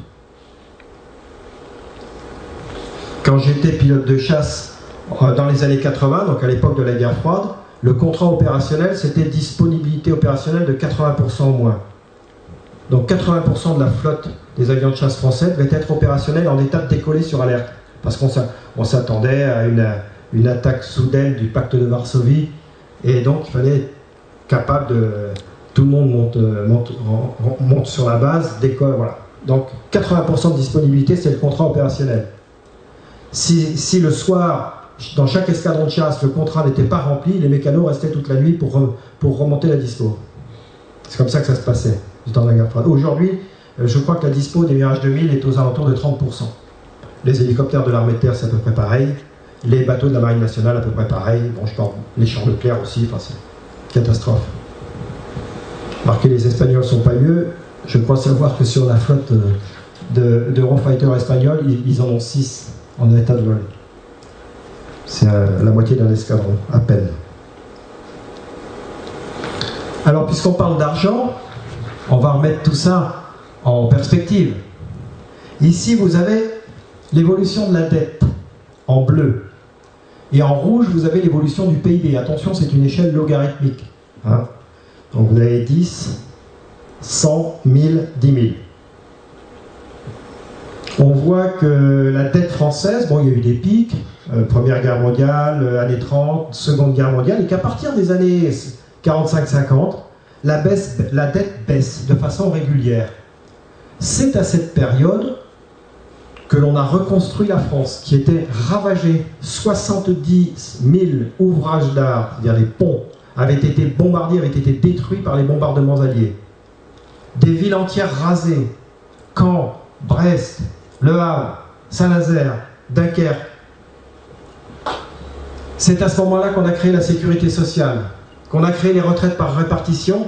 Quand 3.24 3.38
j'étais 3.38 3.74
pilote 3.74 4.06
de 4.06 4.18
chasse 4.18 4.78
euh, 5.22 5.36
dans 5.36 5.46
les 5.46 5.64
années 5.64 5.80
80, 5.80 6.26
donc 6.26 6.44
à 6.44 6.48
l'époque 6.48 6.76
de 6.76 6.82
la 6.82 6.94
guerre 6.94 7.16
froide, 7.18 7.50
le 7.84 7.94
contrat 7.94 8.26
opérationnel, 8.26 8.98
c'était 8.98 9.24
disponibilité 9.24 10.12
opérationnelle 10.12 10.66
de 10.66 10.74
80% 10.74 11.44
au 11.44 11.52
moins. 11.52 11.80
Donc 12.90 13.12
80% 13.12 13.76
de 13.76 13.84
la 13.84 13.92
flotte 13.92 14.28
des 14.58 14.72
avions 14.72 14.90
de 14.90 14.96
chasse 14.96 15.18
français 15.18 15.52
devait 15.56 15.70
être 15.76 15.92
opérationnelle 15.92 16.48
en 16.48 16.60
état 16.60 16.80
de 16.80 16.88
décoller 16.88 17.22
sur 17.22 17.42
alerte. 17.44 17.68
Parce 18.02 18.18
qu'on 18.18 18.84
s'attendait 18.84 19.44
à 19.44 19.66
une, 19.66 20.48
attaque 20.48 20.84
soudaine 20.84 21.36
du 21.36 21.46
pacte 21.46 21.76
de 21.76 21.86
Varsovie. 21.86 22.50
Et 23.04 23.22
donc 23.22 23.44
il 23.48 23.52
fallait 23.52 23.76
être 23.78 23.90
capable 24.48 24.88
de... 24.88 25.10
Tout 25.76 25.84
le 25.84 25.90
monde 25.90 26.10
monte, 26.10 26.38
monte, 26.68 26.92
monte 27.62 27.86
sur 27.86 28.10
la 28.10 28.18
base, 28.18 28.58
décolle, 28.60 28.96
voilà. 28.98 29.20
Donc 29.48 29.68
80% 29.94 30.54
de 30.54 30.58
disponibilité, 30.58 31.16
c'est 31.16 31.30
le 31.30 31.38
contrat 31.38 31.66
opérationnel. 31.68 32.28
Si, 33.32 34.00
le 34.00 34.12
soir, 34.12 34.90
dans 35.16 35.26
chaque 35.26 35.48
escadron 35.50 35.86
de 35.86 35.90
chasse, 35.90 36.22
le 36.22 36.30
contrat 36.30 36.66
n'était 36.66 36.84
pas 36.84 37.00
rempli, 37.00 37.40
les 37.40 37.48
mécanos 37.48 37.88
restaient 37.88 38.12
toute 38.12 38.28
la 38.28 38.36
nuit 38.36 38.54
pour, 38.54 38.96
pour 39.20 39.38
remonter 39.38 39.68
la 39.68 39.78
dispo. 39.78 40.18
C'est 41.08 41.18
comme 41.18 41.30
ça 41.30 41.40
que 41.40 41.48
ça 41.48 41.56
se 41.56 41.62
passait 41.62 42.00
du 42.26 42.34
temps 42.34 42.44
de 42.44 42.50
la 42.50 42.56
guerre 42.56 42.70
froide. 42.70 42.88
Aujourd'hui, 42.88 43.40
euh, 43.80 43.88
je 43.88 44.00
crois 44.00 44.16
que 44.16 44.28
la 44.28 44.32
dispo 44.32 44.66
des 44.66 44.74
Mirage 44.74 45.02
2000 45.02 45.34
est 45.34 45.46
aux 45.46 45.58
alentours 45.58 45.86
de 45.86 45.96
30%. 45.96 46.44
Les 47.24 47.42
hélicoptères 47.42 47.86
de 47.86 47.92
l'armée 47.92 48.14
de 48.14 48.18
terre, 48.18 48.36
c'est 48.36 48.48
à 48.48 48.50
peu 48.50 48.58
près 48.58 48.74
pareil. 48.74 49.10
Les 49.64 49.84
bateaux 49.84 50.10
de 50.10 50.14
la 50.14 50.20
marine 50.20 50.40
nationale, 50.40 50.78
à 50.78 50.82
peu 50.82 50.92
près 50.92 51.08
pareil. 51.08 51.42
Bon, 51.56 51.66
je 51.66 51.76
parle 51.76 51.92
les 52.18 52.26
champs 52.26 52.46
de 52.46 52.52
clair 52.52 52.78
aussi, 52.82 53.08
enfin, 53.12 53.18
c'est 53.20 53.94
catastrophe. 53.94 54.42
que 56.22 56.28
les 56.28 56.48
Espagnols 56.48 56.84
sont 56.84 57.02
pas 57.02 57.14
mieux. 57.14 57.48
Je 57.88 57.98
crois 58.00 58.16
savoir 58.16 58.58
que 58.58 58.64
sur 58.64 58.86
la 58.86 58.96
flotte 58.96 59.32
euh, 59.32 59.52
de, 60.14 60.52
de 60.52 61.16
espagnols, 61.16 61.62
ils, 61.86 62.02
en 62.02 62.06
ont 62.06 62.20
6 62.20 62.72
en 63.02 63.16
état 63.16 63.36
de 63.36 63.42
vol. 63.42 63.62
C'est 65.06 65.28
euh, 65.28 65.64
la 65.64 65.72
moitié 65.72 65.96
d'un 65.96 66.12
escadron, 66.12 66.56
à 66.72 66.80
peine. 66.80 67.10
Alors, 70.06 70.26
puisqu'on 70.26 70.54
parle 70.54 70.78
d'argent, 70.78 71.34
on 72.10 72.18
va 72.18 72.32
remettre 72.34 72.64
tout 72.64 72.74
ça 72.74 73.24
en 73.64 73.88
perspective. 73.88 74.56
Ici, 75.60 75.96
vous 75.96 76.16
avez 76.16 76.44
l'évolution 77.14 77.70
de 77.70 77.74
la 77.74 77.90
dette 77.90 78.22
en 78.88 79.04
bleu. 79.04 79.46
Et 80.34 80.42
en 80.42 80.54
rouge, 80.56 80.88
vous 80.90 81.06
avez 81.06 81.22
l'évolution 81.22 81.68
du 81.68 81.76
PIB. 81.76 82.18
Attention, 82.18 82.54
c'est 82.54 82.72
une 82.74 82.86
échelle 82.86 83.14
logarithmique. 83.14 83.86
Hein. 84.26 84.48
Donc 85.14 85.30
vous 85.30 85.38
avez 85.38 85.64
10, 85.64 86.22
100, 87.02 87.60
1000, 87.66 88.08
10 88.20 88.34
000. 88.34 88.46
On 91.00 91.12
voit 91.12 91.48
que 91.48 92.12
la 92.14 92.26
dette 92.26 92.52
française, 92.52 93.08
bon, 93.08 93.22
il 93.22 93.30
y 93.30 93.34
a 93.34 93.38
eu 93.38 93.42
des 93.42 93.54
pics, 93.54 93.96
euh, 94.34 94.44
Première 94.44 94.82
Guerre 94.82 95.00
mondiale, 95.00 95.64
euh, 95.64 95.82
années 95.82 96.00
30, 96.00 96.54
Seconde 96.54 96.96
Guerre 96.96 97.12
mondiale, 97.12 97.42
et 97.42 97.46
qu'à 97.46 97.58
partir 97.58 97.94
des 97.94 98.12
années 98.12 98.50
45-50, 99.04 99.96
la, 100.44 100.62
la 101.14 101.28
dette 101.28 101.66
baisse 101.68 102.08
de 102.08 102.16
façon 102.16 102.52
régulière. 102.52 103.10
C'est 104.00 104.36
à 104.36 104.44
cette 104.44 104.74
période 104.74 105.38
que 106.50 106.58
l'on 106.58 106.76
a 106.76 106.84
reconstruit 106.84 107.48
la 107.48 107.58
France, 107.58 108.02
qui 108.04 108.16
était 108.16 108.46
ravagée. 108.52 109.26
70 109.40 110.82
000 110.84 111.06
ouvrages 111.40 111.94
d'art, 111.94 112.32
c'est-à-dire 112.42 112.60
les 112.60 112.66
ponts, 112.66 113.04
avaient 113.38 113.54
été 113.54 113.86
bombardés, 113.86 114.40
avaient 114.40 114.48
été 114.48 114.74
détruits 114.74 115.22
par 115.22 115.38
les 115.38 115.44
bombardements 115.44 116.02
alliés. 116.02 116.36
Des 117.40 117.54
villes 117.54 117.76
entières 117.76 118.14
rasées. 118.14 118.68
Caen, 119.38 119.76
Brest, 120.02 120.62
Le 121.02 121.20
Havre, 121.20 121.58
Saint-Nazaire, 121.90 122.56
Dunkerque. 122.90 123.48
C'est 125.78 126.02
à 126.02 126.10
ce 126.10 126.22
moment-là 126.22 126.50
qu'on 126.50 126.66
a 126.66 126.72
créé 126.72 126.92
la 126.92 127.02
sécurité 127.02 127.50
sociale, 127.50 128.04
qu'on 128.50 128.64
a 128.64 128.72
créé 128.72 128.94
les 128.94 129.02
retraites 129.02 129.38
par 129.38 129.56
répartition, 129.56 130.28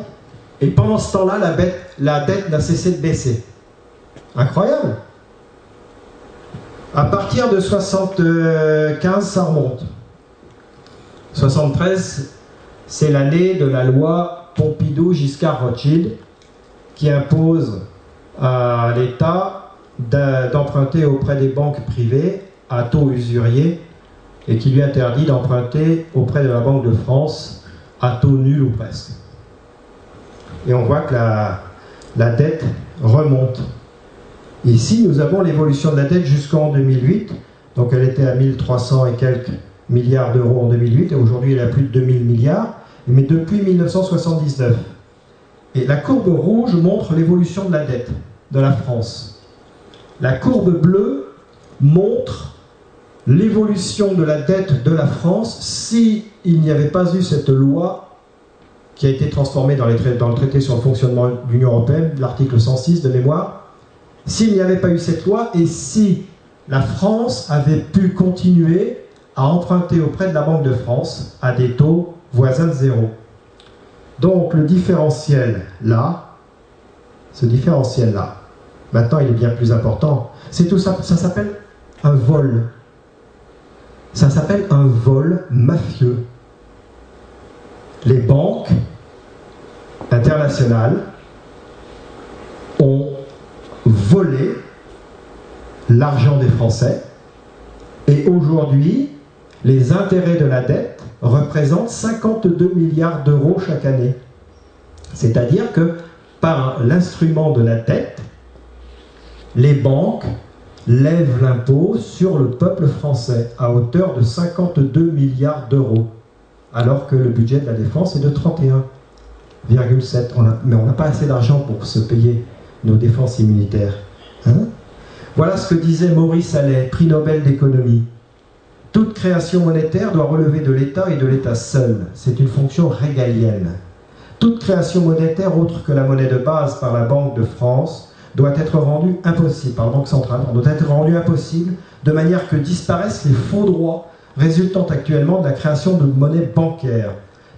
et 0.62 0.68
pendant 0.68 0.98
ce 0.98 1.14
temps-là, 1.14 1.38
la, 1.38 1.56
la 2.00 2.26
dette 2.26 2.50
n'a 2.50 2.60
cessé 2.60 2.92
de 2.92 2.98
baisser. 2.98 3.46
Incroyable 4.36 4.96
à 6.96 7.06
partir 7.06 7.50
de 7.50 7.60
75, 7.60 9.26
ça 9.26 9.44
remonte. 9.44 9.84
73, 11.34 12.36
c'est 12.86 13.10
l'année 13.10 13.56
de 13.56 13.66
la 13.66 13.84
loi 13.84 14.52
Pompidou-Giscard-Rothschild 14.56 16.12
qui 16.94 17.10
impose 17.10 17.82
à 18.40 18.94
l'État 18.96 19.63
d'emprunter 20.10 21.06
auprès 21.06 21.36
des 21.36 21.50
banques 21.50 21.86
privées 21.86 22.42
à 22.70 22.84
taux 22.84 23.12
usurier 23.12 23.80
et 24.48 24.58
qui 24.58 24.72
lui 24.72 24.82
interdit 24.82 25.26
d'emprunter 25.26 26.06
auprès 26.14 26.44
de 26.44 26.50
la 26.50 26.60
Banque 26.60 26.86
de 26.86 26.92
France 26.92 27.66
à 28.02 28.20
taux 28.22 28.38
nul 28.38 28.64
ou 28.64 28.70
presque. 28.72 29.12
Et 30.68 30.74
on 30.74 30.86
voit 30.86 31.02
que 31.02 31.14
la, 31.14 31.62
la 32.18 32.32
dette 32.32 32.64
remonte. 33.02 33.62
Ici, 34.66 35.06
nous 35.08 35.20
avons 35.20 35.42
l'évolution 35.42 35.92
de 35.92 35.98
la 35.98 36.04
dette 36.04 36.26
jusqu'en 36.26 36.72
2008. 36.72 37.34
Donc 37.76 37.92
elle 37.94 38.04
était 38.04 38.26
à 38.26 38.36
1300 38.36 39.08
et 39.08 39.14
quelques 39.14 39.52
milliards 39.90 40.34
d'euros 40.34 40.66
en 40.66 40.70
2008 40.70 41.12
et 41.12 41.16
aujourd'hui 41.16 41.54
elle 41.54 41.60
est 41.60 41.64
à 41.64 41.68
plus 41.68 41.84
de 41.84 41.88
2000 41.88 42.24
milliards, 42.24 42.76
mais 43.08 43.24
depuis 43.24 43.62
1979. 43.62 44.78
Et 45.76 45.86
la 45.86 45.98
courbe 45.98 46.28
rouge 46.28 46.74
montre 46.76 47.14
l'évolution 47.14 47.68
de 47.68 47.74
la 47.74 47.86
dette 47.86 48.12
de 48.52 48.60
la 48.60 48.72
France. 48.72 49.33
La 50.24 50.32
courbe 50.32 50.80
bleue 50.80 51.34
montre 51.82 52.56
l'évolution 53.28 54.14
de 54.14 54.24
la 54.24 54.40
dette 54.40 54.82
de 54.82 54.92
la 54.92 55.06
France 55.06 55.60
si 55.60 56.24
n'y 56.46 56.72
avait 56.72 56.88
pas 56.88 57.14
eu 57.14 57.22
cette 57.22 57.50
loi 57.50 58.16
qui 58.96 59.06
a 59.06 59.10
été 59.10 59.30
transformée 59.30 59.76
dans, 59.76 59.88
dans 60.18 60.30
le 60.30 60.36
traité 60.36 60.62
sur 60.62 60.76
le 60.76 60.82
fonctionnement 60.82 61.28
de 61.28 61.52
l'Union 61.52 61.74
européenne, 61.74 62.16
l'article 62.20 62.58
106 62.58 63.02
de 63.02 63.10
mémoire, 63.10 63.64
s'il 64.26 64.54
n'y 64.54 64.62
avait 64.62 64.78
pas 64.78 64.92
eu 64.92 64.98
cette 64.98 65.26
loi 65.26 65.52
et 65.56 65.66
si 65.66 66.24
la 66.70 66.80
France 66.80 67.52
avait 67.52 67.82
pu 67.82 68.14
continuer 68.14 69.00
à 69.36 69.46
emprunter 69.48 70.00
auprès 70.00 70.30
de 70.30 70.34
la 70.34 70.44
Banque 70.44 70.64
de 70.64 70.74
France 70.74 71.38
à 71.42 71.52
des 71.52 71.72
taux 71.72 72.14
voisins 72.32 72.68
de 72.68 72.72
zéro. 72.72 73.10
Donc 74.22 74.54
le 74.54 74.64
différentiel 74.64 75.66
là, 75.84 76.38
ce 77.34 77.46
différentiel 77.46 78.14
là, 78.14 78.38
maintenant 78.94 79.20
il 79.20 79.28
est 79.28 79.32
bien 79.32 79.50
plus 79.52 79.72
important. 79.72 80.32
C'est 80.52 80.68
tout 80.68 80.78
ça, 80.78 80.98
ça 81.02 81.18
s'appelle 81.18 81.56
un 82.04 82.14
vol. 82.14 82.70
Ça 84.14 84.30
s'appelle 84.30 84.66
un 84.70 84.86
vol 84.86 85.46
mafieux. 85.50 86.18
Les 88.06 88.20
banques 88.20 88.70
internationales 90.12 90.98
ont 92.80 93.14
voler 93.86 94.56
l'argent 95.90 96.38
des 96.38 96.48
Français. 96.48 97.04
Et 98.08 98.26
aujourd'hui, 98.28 99.10
les 99.64 99.92
intérêts 99.92 100.38
de 100.38 100.46
la 100.46 100.62
dette 100.62 101.02
représentent 101.22 101.90
52 101.90 102.74
milliards 102.76 103.24
d'euros 103.24 103.58
chaque 103.66 103.86
année. 103.86 104.16
C'est-à-dire 105.14 105.72
que 105.72 105.98
par 106.42 106.84
l'instrument 106.84 107.52
de 107.52 107.62
la 107.62 107.76
dette, 107.76 108.22
les 109.56 109.74
banques 109.74 110.26
lèvent 110.88 111.42
l'impôt 111.42 111.96
sur 112.00 112.38
le 112.38 112.52
peuple 112.52 112.88
français 112.88 113.52
à 113.58 113.72
hauteur 113.72 114.16
de 114.16 114.22
52 114.22 115.12
milliards 115.12 115.68
d'euros, 115.70 116.08
alors 116.74 117.08
que 117.08 117.16
le 117.16 117.30
budget 117.30 117.60
de 117.60 117.68
la 117.68 117.74
défense 117.74 118.16
est 118.16 118.20
de 118.20 118.30
31,7. 118.30 118.84
Mais 120.66 120.76
on 120.76 120.86
n'a 120.86 120.94
pas 120.94 121.06
assez 121.06 121.28
d'argent 121.28 121.60
pour 121.60 121.86
se 121.86 122.00
payer 122.00 122.44
nos 122.84 122.96
défenses 122.96 123.40
immunitaires. 123.40 123.94
Hein? 124.46 124.68
Voilà 125.36 125.58
ce 125.58 125.74
que 125.74 125.80
disait 125.80 126.10
Maurice 126.10 126.54
Allais, 126.56 126.90
prix 126.92 127.06
Nobel 127.08 127.44
d'économie. 127.44 128.04
Toute 128.92 129.14
création 129.14 129.62
monétaire 129.62 130.12
doit 130.12 130.26
relever 130.26 130.60
de 130.60 130.72
l'État 130.72 131.10
et 131.10 131.18
de 131.18 131.26
l'État 131.26 131.56
seul. 131.56 132.08
C'est 132.14 132.40
une 132.40 132.48
fonction 132.48 132.90
régalienne. 132.90 133.72
Toute 134.40 134.60
création 134.60 135.02
monétaire 135.02 135.58
autre 135.58 135.84
que 135.84 135.94
la 135.94 136.04
monnaie 136.04 136.28
de 136.28 136.38
base 136.38 136.80
par 136.80 136.94
la 136.94 137.06
Banque 137.06 137.36
de 137.36 137.44
France 137.44 138.13
doit 138.36 138.56
être 138.58 138.78
rendue 138.78 139.16
impossible, 139.24 139.76
par 139.76 139.88
la 139.88 139.92
Banque 139.92 140.08
centrale, 140.08 140.42
doit 140.54 140.72
être 140.72 140.88
rendue 140.88 141.16
impossible 141.16 141.74
de 142.04 142.12
manière 142.12 142.48
que 142.48 142.56
disparaissent 142.56 143.26
les 143.26 143.34
faux 143.34 143.66
droits 143.66 144.08
résultant 144.38 144.86
actuellement 144.90 145.40
de 145.40 145.46
la 145.46 145.54
création 145.54 145.98
de 145.98 146.06
monnaie 146.06 146.50
bancaire 146.56 147.12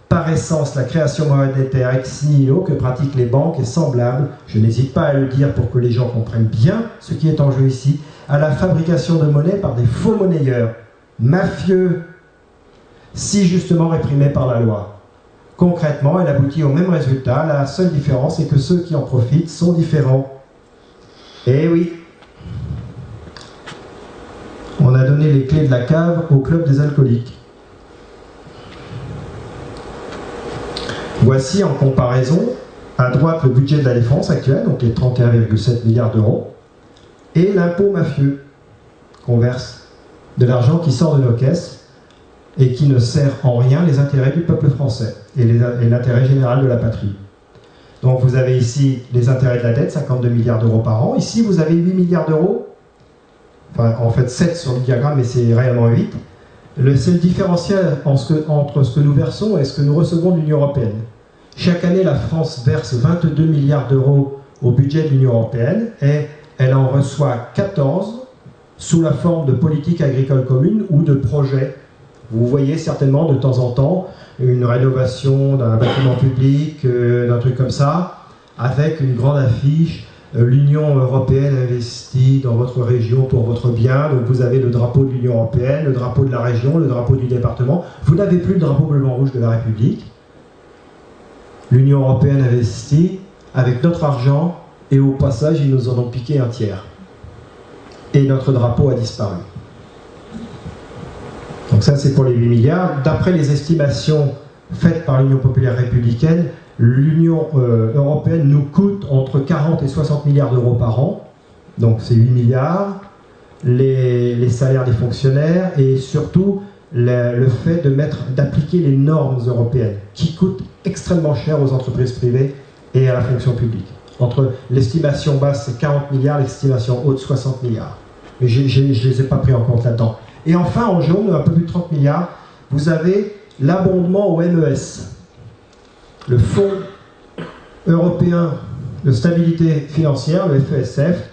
par 0.10 0.30
essence, 0.30 0.76
la 0.76 0.84
création 0.84 1.28
monétaire 1.28 1.94
ex 1.96 2.24
nihilo 2.24 2.62
que 2.62 2.74
pratiquent 2.74 3.16
les 3.16 3.26
banques 3.26 3.60
est 3.60 3.66
semblable, 3.66 4.30
je 4.48 4.60
n'hésite 4.60 4.94
pas 4.94 5.04
à 5.04 5.14
le 5.14 5.28
dire 5.28 5.54
pour 5.54 5.72
que 5.72 5.80
les 5.80 5.92
gens 5.92 6.10
comprennent 6.10 6.46
bien 6.46 6.84
ce 7.00 7.14
qui 7.14 7.28
est 7.28 7.42
en 7.42 7.52
jeu 7.52 7.68
ici, 7.68 8.00
à 8.30 8.38
la 8.38 8.52
fabrication 8.52 9.16
de 9.16 9.26
monnaie 9.26 9.58
par 9.58 9.74
des 9.74 9.86
faux 9.86 10.16
monnayeurs, 10.16 10.76
mafieux, 11.20 12.04
si 13.14 13.46
justement 13.46 13.90
réprimés 13.90 14.30
par 14.30 14.48
la 14.48 14.60
loi. 14.60 15.00
Concrètement, 15.58 16.20
elle 16.20 16.28
aboutit 16.28 16.64
au 16.64 16.70
même 16.70 16.90
résultat, 16.90 17.46
la 17.48 17.66
seule 17.66 17.92
différence 17.92 18.40
est 18.40 18.46
que 18.46 18.58
ceux 18.58 18.80
qui 18.80 18.94
en 18.94 19.02
profitent 19.02 19.50
sont 19.50 19.74
différents. 19.74 20.35
Eh 21.48 21.68
oui, 21.68 21.94
on 24.80 24.96
a 24.96 25.04
donné 25.04 25.32
les 25.32 25.46
clés 25.46 25.68
de 25.68 25.72
la 25.72 25.82
cave 25.82 26.26
au 26.32 26.40
club 26.40 26.68
des 26.68 26.80
alcooliques. 26.80 27.38
Voici 31.22 31.64
en 31.64 31.76
comparaison 31.76 32.50
à 32.98 33.12
droite 33.12 33.44
le 33.44 33.50
budget 33.50 33.78
de 33.78 33.86
la 33.86 33.94
défense 33.94 34.32
actuel, 34.32 34.64
donc 34.66 34.82
les 34.82 34.90
31,7 34.90 35.86
milliards 35.86 36.12
d'euros, 36.12 36.56
et 37.36 37.54
l'impôt 37.54 37.92
mafieux 37.92 38.44
qu'on 39.26 39.38
verse, 39.38 39.88
de 40.40 40.48
l'argent 40.48 40.80
qui 40.80 40.92
sort 40.92 41.18
de 41.18 41.24
nos 41.24 41.34
caisses 41.34 41.82
et 42.58 42.74
qui 42.74 42.88
ne 42.88 42.98
sert 42.98 43.34
en 43.44 43.58
rien 43.58 43.86
les 43.86 44.00
intérêts 44.00 44.32
du 44.32 44.42
peuple 44.42 44.70
français 44.70 45.16
et 45.38 45.44
l'intérêt 45.46 46.26
général 46.26 46.64
de 46.64 46.68
la 46.68 46.78
patrie. 46.78 47.16
Donc 48.06 48.20
vous 48.22 48.36
avez 48.36 48.56
ici 48.56 49.00
les 49.16 49.30
intérêts 49.30 49.58
de 49.58 49.64
la 49.64 49.74
dette, 49.74 49.92
52 49.92 50.30
milliards 50.30 50.60
d'euros 50.60 50.78
par 50.78 51.04
an. 51.04 51.16
Ici, 51.16 51.42
vous 51.42 51.60
avez 51.60 51.74
8 51.74 51.92
milliards 51.92 52.28
d'euros, 52.28 52.68
enfin 53.74 53.96
en 54.00 54.12
fait 54.12 54.30
7 54.30 54.56
sur 54.56 54.74
le 54.74 54.82
diagramme, 54.82 55.18
mais 55.18 55.24
c'est 55.24 55.52
réellement 55.56 55.88
8. 55.88 56.14
C'est 56.98 57.12
le 57.12 57.18
différentiel 57.18 57.98
entre 58.06 58.84
ce 58.84 59.00
que 59.00 59.00
nous 59.00 59.14
versons 59.14 59.58
et 59.58 59.64
ce 59.64 59.76
que 59.78 59.82
nous 59.82 59.96
recevons 59.96 60.36
de 60.36 60.42
l'Union 60.42 60.58
européenne. 60.58 61.02
Chaque 61.58 61.84
année, 61.84 62.04
la 62.04 62.14
France 62.14 62.64
verse 62.64 62.94
22 62.94 63.44
milliards 63.44 63.88
d'euros 63.88 64.40
au 64.62 64.70
budget 64.70 65.06
de 65.06 65.10
l'Union 65.10 65.32
européenne 65.32 65.88
et 66.04 66.28
elle 66.60 66.76
en 66.76 66.90
reçoit 66.90 67.48
14 67.56 68.28
sous 68.78 69.02
la 69.02 69.14
forme 69.14 69.48
de 69.48 69.54
politique 69.54 70.02
agricole 70.02 70.46
commune 70.46 70.84
ou 70.92 71.02
de 71.02 71.16
projets. 71.16 71.76
Vous 72.32 72.48
voyez 72.48 72.78
certainement 72.78 73.32
de 73.32 73.38
temps 73.38 73.60
en 73.60 73.72
temps 73.72 74.08
une 74.40 74.66
rénovation 74.66 75.56
d'un 75.56 75.78
bâtiment 75.78 76.16
public, 76.16 76.84
euh, 76.86 77.30
d'un 77.30 77.40
truc 77.40 77.56
comme 77.56 77.70
ça, 77.70 78.18
avec 78.58 79.00
une 79.00 79.16
grande 79.16 79.38
affiche 79.38 80.08
euh, 80.36 80.46
l'Union 80.46 80.98
européenne 80.98 81.56
investit 81.56 82.42
dans 82.44 82.56
votre 82.56 82.82
région 82.82 83.24
pour 83.24 83.44
votre 83.44 83.70
bien. 83.70 84.10
Donc 84.10 84.26
vous 84.26 84.42
avez 84.42 84.60
le 84.60 84.70
drapeau 84.70 85.06
de 85.06 85.12
l'Union 85.12 85.36
européenne, 85.36 85.86
le 85.86 85.94
drapeau 85.94 86.26
de 86.26 86.32
la 86.32 86.42
région, 86.42 86.78
le 86.78 86.88
drapeau 86.88 87.16
du 87.16 87.28
département. 87.28 87.86
Vous 88.04 88.16
n'avez 88.16 88.38
plus 88.38 88.56
le 88.56 88.60
drapeau 88.60 88.86
bleu-blanc-rouge 88.86 89.32
de 89.32 89.40
la 89.40 89.52
République 89.52 90.06
l'Union 91.72 92.02
européenne 92.02 92.42
investit 92.42 93.20
avec 93.54 93.84
notre 93.84 94.04
argent 94.04 94.60
et 94.92 95.00
au 95.00 95.12
passage, 95.12 95.60
ils 95.62 95.72
nous 95.72 95.90
en 95.90 95.98
ont 95.98 96.10
piqué 96.10 96.40
un 96.40 96.48
tiers. 96.48 96.86
Et 98.14 98.24
notre 98.24 98.52
drapeau 98.52 98.90
a 98.90 98.94
disparu. 98.94 99.38
Donc 101.76 101.84
ça, 101.84 101.98
c'est 101.98 102.14
pour 102.14 102.24
les 102.24 102.34
8 102.34 102.48
milliards. 102.48 103.02
D'après 103.04 103.34
les 103.34 103.52
estimations 103.52 104.32
faites 104.72 105.06
par 105.06 105.22
l'Union 105.22 105.40
populaire 105.40 105.76
républicaine, 105.76 106.46
l'Union 106.80 107.50
euh, 107.58 107.94
européenne 107.94 108.48
nous 108.48 108.62
coûte 108.62 109.06
entre 109.12 109.40
40 109.40 109.84
et 109.84 109.90
60 109.90 110.26
milliards 110.26 110.54
d'euros 110.54 110.76
par 110.76 110.98
an. 111.02 111.28
Donc 111.78 111.98
c'est 112.00 112.16
8 112.16 112.30
milliards. 112.30 113.02
Les, 113.66 114.48
salaires 114.48 114.86
des 114.86 114.94
fonctionnaires 114.94 115.78
et 115.78 115.98
surtout 115.98 116.62
le, 116.94 117.46
fait 117.66 117.86
d'appliquer 118.34 118.78
les 118.78 118.96
normes 118.96 119.46
européennes, 119.46 119.98
qui 120.14 120.34
coûtent 120.34 120.64
extrêmement 120.86 121.36
cher 121.36 121.62
aux 121.62 121.74
entreprises 121.74 122.14
privées 122.14 122.56
et 122.94 123.10
à 123.10 123.16
la 123.16 123.22
fonction 123.22 123.52
publique. 123.52 123.88
Entre 124.22 124.54
l'estimation 124.72 125.36
basse, 125.36 125.66
c'est 125.66 125.78
40 125.78 126.14
milliards, 126.14 126.40
l'estimation 126.40 127.06
haute, 127.06 127.20
60 127.20 127.64
milliards. 127.64 127.98
Mais 128.40 128.48
je 128.48 128.62
ne 128.80 128.88
les 128.88 129.20
ai 129.20 129.26
pas 129.26 129.38
pris 129.38 129.54
en 129.54 129.62
compte 129.62 129.84
là-dedans. 129.84 130.20
Et 130.46 130.56
enfin, 130.56 130.88
en 130.88 131.02
jaune, 131.02 131.34
un 131.34 131.40
peu 131.40 131.52
plus 131.52 131.64
de 131.64 131.68
30 131.68 131.92
milliards, 131.92 132.30
vous 132.72 132.90
avez 132.90 133.36
l'abondement 133.60 134.28
au 134.28 134.38
MES, 134.42 134.76
le 136.28 136.38
Fonds 136.38 136.72
européen 137.88 138.54
de 139.04 139.12
stabilité 139.12 139.72
financière, 139.88 140.48
le 140.48 140.60
FESF, 140.60 141.30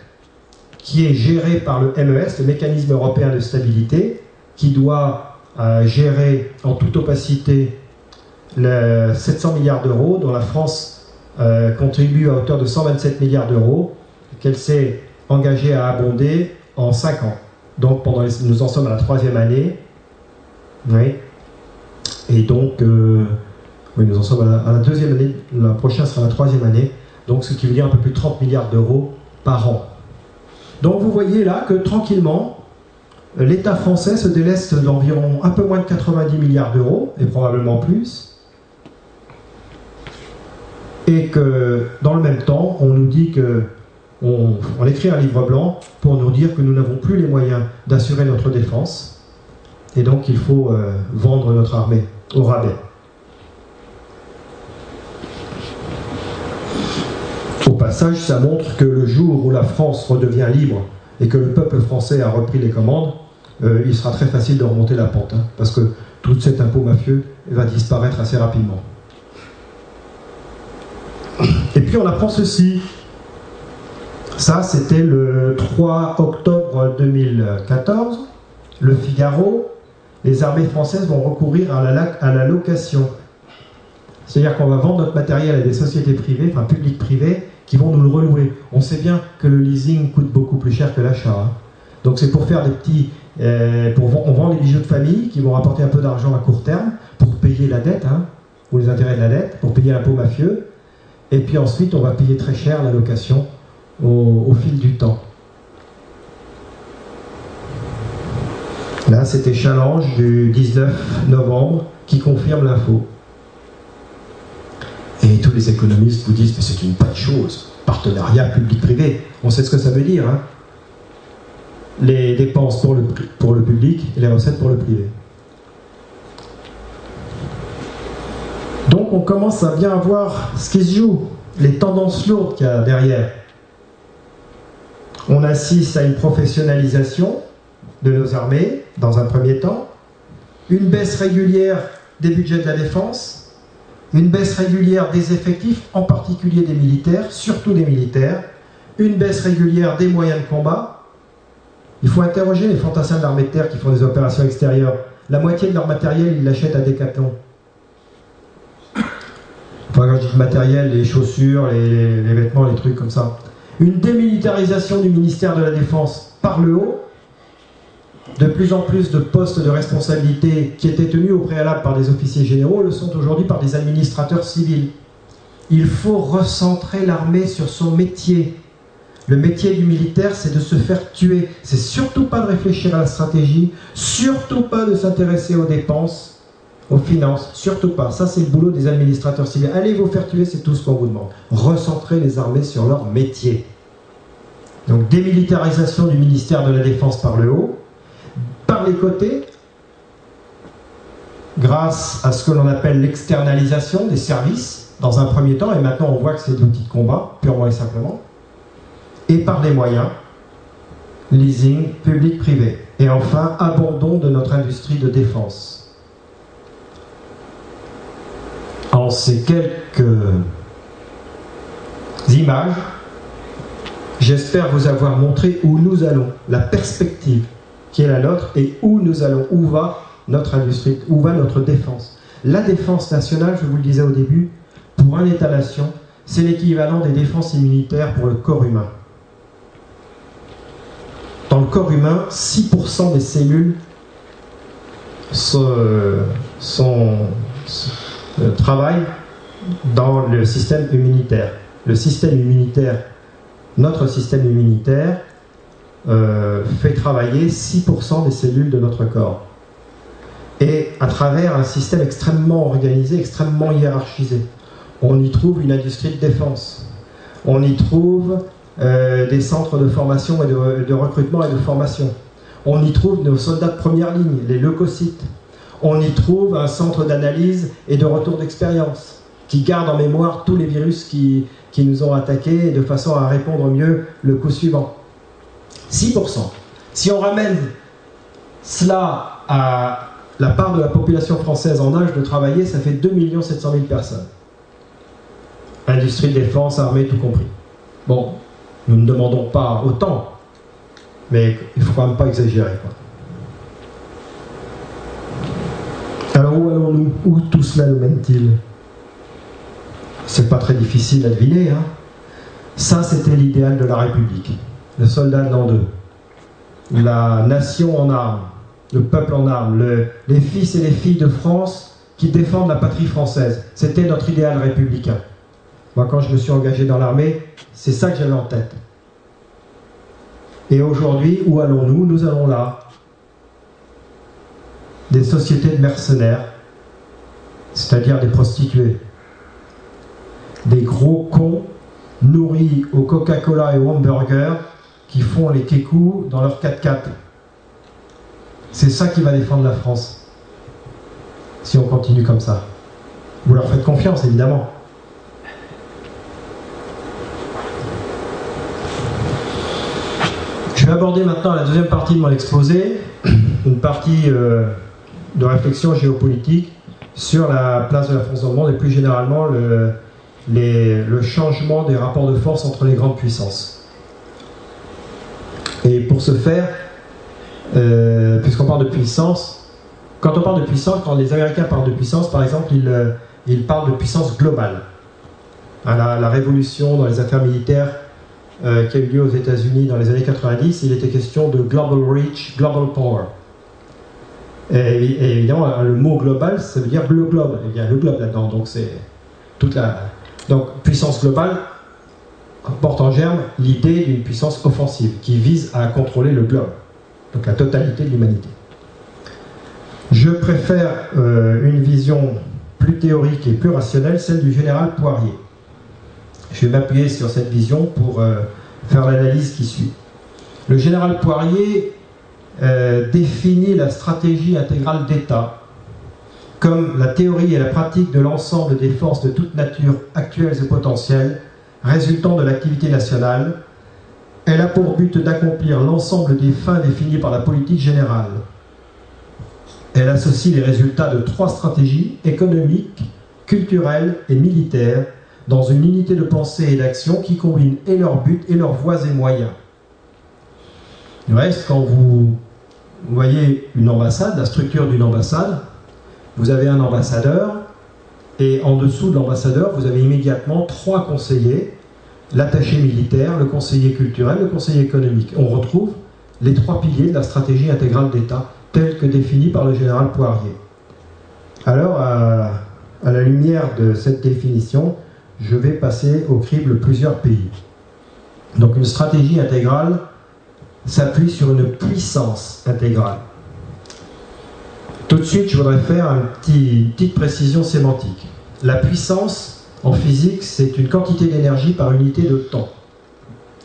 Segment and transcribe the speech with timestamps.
[0.78, 4.22] qui est géré par le MES, le mécanisme européen de stabilité,
[4.56, 7.78] qui doit euh, gérer en toute opacité
[8.56, 13.96] les 700 milliards d'euros, dont la France euh, contribue à hauteur de 127 milliards d'euros,
[14.40, 17.36] qu'elle s'est engagée à abonder en 5 ans.
[17.78, 19.78] Donc nous en sommes à la troisième année.
[20.88, 21.14] Oui.
[22.28, 23.24] Et donc, euh,
[23.96, 25.36] oui, nous en sommes à la, deuxième année.
[25.54, 26.92] La prochaine sera la troisième année.
[27.28, 29.12] Donc, ce qui veut dire un peu plus de 30 milliards d'euros
[29.44, 29.86] par an.
[30.82, 32.58] Donc, vous voyez là que tranquillement,
[33.36, 38.40] l'État français se déleste d'environ un peu moins de 90 milliards d'euros, et probablement plus.
[41.06, 43.64] Et que dans le même temps, on nous dit que
[44.22, 48.24] on, écrit un livre blanc pour nous dire que nous n'avons plus les moyens d'assurer
[48.24, 49.20] notre défense,
[49.96, 52.04] et donc il faut euh, vendre notre armée
[52.34, 52.74] au rabais.
[57.66, 60.82] Au passage, ça montre que le jour où la France redevient libre
[61.20, 63.14] et que le peuple français a repris les commandes,
[63.62, 65.92] euh, il sera très facile de remonter la pente, hein, parce que
[66.22, 68.80] tout cet impôt mafieux va disparaître assez rapidement.
[71.74, 72.80] Et puis on apprend ceci,
[74.36, 78.18] ça, c'était le 3 octobre 2014.
[78.80, 79.70] Le Figaro,
[80.24, 83.08] les armées françaises vont recourir à la, location.
[84.26, 87.94] C'est-à-dire qu'on va vendre notre matériel à des sociétés privées, enfin publiques privées, qui vont
[87.94, 88.52] nous le relouer.
[88.72, 91.30] On sait bien que le leasing coûte beaucoup plus cher que l'achat.
[91.30, 91.50] Hein.
[92.04, 93.10] Donc c'est pour faire des petits...
[93.40, 96.38] Euh, pour, on vend les bijoux de famille qui vont rapporter un peu d'argent à
[96.38, 98.26] court terme pour payer la dette, hein,
[98.72, 100.66] ou les intérêts de la dette, pour payer l'impôt mafieux.
[101.30, 103.46] Et puis ensuite, on va payer très cher la location
[104.02, 105.20] au, fil du temps.
[109.08, 113.06] Là, c'était Challenge du 19 novembre qui confirme l'info.
[115.22, 117.72] Et tous les économistes vous disent que c'est une bonne chose.
[117.86, 119.22] Partenariat public-privé.
[119.44, 120.28] On sait ce que ça veut dire.
[120.28, 120.40] Hein.
[122.00, 123.02] les dépenses pour le,
[123.38, 125.08] pour le public et les recettes pour le privé.
[128.88, 131.28] Donc on commence à bien voir ce qui se joue,
[131.60, 133.30] les tendances lourdes qu'il y a derrière
[135.28, 137.40] on assiste à une professionnalisation
[138.02, 139.88] de nos armées, dans un premier temps,
[140.70, 141.78] une baisse régulière
[142.20, 143.52] des budgets de la défense,
[144.14, 148.42] une baisse régulière des effectifs, en particulier des militaires, surtout des militaires,
[148.98, 151.04] une baisse régulière des moyens de combat.
[152.02, 154.96] Il faut interroger les fantassins de l'armée de terre qui font des opérations extérieures.
[155.30, 157.32] La moitié de leur matériel, ils l'achètent à Decathlon.
[158.94, 163.38] Enfin, quand je dis matériel, les chaussures, les vêtements, les trucs comme ça
[163.82, 167.00] une démilitarisation du ministère de la Défense par le haut,
[168.38, 172.08] de plus en plus de postes de responsabilité qui étaient tenus au préalable par des
[172.08, 174.90] officiers généraux le sont aujourd'hui par des administrateurs civils.
[175.68, 178.54] Il faut recentrer l'armée sur son métier.
[179.26, 181.48] Le métier du militaire, c'est de se faire tuer.
[181.64, 186.40] C'est surtout pas de réfléchir à la stratégie, surtout pas de s'intéresser aux dépenses,
[186.88, 188.12] aux finances, surtout pas.
[188.12, 189.70] Ça, c'est le boulot des administrateurs civils.
[189.74, 191.30] Allez vous faire tuer, c'est tout ce qu'on vous demande.
[191.50, 193.66] Recentrer les armées sur leur métier.
[194.88, 197.78] Donc démilitarisation du ministère de la Défense par le haut,
[198.66, 199.44] par les côtés,
[201.58, 206.08] grâce à ce que l'on appelle l'externalisation des services, dans un premier temps, et maintenant
[206.10, 208.20] on voit que c'est d'outils de combat, purement et simplement,
[209.28, 210.08] et par les moyens,
[211.30, 212.78] leasing public-privé.
[212.98, 215.96] Et enfin, abandon de notre industrie de défense.
[218.92, 220.04] En ces quelques
[222.28, 222.74] images,
[224.22, 227.44] J'espère vous avoir montré où nous allons, la perspective
[227.90, 229.98] qui est la nôtre et où nous allons, où va
[230.28, 232.20] notre industrie, où va notre défense.
[232.44, 234.48] La défense nationale, je vous le disais au début,
[234.96, 235.92] pour un État-nation,
[236.24, 238.86] c'est l'équivalent des défenses immunitaires pour le corps humain.
[241.50, 243.74] Dans le corps humain, 6% des cellules
[245.56, 246.26] euh,
[248.56, 249.06] travaillent
[249.96, 251.54] dans le système immunitaire.
[251.86, 253.02] Le système immunitaire
[253.78, 255.20] notre système immunitaire
[256.08, 259.46] euh, fait travailler 6% des cellules de notre corps.
[260.60, 264.40] Et à travers un système extrêmement organisé, extrêmement hiérarchisé.
[265.00, 266.86] On y trouve une industrie de défense.
[267.44, 268.38] On y trouve
[268.80, 272.12] euh, des centres de formation et de, recrutement et de formation.
[272.64, 275.22] On y trouve nos soldats de première ligne, les leucocytes.
[275.82, 280.56] on y trouve un centre d'analyse et de retour d'expérience qui garde en mémoire tous
[280.56, 284.94] les virus qui, qui nous ont attaqués de façon à répondre mieux le coup suivant.
[285.90, 286.38] 6%.
[286.92, 287.56] Si on ramène
[288.62, 293.40] cela à la part de la population française en âge de travailler, ça fait 2
[293.40, 294.26] 700 000 personnes.
[295.88, 297.46] Industrie défense, armée, tout compris.
[298.06, 298.34] Bon,
[298.86, 300.32] nous ne demandons pas autant,
[301.30, 302.72] mais il ne faut quand même pas exagérer.
[306.34, 307.12] Alors où allons-nous?
[307.24, 308.52] Où tout cela nous mène-t-il
[310.32, 311.70] C'est pas très difficile à deviner.
[311.70, 311.84] Hein
[312.76, 314.58] Ça, c'était l'idéal de la République.
[314.98, 315.80] Le soldat de l'an 2.
[316.92, 318.40] La nation en armes
[318.92, 319.82] le peuple en armes,
[320.28, 323.64] les fils et les filles de France qui défendent la patrie française.
[323.74, 325.18] C'était notre idéal républicain.
[325.96, 328.74] Moi, quand je me suis engagé dans l'armée, c'est ça que j'avais en tête.
[330.70, 332.06] Et aujourd'hui, où allons-nous?
[332.06, 332.80] Nous allons là.
[335.10, 336.44] Des sociétés de mercenaires,
[337.74, 338.98] c'est-à-dire des prostituées.
[340.66, 341.62] Des gros cons
[342.22, 344.56] nourris au Coca-Cola et au hamburger
[345.08, 346.98] qui font les kékous dans leur 4x4.
[348.70, 350.26] C'est ça qui va défendre la France.
[351.62, 352.64] Si on continue comme ça.
[353.46, 354.68] Vous leur faites confiance, évidemment.
[360.76, 363.00] Je vais aborder maintenant la deuxième partie de mon exposé,
[363.66, 364.72] une partie euh,
[365.34, 366.72] de réflexion géopolitique
[367.14, 369.92] sur la place de la France dans le monde et plus généralement le,
[370.48, 373.84] le changement des rapports de force entre les grandes puissances.
[375.84, 376.68] Et pour ce faire,
[377.74, 379.70] euh, puisqu'on parle de puissance.
[380.20, 383.12] Quand on parle de puissance, quand les Américains parlent de puissance, par exemple, ils, euh,
[383.66, 384.82] parlent de puissance globale.
[385.84, 387.88] À la, révolution dans les affaires militaires
[388.64, 391.58] euh, qui a eu lieu aux États-Unis dans les années 90, il était question de
[391.58, 393.24] global reach, global power.
[394.72, 397.58] Et, évidemment, le mot global, ça veut dire le globe.
[397.70, 398.92] Il y a le globe là-dedans, donc c'est
[399.58, 400.11] toute la.
[400.48, 401.58] Donc, puissance globale
[402.80, 406.70] porte en germe l'idée d'une puissance offensive qui vise à contrôler le globe
[407.34, 408.48] donc la totalité de l'humanité.
[410.10, 412.34] Je préfère euh, une vision
[412.78, 415.32] plus théorique et plus rationnelle, celle du général Poirier.
[416.52, 418.40] Je vais m'appuyer sur cette vision pour euh,
[418.88, 419.92] faire l'analyse qui suit.
[420.68, 421.92] Le général Poirier
[422.62, 425.61] euh, définit la stratégie intégrale d'État
[426.62, 430.68] comme la théorie et la pratique de l'ensemble des forces de toute nature actuelles et
[430.68, 431.40] potentielles
[431.82, 433.54] résultant de l'activité nationale
[434.44, 438.30] elle a pour but d'accomplir l'ensemble des fins définies par la politique générale.
[439.94, 443.02] Elle associe les résultats de trois stratégies économiques,
[443.46, 445.06] culturelles et militaires
[445.48, 449.04] dans une unité de pensée et d'action qui combinent et leurs buts et leurs voies
[449.06, 449.50] et moyens.
[451.28, 452.36] Du reste, quand vous
[453.08, 455.60] voyez une ambassade, la structure d'une ambassade,
[456.36, 457.56] vous avez un ambassadeur
[458.38, 461.74] et en dessous de l'ambassadeur, vous avez immédiatement trois conseillers
[462.34, 465.34] l'attaché militaire, le conseiller culturel, le conseiller économique.
[465.36, 465.90] On retrouve
[466.40, 470.56] les trois piliers de la stratégie intégrale d'État telle que définie par le général Poirier.
[471.66, 472.50] Alors, à,
[473.04, 474.96] la lumière de cette définition,
[475.40, 477.50] je vais passer au crible plusieurs pays.
[478.58, 479.98] Donc une stratégie intégrale
[480.86, 483.18] s'appuie sur une puissance intégrale.
[485.12, 486.10] Tout de suite, je voudrais faire
[486.48, 488.26] une petite précision sémantique.
[488.62, 492.70] La puissance, en physique, c'est une quantité d'énergie par unité de temps.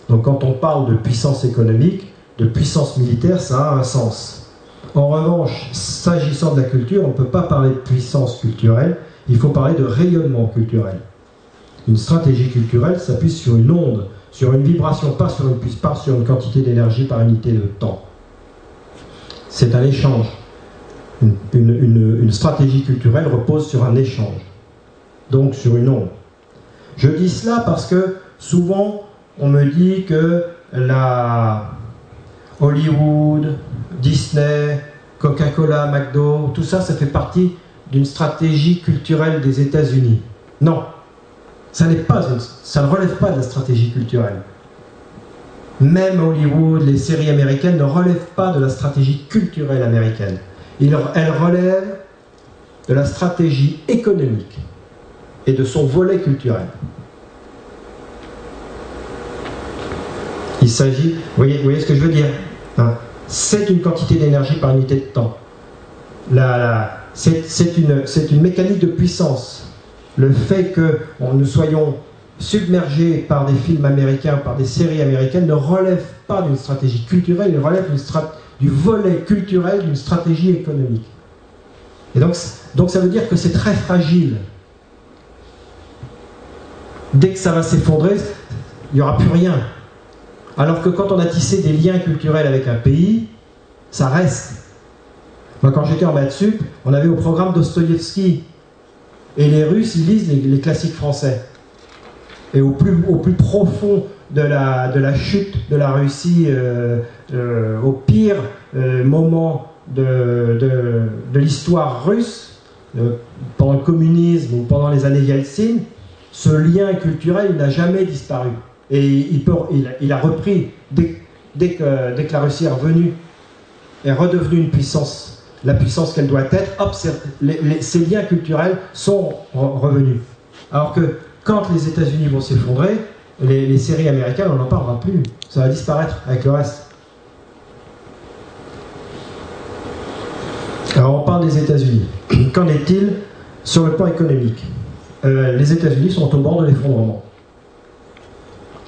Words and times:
Donc 0.10 0.24
quand 0.24 0.44
on 0.44 0.52
parle 0.52 0.92
de 0.92 0.96
puissance 0.98 1.46
économique, 1.46 2.12
de 2.38 2.48
puissance 2.48 2.98
militaire, 2.98 3.40
ça 3.40 3.70
a 3.70 3.76
un 3.76 3.84
sens. 3.84 4.48
En 4.94 5.08
revanche, 5.08 5.70
s'agissant 5.72 6.54
de 6.54 6.64
la 6.64 6.68
culture, 6.68 7.06
on 7.06 7.08
ne 7.08 7.14
peut 7.14 7.30
pas 7.30 7.44
parler 7.44 7.70
de 7.70 7.76
puissance 7.76 8.42
culturelle, 8.42 8.98
il 9.30 9.38
faut 9.38 9.48
parler 9.48 9.76
de 9.76 9.86
rayonnement 9.86 10.48
culturel. 10.48 11.00
Une 11.88 11.96
stratégie 11.96 12.50
culturelle 12.50 13.00
s'appuie 13.00 13.32
sur 13.32 13.56
une 13.56 13.72
onde, 13.72 14.08
sur 14.32 14.52
une 14.52 14.64
vibration, 14.64 15.12
pas 15.12 15.30
sur 15.30 15.48
une, 15.48 15.56
pas 15.56 15.96
sur 15.96 16.16
une 16.16 16.26
quantité 16.26 16.60
d'énergie 16.60 17.06
par 17.06 17.22
unité 17.22 17.54
de 17.54 17.62
temps. 17.80 18.04
C'est 19.48 19.74
un 19.76 19.86
échange. 19.86 20.28
Une 21.22 22.32
stratégie 22.32 22.84
culturelle 22.84 23.28
repose 23.28 23.70
sur 23.70 23.84
un 23.86 23.96
échange 23.96 24.42
donc 25.32 25.56
sur 25.56 25.76
une 25.76 25.90
onde. 25.90 26.08
Je 26.98 27.10
dis 27.10 27.30
cela 27.30 27.64
parce 27.66 27.86
que 27.88 28.18
souvent 28.40 29.04
on 29.40 29.50
me 29.50 29.66
dit 29.66 30.06
que 30.06 30.46
la 30.74 31.72
Hollywood, 32.60 33.56
Disney, 34.02 34.82
Coca-Cola, 35.20 35.88
McDo, 35.88 36.52
tout 36.54 36.64
ça, 36.64 36.82
ça 36.82 36.94
fait 36.96 37.06
partie 37.06 37.54
d'une 37.92 38.06
stratégie 38.06 38.82
culturelle 38.82 39.42
des 39.42 39.62
États-Unis. 39.62 40.22
Non, 40.60 40.84
ça, 41.72 41.86
ça 42.64 42.84
ne 42.84 42.88
relève 42.88 43.16
pas 43.18 43.32
de 43.32 43.38
la 43.38 43.44
stratégie 43.44 43.92
culturelle. 43.92 44.42
Même 45.80 46.20
Hollywood, 46.20 46.82
les 46.82 46.98
séries 46.98 47.30
américaines 47.30 47.78
ne 47.78 47.84
relèvent 47.84 48.30
pas 48.36 48.52
de 48.52 48.60
la 48.60 48.70
stratégie 48.70 49.26
culturelle 49.30 49.84
américaine. 49.84 50.40
Elles 50.80 51.32
relèvent 51.32 51.98
de 52.88 52.94
la 52.94 53.06
stratégie 53.06 53.80
économique 53.88 54.58
et 55.46 55.54
de 55.54 55.64
son 55.64 55.86
volet 55.86 56.20
culturel. 56.20 56.68
Il 60.62 60.70
s'agit, 60.70 61.16
vous 61.38 61.46
voyez, 61.64 61.80
ce 61.80 61.86
que 61.86 61.96
je 61.96 62.02
veux 62.02 62.12
dire 62.12 62.26
hein 62.78 62.96
C'est 63.28 63.70
une 63.70 63.82
quantité 63.82 64.16
d'énergie 64.16 64.60
par 64.60 64.72
unité 64.76 64.96
de 64.96 65.02
temps. 65.02 65.38
c'est 67.14 67.78
une, 67.78 68.42
mécanique 68.42 68.80
de 68.80 68.88
puissance. 68.88 69.68
Le 70.18 70.32
fait 70.32 70.72
que 70.72 71.00
nous 71.20 71.46
soyons 71.46 71.96
submergés 72.40 73.26
par 73.28 73.46
des 73.46 73.54
films 73.54 73.86
américains, 73.86 74.38
par 74.38 74.56
des 74.56 74.66
séries 74.66 75.02
américaines, 75.02 75.48
ne 75.48 75.54
relève 75.54 76.04
pas 76.28 76.42
d'une 76.42 76.58
stratégie 76.58 77.06
culturelle, 77.06 77.52
il 77.54 77.60
relève 77.60 77.86
du 78.60 78.70
volet 78.70 79.24
culturel 79.26 79.84
d'une 79.84 79.96
stratégie 79.96 80.52
économique. 80.52 81.06
Et 82.16 82.20
donc, 82.20 82.90
ça 82.90 83.00
veut 83.00 83.10
dire 83.10 83.30
que 83.30 83.36
c'est 83.36 83.52
très 83.52 83.74
fragile. 83.74 84.38
Dès 87.14 87.30
que 87.30 87.40
ça 87.40 87.52
va 87.52 87.64
s'effondrer, 87.64 88.18
il 88.92 88.96
n'y 88.96 89.02
aura 89.02 89.18
plus 89.18 89.30
rien. 89.30 89.60
Alors 90.58 90.82
que 90.82 90.90
quand 90.90 91.12
on 91.12 91.20
a 91.20 91.26
tissé 91.26 91.62
des 91.62 91.74
liens 91.74 92.00
culturels 92.00 92.48
avec 92.48 92.68
un 92.68 92.76
pays, 92.76 93.28
ça 93.92 94.10
reste. 94.10 94.64
Moi, 95.62 95.72
quand 95.72 95.86
j'étais 95.86 96.06
en 96.06 96.14
maths 96.14 96.32
sup, 96.32 96.62
on 96.86 96.94
avait 96.94 97.08
au 97.08 97.16
programme 97.16 97.54
Dostoïevski. 97.54 98.44
Et 99.38 99.48
les 99.48 99.64
Russes, 99.64 99.96
ils 99.96 100.08
lisent 100.08 100.32
les, 100.32 100.60
classiques 100.60 100.96
français. 100.96 101.46
Et 102.54 102.62
au 102.62 102.72
plus, 102.72 102.96
profond 103.34 104.06
de 104.32 104.42
la, 104.42 104.88
de 104.88 105.00
la 105.00 105.14
chute 105.14 105.70
de 105.70 105.76
la 105.76 105.92
Russie, 105.92 106.46
euh, 106.48 107.02
euh, 107.34 107.80
au 107.82 107.92
pire 107.92 108.38
euh, 108.76 109.04
moment 109.04 109.74
de, 109.88 111.10
l'histoire 111.34 112.06
russe, 112.06 112.54
pendant 113.58 113.74
le 113.74 113.80
communisme 113.80 114.60
ou 114.60 114.64
pendant 114.64 114.90
les 114.90 115.06
années 115.06 115.22
Yeltsin, 115.22 115.78
ce 116.32 116.50
lien 116.50 116.94
culturel 116.96 117.56
n'a 117.56 117.70
jamais 117.70 118.06
disparu. 118.06 118.50
Et 118.90 119.06
il, 120.02 120.12
a 120.12 120.18
repris, 120.18 120.72
dès, 120.92 121.70
que, 121.76 121.84
la 122.32 122.40
Russie 122.40 122.66
est 122.66 122.72
revenue, 122.72 123.14
est 124.04 124.14
redevenue 124.14 124.62
une 124.62 124.70
puissance, 124.70 125.44
la 125.64 125.74
puissance 125.74 126.14
qu'elle 126.14 126.28
doit 126.28 126.46
être, 126.52 126.94
ces 127.82 128.00
liens 128.06 128.24
culturels 128.24 128.78
sont 128.94 129.36
revenus. 129.54 130.20
Alors 130.72 130.94
que 130.94 131.18
quand 131.44 131.64
les 131.74 131.88
États-Unis 131.88 132.28
vont 132.28 132.42
s'effondrer, 132.42 132.98
les, 133.42 133.78
séries 133.78 134.10
américaines, 134.10 134.48
on 134.52 134.56
n'en 134.56 134.66
parlera 134.66 135.00
plus. 135.00 135.24
Ça 135.50 135.62
va 135.62 135.70
disparaître 135.70 136.22
avec 136.28 136.44
le 136.44 136.52
reste. 136.52 136.87
Alors 140.96 141.22
on 141.22 141.24
parle 141.24 141.46
des 141.46 141.58
États-Unis. 141.58 142.06
Qu'en 142.54 142.68
est-il 142.68 143.14
sur 143.64 143.86
le 143.86 143.94
plan 143.94 144.08
économique? 144.08 144.64
Euh, 145.26 145.58
Les 145.58 145.74
États-Unis 145.74 146.12
sont 146.12 146.34
au 146.34 146.40
bord 146.40 146.62
de 146.62 146.68
l'effondrement. 146.68 147.24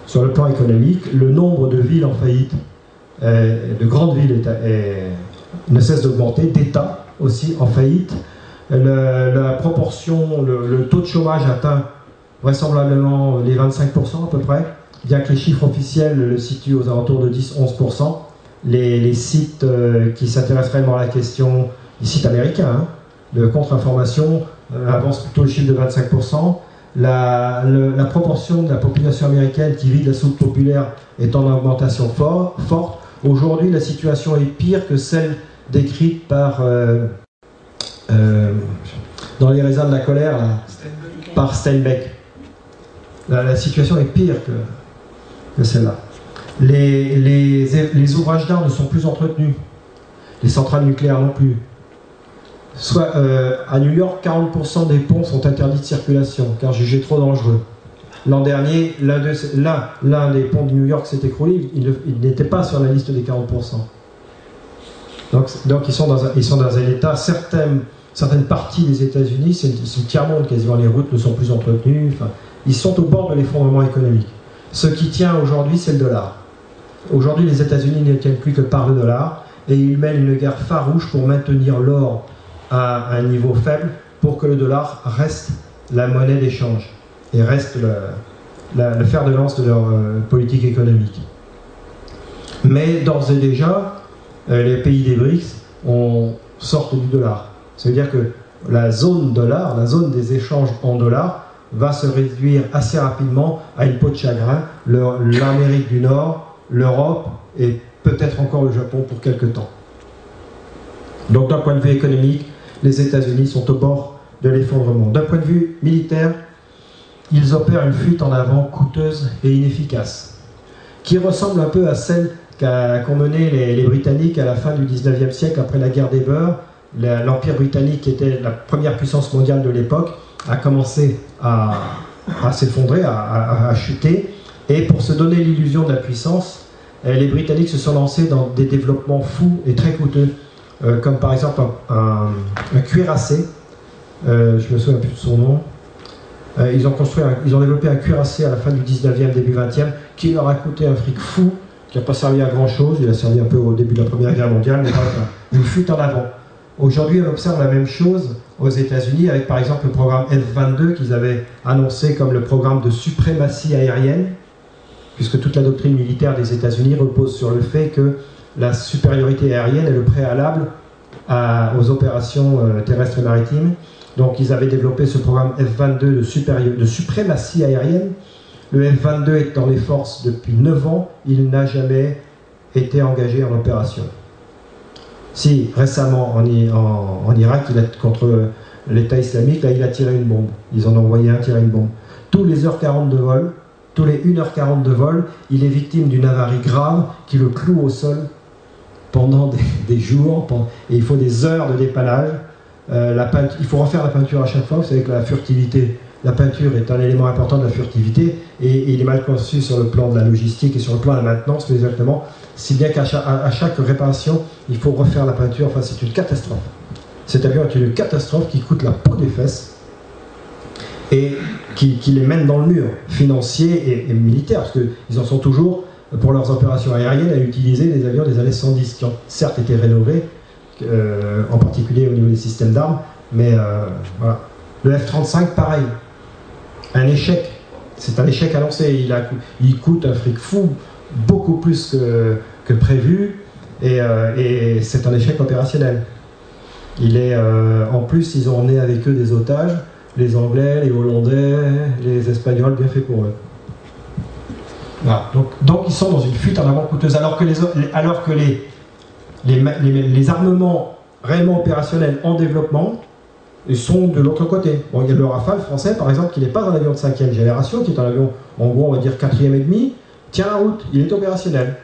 Sur 0.06 0.24
le 0.24 0.32
plan 0.32 0.48
économique, 0.48 1.14
le 1.14 1.30
nombre 1.30 1.70
de 1.70 1.78
villes 1.78 2.06
en 2.06 2.14
faillite, 2.14 2.52
euh, 3.22 3.74
de 3.80 3.86
grandes 3.86 4.18
villes, 4.18 4.42
ne 5.70 5.80
cesse 5.80 6.02
d'augmenter, 6.02 6.44
d'États 6.44 7.06
aussi 7.20 7.56
en 7.60 7.68
faillite. 7.68 8.14
la 8.70 9.54
proportion, 9.60 10.42
le, 10.42 10.88
taux 10.90 11.02
de 11.02 11.06
chômage 11.06 11.46
atteint 11.46 11.86
vraisemblablement 12.42 13.40
les 13.40 13.56
25% 13.56 14.24
à 14.24 14.28
peu 14.32 14.40
près, 14.40 14.66
bien 15.06 15.20
que 15.20 15.30
les 15.30 15.38
chiffres 15.38 15.66
officiels 15.66 16.18
le 16.18 16.38
situent 16.38 16.76
aux 16.76 16.88
alentours 16.88 17.22
de 17.22 17.30
10-11%. 17.30 18.18
Les, 18.66 19.14
sites 19.14 19.64
euh, 19.64 20.12
qui 20.12 20.28
s'intéressent 20.28 20.72
vraiment 20.72 20.98
à 20.98 21.06
la 21.06 21.08
question, 21.08 21.70
les 22.02 22.08
sites 22.08 22.26
américains, 22.26 22.70
hein, 22.82 22.88
de 23.34 23.48
contre-information, 23.48 24.44
euh, 24.74 24.92
avancent 24.92 25.24
plutôt 25.24 25.44
le 25.44 25.50
chiffre 25.50 25.72
de 25.72 25.78
25%. 25.78 26.60
La, 26.96 27.64
la, 27.66 28.06
proportion 28.06 28.64
de 28.64 28.70
la 28.70 28.78
population 28.78 29.28
américaine 29.28 29.76
qui 29.76 29.92
vit 29.92 30.02
de 30.02 30.08
la 30.08 30.14
soupe 30.14 30.40
populaire 30.40 30.94
est 31.20 31.36
en 31.36 31.46
augmentation 31.52 32.10
forte. 32.10 33.00
Aujourd'hui, 33.24 33.70
la 33.70 33.80
situation 33.80 34.36
est 34.38 34.46
pire 34.46 34.88
que 34.88 34.98
celle 34.98 35.36
décrite 35.72 36.28
par, 36.28 36.62
euh, 36.62 37.08
dans 39.40 39.52
les 39.52 39.62
raisins 39.62 39.86
de 39.86 39.92
la 39.92 40.00
colère, 40.00 40.40
par 41.36 41.54
Steinbeck 41.54 42.10
la, 43.30 43.56
situation 43.56 43.98
est 43.98 44.06
pire 44.06 44.36
que, 44.46 45.64
celle-là. 45.64 45.98
Les, 46.62 47.16
les, 47.16 48.16
ouvrages 48.16 48.48
d'art 48.48 48.64
ne 48.64 48.70
sont 48.70 48.86
plus 48.86 49.06
entretenus, 49.06 49.56
les 50.44 50.50
centrales 50.50 50.86
nucléaires 50.86 51.20
non 51.20 51.30
plus. 51.30 51.58
Soit, 52.76 53.16
euh, 53.16 53.58
à 53.70 53.80
New 53.80 53.92
York, 53.92 54.24
40% 54.24 54.88
des 54.88 55.00
ponts 55.00 55.24
sont 55.24 55.46
interdits 55.46 55.80
de 55.80 55.86
circulation 55.86 56.56
car 56.62 56.72
jugés 56.72 57.02
trop 57.02 57.20
dangereux. 57.20 57.62
L'an 58.28 58.42
dernier, 58.42 58.96
l'un 59.02 60.32
des 60.32 60.42
ponts 60.44 60.66
de 60.66 60.74
New 60.74 60.86
York 60.86 61.06
s'est 61.06 61.20
écroulé, 61.24 61.70
il, 61.74 61.96
n'était 62.22 62.44
pas 62.44 62.64
sur 62.64 62.80
la 62.80 62.92
liste 62.92 63.12
des 63.12 63.22
40%. 63.22 63.76
Donc, 65.32 65.88
ils, 65.88 65.94
sont 65.94 66.08
dans 66.08 66.26
un, 66.26 66.88
état, 66.88 67.16
certaines, 67.16 67.84
parties 68.48 68.84
des 68.84 69.04
États-Unis, 69.04 69.54
c'est 69.54 69.68
le 69.68 70.06
tiers-monde 70.06 70.48
quasiment, 70.48 70.76
les 70.76 70.88
routes 70.88 71.12
ne 71.14 71.18
sont 71.18 71.34
plus 71.34 71.52
entretenues. 71.52 72.12
Ils 72.66 72.76
sont 72.76 73.00
au 73.00 73.04
bord 73.04 73.30
de 73.30 73.36
l'effondrement 73.36 73.84
économique. 73.84 74.28
Ce 74.72 74.88
qui 74.88 75.10
tient 75.10 75.36
aujourd'hui, 75.42 75.78
c'est 75.78 75.94
le 75.94 76.00
dollar. 76.00 76.36
Aujourd'hui, 77.14 77.46
les 77.46 77.62
États-Unis 77.62 78.02
ne 78.02 78.16
tiennent 78.16 78.36
plus 78.36 78.54
que 78.54 78.62
par 78.62 78.90
le 78.90 79.00
dollar 79.00 79.46
et 79.70 79.76
ils 79.76 79.98
mènent 79.98 80.28
une 80.28 80.36
guerre 80.36 80.58
farouche 80.58 81.10
pour 81.10 81.26
maintenir 81.26 81.80
l'or 81.80 82.26
à 82.72 83.16
un 83.16 83.24
niveau 83.24 83.54
faible 83.54 83.90
pour 84.22 84.38
que 84.38 84.48
le 84.48 84.56
dollar 84.56 85.02
reste 85.06 85.52
la 85.94 86.08
monnaie 86.08 86.36
d'échange 86.36 86.90
et 87.34 87.42
reste 87.42 87.78
le, 87.82 89.06
fer 89.06 89.26
de 89.26 89.32
lance 89.32 89.60
de 89.60 89.68
leur 89.68 89.90
euh, 89.90 90.20
politique 90.30 90.64
économique. 90.64 91.22
Mais 92.64 93.02
d'ores 93.02 93.32
et 93.32 93.38
déjà, 93.38 93.96
euh, 94.50 94.64
les 94.64 94.82
pays 94.82 95.04
des 95.04 95.16
BRICS 95.16 95.62
ont, 95.88 96.34
sortent 96.58 96.96
du 96.96 97.08
dollar. 97.08 97.52
C'est-à-dire 97.78 98.12
que 98.12 98.32
la 98.70 98.92
zone 98.92 99.34
dollar, 99.34 99.78
la 99.78 99.86
zone 99.86 100.12
des 100.12 100.34
échanges 100.34 100.70
en 100.84 100.96
dollars, 100.96 101.46
va 101.72 101.92
se 101.92 102.08
réduire 102.08 102.64
assez 102.74 103.00
rapidement 103.00 103.62
à 103.78 103.86
une 103.86 104.00
peau 104.00 104.10
de 104.10 104.16
chagrin, 104.16 104.64
l'Amérique 104.88 105.88
du 105.88 106.00
Nord, 106.00 106.58
l'Europe 106.70 107.28
et 107.58 107.80
peut-être 108.04 108.40
encore 108.42 108.64
le 108.64 108.72
Japon 108.72 109.06
pour 109.08 109.22
quelque 109.22 109.46
temps. 109.46 109.70
Donc 111.30 111.50
d'un 111.50 111.60
point 111.60 111.76
de 111.76 111.80
vue 111.80 111.92
économique, 111.92 112.46
les 112.84 113.02
États-Unis 113.02 113.48
sont 113.48 113.70
au 113.70 113.76
bord 113.76 114.20
de 114.42 114.50
l'effondrement. 114.50 115.08
D'un 115.08 115.22
point 115.22 115.38
de 115.38 115.44
vue 115.44 115.78
militaire, 115.84 116.34
ils 117.32 117.54
opèrent 117.54 117.86
une 117.86 117.94
fuite 117.94 118.22
en 118.22 118.32
avant 118.32 118.64
coûteuse 118.64 119.30
et 119.44 119.52
inefficace, 119.52 120.40
qui 121.04 121.18
ressemble 121.18 121.62
un 121.62 121.70
peu 121.70 121.88
à 121.88 121.96
celle 121.96 122.32
qu'ont 122.60 123.16
menée 123.16 123.50
les, 123.50 123.84
Britanniques 123.84 124.38
à 124.38 124.46
la 124.46 124.56
fin 124.56 124.74
du 124.74 124.86
19e 124.86 125.32
siècle 125.32 125.60
après 125.60 125.80
la 125.80 125.90
guerre 125.90 126.10
des 126.10 126.20
beurs. 126.20 126.60
L'Empire 127.00 127.56
britannique 127.56 128.08
était 128.08 128.40
la 128.42 128.50
première 128.50 128.98
puissance 128.98 129.32
mondiale 129.34 129.62
de 129.62 129.70
l'époque 129.70 130.10
a 130.48 130.56
commencé 130.56 131.20
à, 131.42 131.74
s'effondrer, 132.52 133.04
à, 133.04 133.74
chuter. 133.76 134.34
Et 134.70 134.84
pour 134.84 135.02
se 135.02 135.14
donner 135.14 135.38
l'illusion 135.38 135.84
de 135.84 135.94
la 135.94 135.98
puissance, 135.98 136.66
eh, 137.06 137.14
les 137.14 137.28
Britanniques 137.28 137.70
se 137.70 137.78
sont 137.78 137.94
lancés 137.94 138.28
dans 138.28 138.50
des 138.56 138.66
développements 138.66 139.22
fous 139.22 139.62
et 139.66 139.74
très 139.74 139.94
coûteux, 139.94 140.30
euh, 140.84 141.00
comme 141.00 141.18
par 141.18 141.34
exemple 141.34 141.62
un, 141.90 142.32
cuirassé, 142.82 143.46
euh, 144.28 144.60
je 144.60 144.74
me 144.74 144.80
souviens 144.80 145.00
plus 145.00 145.10
de 145.10 145.16
son 145.16 145.38
nom. 145.38 145.60
Euh, 146.58 146.72
ils, 146.74 146.88
ont 146.88 146.92
construit 146.92 147.24
ils 147.46 147.56
ont 147.56 147.60
développé 147.60 147.88
un 147.88 147.96
cuirassé 147.96 148.46
à 148.46 148.50
la 148.50 148.56
fin 148.56 148.72
du 148.72 148.82
19e, 148.82 149.34
début 149.34 149.54
20e, 149.54 149.92
qui 150.16 150.34
leur 150.34 150.48
a 150.48 150.56
coûté 150.56 150.88
un 150.88 150.96
fric 150.96 151.20
fou, 151.20 151.52
qui 151.90 151.98
n'a 151.98 152.04
pas 152.04 152.14
servi 152.14 152.42
à 152.42 152.46
grand 152.46 152.68
chose. 152.68 152.98
Il 153.02 153.10
a 153.10 153.14
servi 153.14 153.40
un 153.40 153.46
peu 153.46 153.58
au 153.58 153.74
début 153.74 153.94
de 153.94 154.04
la 154.04 154.10
Première 154.10 154.34
Guerre 154.34 154.50
mondiale, 154.50 154.82
mais 154.84 154.92
une 155.58 155.64
fuite 155.64 155.90
en 155.90 156.00
avant. 156.00 156.26
Aujourd'hui, 156.78 157.22
on 157.26 157.30
observe 157.30 157.60
la 157.60 157.70
même 157.70 157.86
chose 157.86 158.38
aux 158.58 158.70
États-Unis 158.70 159.30
avec 159.30 159.48
par 159.48 159.58
exemple 159.58 159.86
le 159.86 159.92
programme 159.92 160.26
F-22 160.32 160.94
qu'ils 160.94 161.14
avaient 161.14 161.46
annoncé 161.66 162.16
comme 162.16 162.32
le 162.32 162.42
programme 162.42 162.82
de 162.82 162.90
suprématie 162.90 163.76
aérienne, 163.76 164.30
puisque 165.18 165.42
toute 165.42 165.58
la 165.58 165.62
doctrine 165.62 165.96
militaire 165.96 166.36
des 166.36 166.54
États-Unis 166.54 166.96
repose 166.96 167.36
sur 167.36 167.52
le 167.52 167.60
fait 167.60 167.90
que 167.90 168.18
la 168.60 168.74
supériorité 168.74 169.56
aérienne 169.56 169.88
est 169.88 169.92
le 169.92 170.04
préalable 170.04 170.68
aux 171.80 171.90
opérations 171.90 172.60
euh, 172.60 172.82
terrestres 172.82 173.20
et 173.20 173.22
maritimes. 173.22 173.74
Donc 174.18 174.40
ils 174.40 174.52
avaient 174.52 174.68
développé 174.68 175.06
ce 175.06 175.20
programme 175.20 175.54
F-22 175.58 176.78
de, 176.78 176.86
suprématie 176.86 177.64
aérienne. 177.64 178.12
Le 178.72 178.84
F-22 178.92 179.36
est 179.36 179.56
dans 179.56 179.68
les 179.68 179.78
forces 179.78 180.24
depuis 180.26 180.54
9 180.54 180.88
ans, 180.88 181.10
il 181.26 181.50
n'a 181.50 181.66
jamais 181.66 182.22
été 182.76 183.02
engagé 183.02 183.44
en 183.44 183.54
opération. 183.54 184.04
Si 185.34 185.70
récemment 185.76 186.36
en, 186.36 186.46
Irak, 187.36 187.68
il 187.70 187.80
a, 187.80 187.84
contre 188.02 188.50
l'État 188.90 189.18
islamique, 189.18 189.64
là, 189.64 189.72
il 189.72 189.82
a 189.84 189.88
tiré 189.88 190.16
une 190.16 190.24
bombe. 190.24 190.50
Ils 190.76 190.88
en 190.88 190.96
ont 190.96 191.06
envoyé 191.06 191.30
un 191.30 191.38
tirer 191.38 191.62
une 191.62 191.70
bombe. 191.70 191.90
Tous 192.32 192.44
les 192.44 192.66
heures 192.66 192.80
40 192.80 193.10
de 193.10 193.18
vol, 193.18 193.54
tous 193.94 194.06
les 194.06 194.18
1h40 194.18 194.82
de 194.84 194.92
vol, 194.92 195.26
il 195.50 195.64
est 195.64 195.70
victime 195.70 196.08
d'une 196.10 196.26
avarie 196.26 196.60
grave 196.60 197.06
qui 197.28 197.38
le 197.38 197.50
cloue 197.50 197.82
au 197.82 197.90
sol 197.90 198.18
pendant 199.12 199.52
des, 199.88 200.00
jours. 200.00 200.48
et 200.90 200.96
il 200.96 201.02
faut 201.02 201.16
des 201.16 201.46
heures 201.46 201.72
de 201.72 201.78
dépannage. 201.78 202.30
Euh, 202.92 203.26
il 203.60 203.66
faut 203.66 203.78
refaire 203.78 204.04
la 204.04 204.10
peinture 204.10 204.42
à 204.42 204.46
chaque 204.46 204.66
fois. 204.66 204.78
Vous 204.78 204.84
savez 204.84 205.02
que 205.02 205.12
la 205.12 205.22
furtivité, 205.22 206.00
la 206.24 206.32
peinture 206.32 206.76
est 206.76 206.90
un 206.92 207.00
élément 207.00 207.28
important 207.28 207.58
de 207.58 207.64
la 207.64 207.70
furtivité 207.70 208.36
et, 208.62 208.94
il 208.94 209.02
est 209.02 209.04
mal 209.04 209.24
conçu 209.24 209.62
sur 209.62 209.78
le 209.78 209.86
plan 209.86 210.10
de 210.10 210.18
la 210.18 210.26
logistique 210.26 210.76
et 210.76 210.80
sur 210.80 210.94
le 210.94 211.00
plan 211.00 211.14
de 211.14 211.18
la 211.18 211.24
maintenance, 211.24 211.66
plus 211.66 211.76
exactement 211.76 212.26
si 212.60 212.74
bien 212.74 212.90
qu'à 212.90 213.06
chaque, 213.06 213.78
réparation, 213.78 214.44
il 214.70 214.76
faut 214.78 214.92
refaire 214.92 215.26
la 215.26 215.32
peinture. 215.32 215.68
Enfin, 215.68 215.82
c'est 215.82 216.02
une 216.06 216.12
catastrophe. 216.12 216.60
Cet 217.26 217.46
avion 217.46 217.64
est 217.64 217.74
une 217.74 217.94
catastrophe 217.94 218.50
qui 218.50 218.60
coûte 218.60 218.84
la 218.84 218.92
peau 218.92 219.16
des 219.16 219.28
fesses 219.28 219.76
et 221.12 221.38
qui, 221.76 221.98
les 222.08 222.22
mène 222.22 222.46
dans 222.46 222.60
le 222.60 222.66
mur, 222.66 222.90
financier 223.08 224.06
et, 224.10 224.14
militaire, 224.14 224.60
parce 224.60 224.74
qu'ils 224.74 225.20
en 225.20 225.24
sont 225.24 225.38
toujours, 225.38 225.86
pour 226.18 226.34
leurs 226.34 226.50
opérations 226.50 226.94
aériennes, 226.94 227.32
à 227.32 227.38
utiliser 227.38 227.88
des 227.88 228.06
avions 228.08 228.24
des 228.24 228.40
années 228.40 228.52
110, 228.52 228.96
qui 228.96 229.06
ont 229.06 229.14
certes 229.28 229.60
été 229.60 229.76
rénovés, 229.76 230.24
euh, 230.82 231.44
en 231.52 231.58
particulier 231.58 232.08
au 232.08 232.14
niveau 232.14 232.30
des 232.30 232.36
systèmes 232.36 232.74
d'armes, 232.74 233.00
Mais 233.32 233.54
euh, 233.54 233.86
voilà. 234.18 234.40
Le 234.84 234.96
F-35, 234.98 235.54
pareil. 235.54 235.84
Un 236.96 237.06
échec. 237.08 237.52
C'est 237.98 238.18
un 238.20 238.26
échec 238.26 238.56
annoncé. 238.56 238.98
Il, 239.04 239.12
a, 239.12 239.30
il 239.62 239.78
coûte 239.78 240.06
un 240.06 240.14
fric 240.14 240.38
fou, 240.38 240.70
beaucoup 241.28 241.58
plus 241.58 241.98
que, 242.66 242.74
prévu. 242.74 243.42
Et, 243.82 244.02
euh, 244.02 244.36
et 244.38 244.82
c'est 244.82 245.06
un 245.06 245.14
échec 245.14 245.40
opérationnel. 245.40 246.04
Il 247.02 247.18
est, 247.18 247.38
en 247.38 248.02
plus, 248.02 248.36
ils 248.36 248.50
ont 248.50 248.60
emmené 248.60 248.80
avec 248.80 249.08
eux 249.08 249.14
des 249.14 249.32
otages, 249.32 249.78
les 250.18 250.36
Anglais, 250.36 250.84
les 250.84 250.92
Hollandais, 250.92 251.56
les 252.04 252.30
Espagnols, 252.30 252.76
bien 252.76 252.88
fait 252.88 253.00
pour 253.00 253.24
eux. 253.24 253.34
Donc, 255.62 255.84
ils 255.88 255.94
sont 255.94 256.12
dans 256.12 256.20
une 256.20 256.34
fuite 256.34 256.60
en 256.60 256.68
avant 256.68 256.82
coûteuse, 256.82 257.16
alors 257.16 257.38
que 257.38 257.44
les, 257.44 257.56
alors 257.94 258.24
que 258.24 258.32
les, 258.32 258.68
les, 259.46 259.62
les 259.62 260.30
armements 260.30 260.96
réellement 261.24 261.60
opérationnels 261.60 262.20
en 262.24 262.36
développement 262.36 262.96
sont 263.74 264.08
de 264.08 264.20
l'autre 264.20 264.46
côté. 264.46 264.84
Bon, 264.92 265.04
il 265.04 265.10
y 265.10 265.12
a 265.12 265.16
le 265.16 265.26
Rafale 265.26 265.60
français, 265.60 265.96
par 265.96 266.10
exemple, 266.10 266.34
qui 266.34 266.40
n'est 266.40 266.48
pas 266.48 266.64
un 266.64 266.74
avion 266.74 266.92
de 266.92 266.98
cinquième 266.98 267.32
génération, 267.32 267.84
qui 267.84 267.92
est 267.92 268.00
un 268.00 268.06
avion, 268.06 268.32
en 268.60 268.68
gros, 268.68 268.88
on 268.88 268.94
va 268.94 268.98
dire 269.00 269.18
quatrième 269.18 269.56
et 269.56 269.60
demi, 269.60 269.94
tient 270.32 270.48
la 270.48 270.56
route, 270.56 270.86
il 270.94 271.02
est 271.02 271.12
opérationnel. 271.12 271.76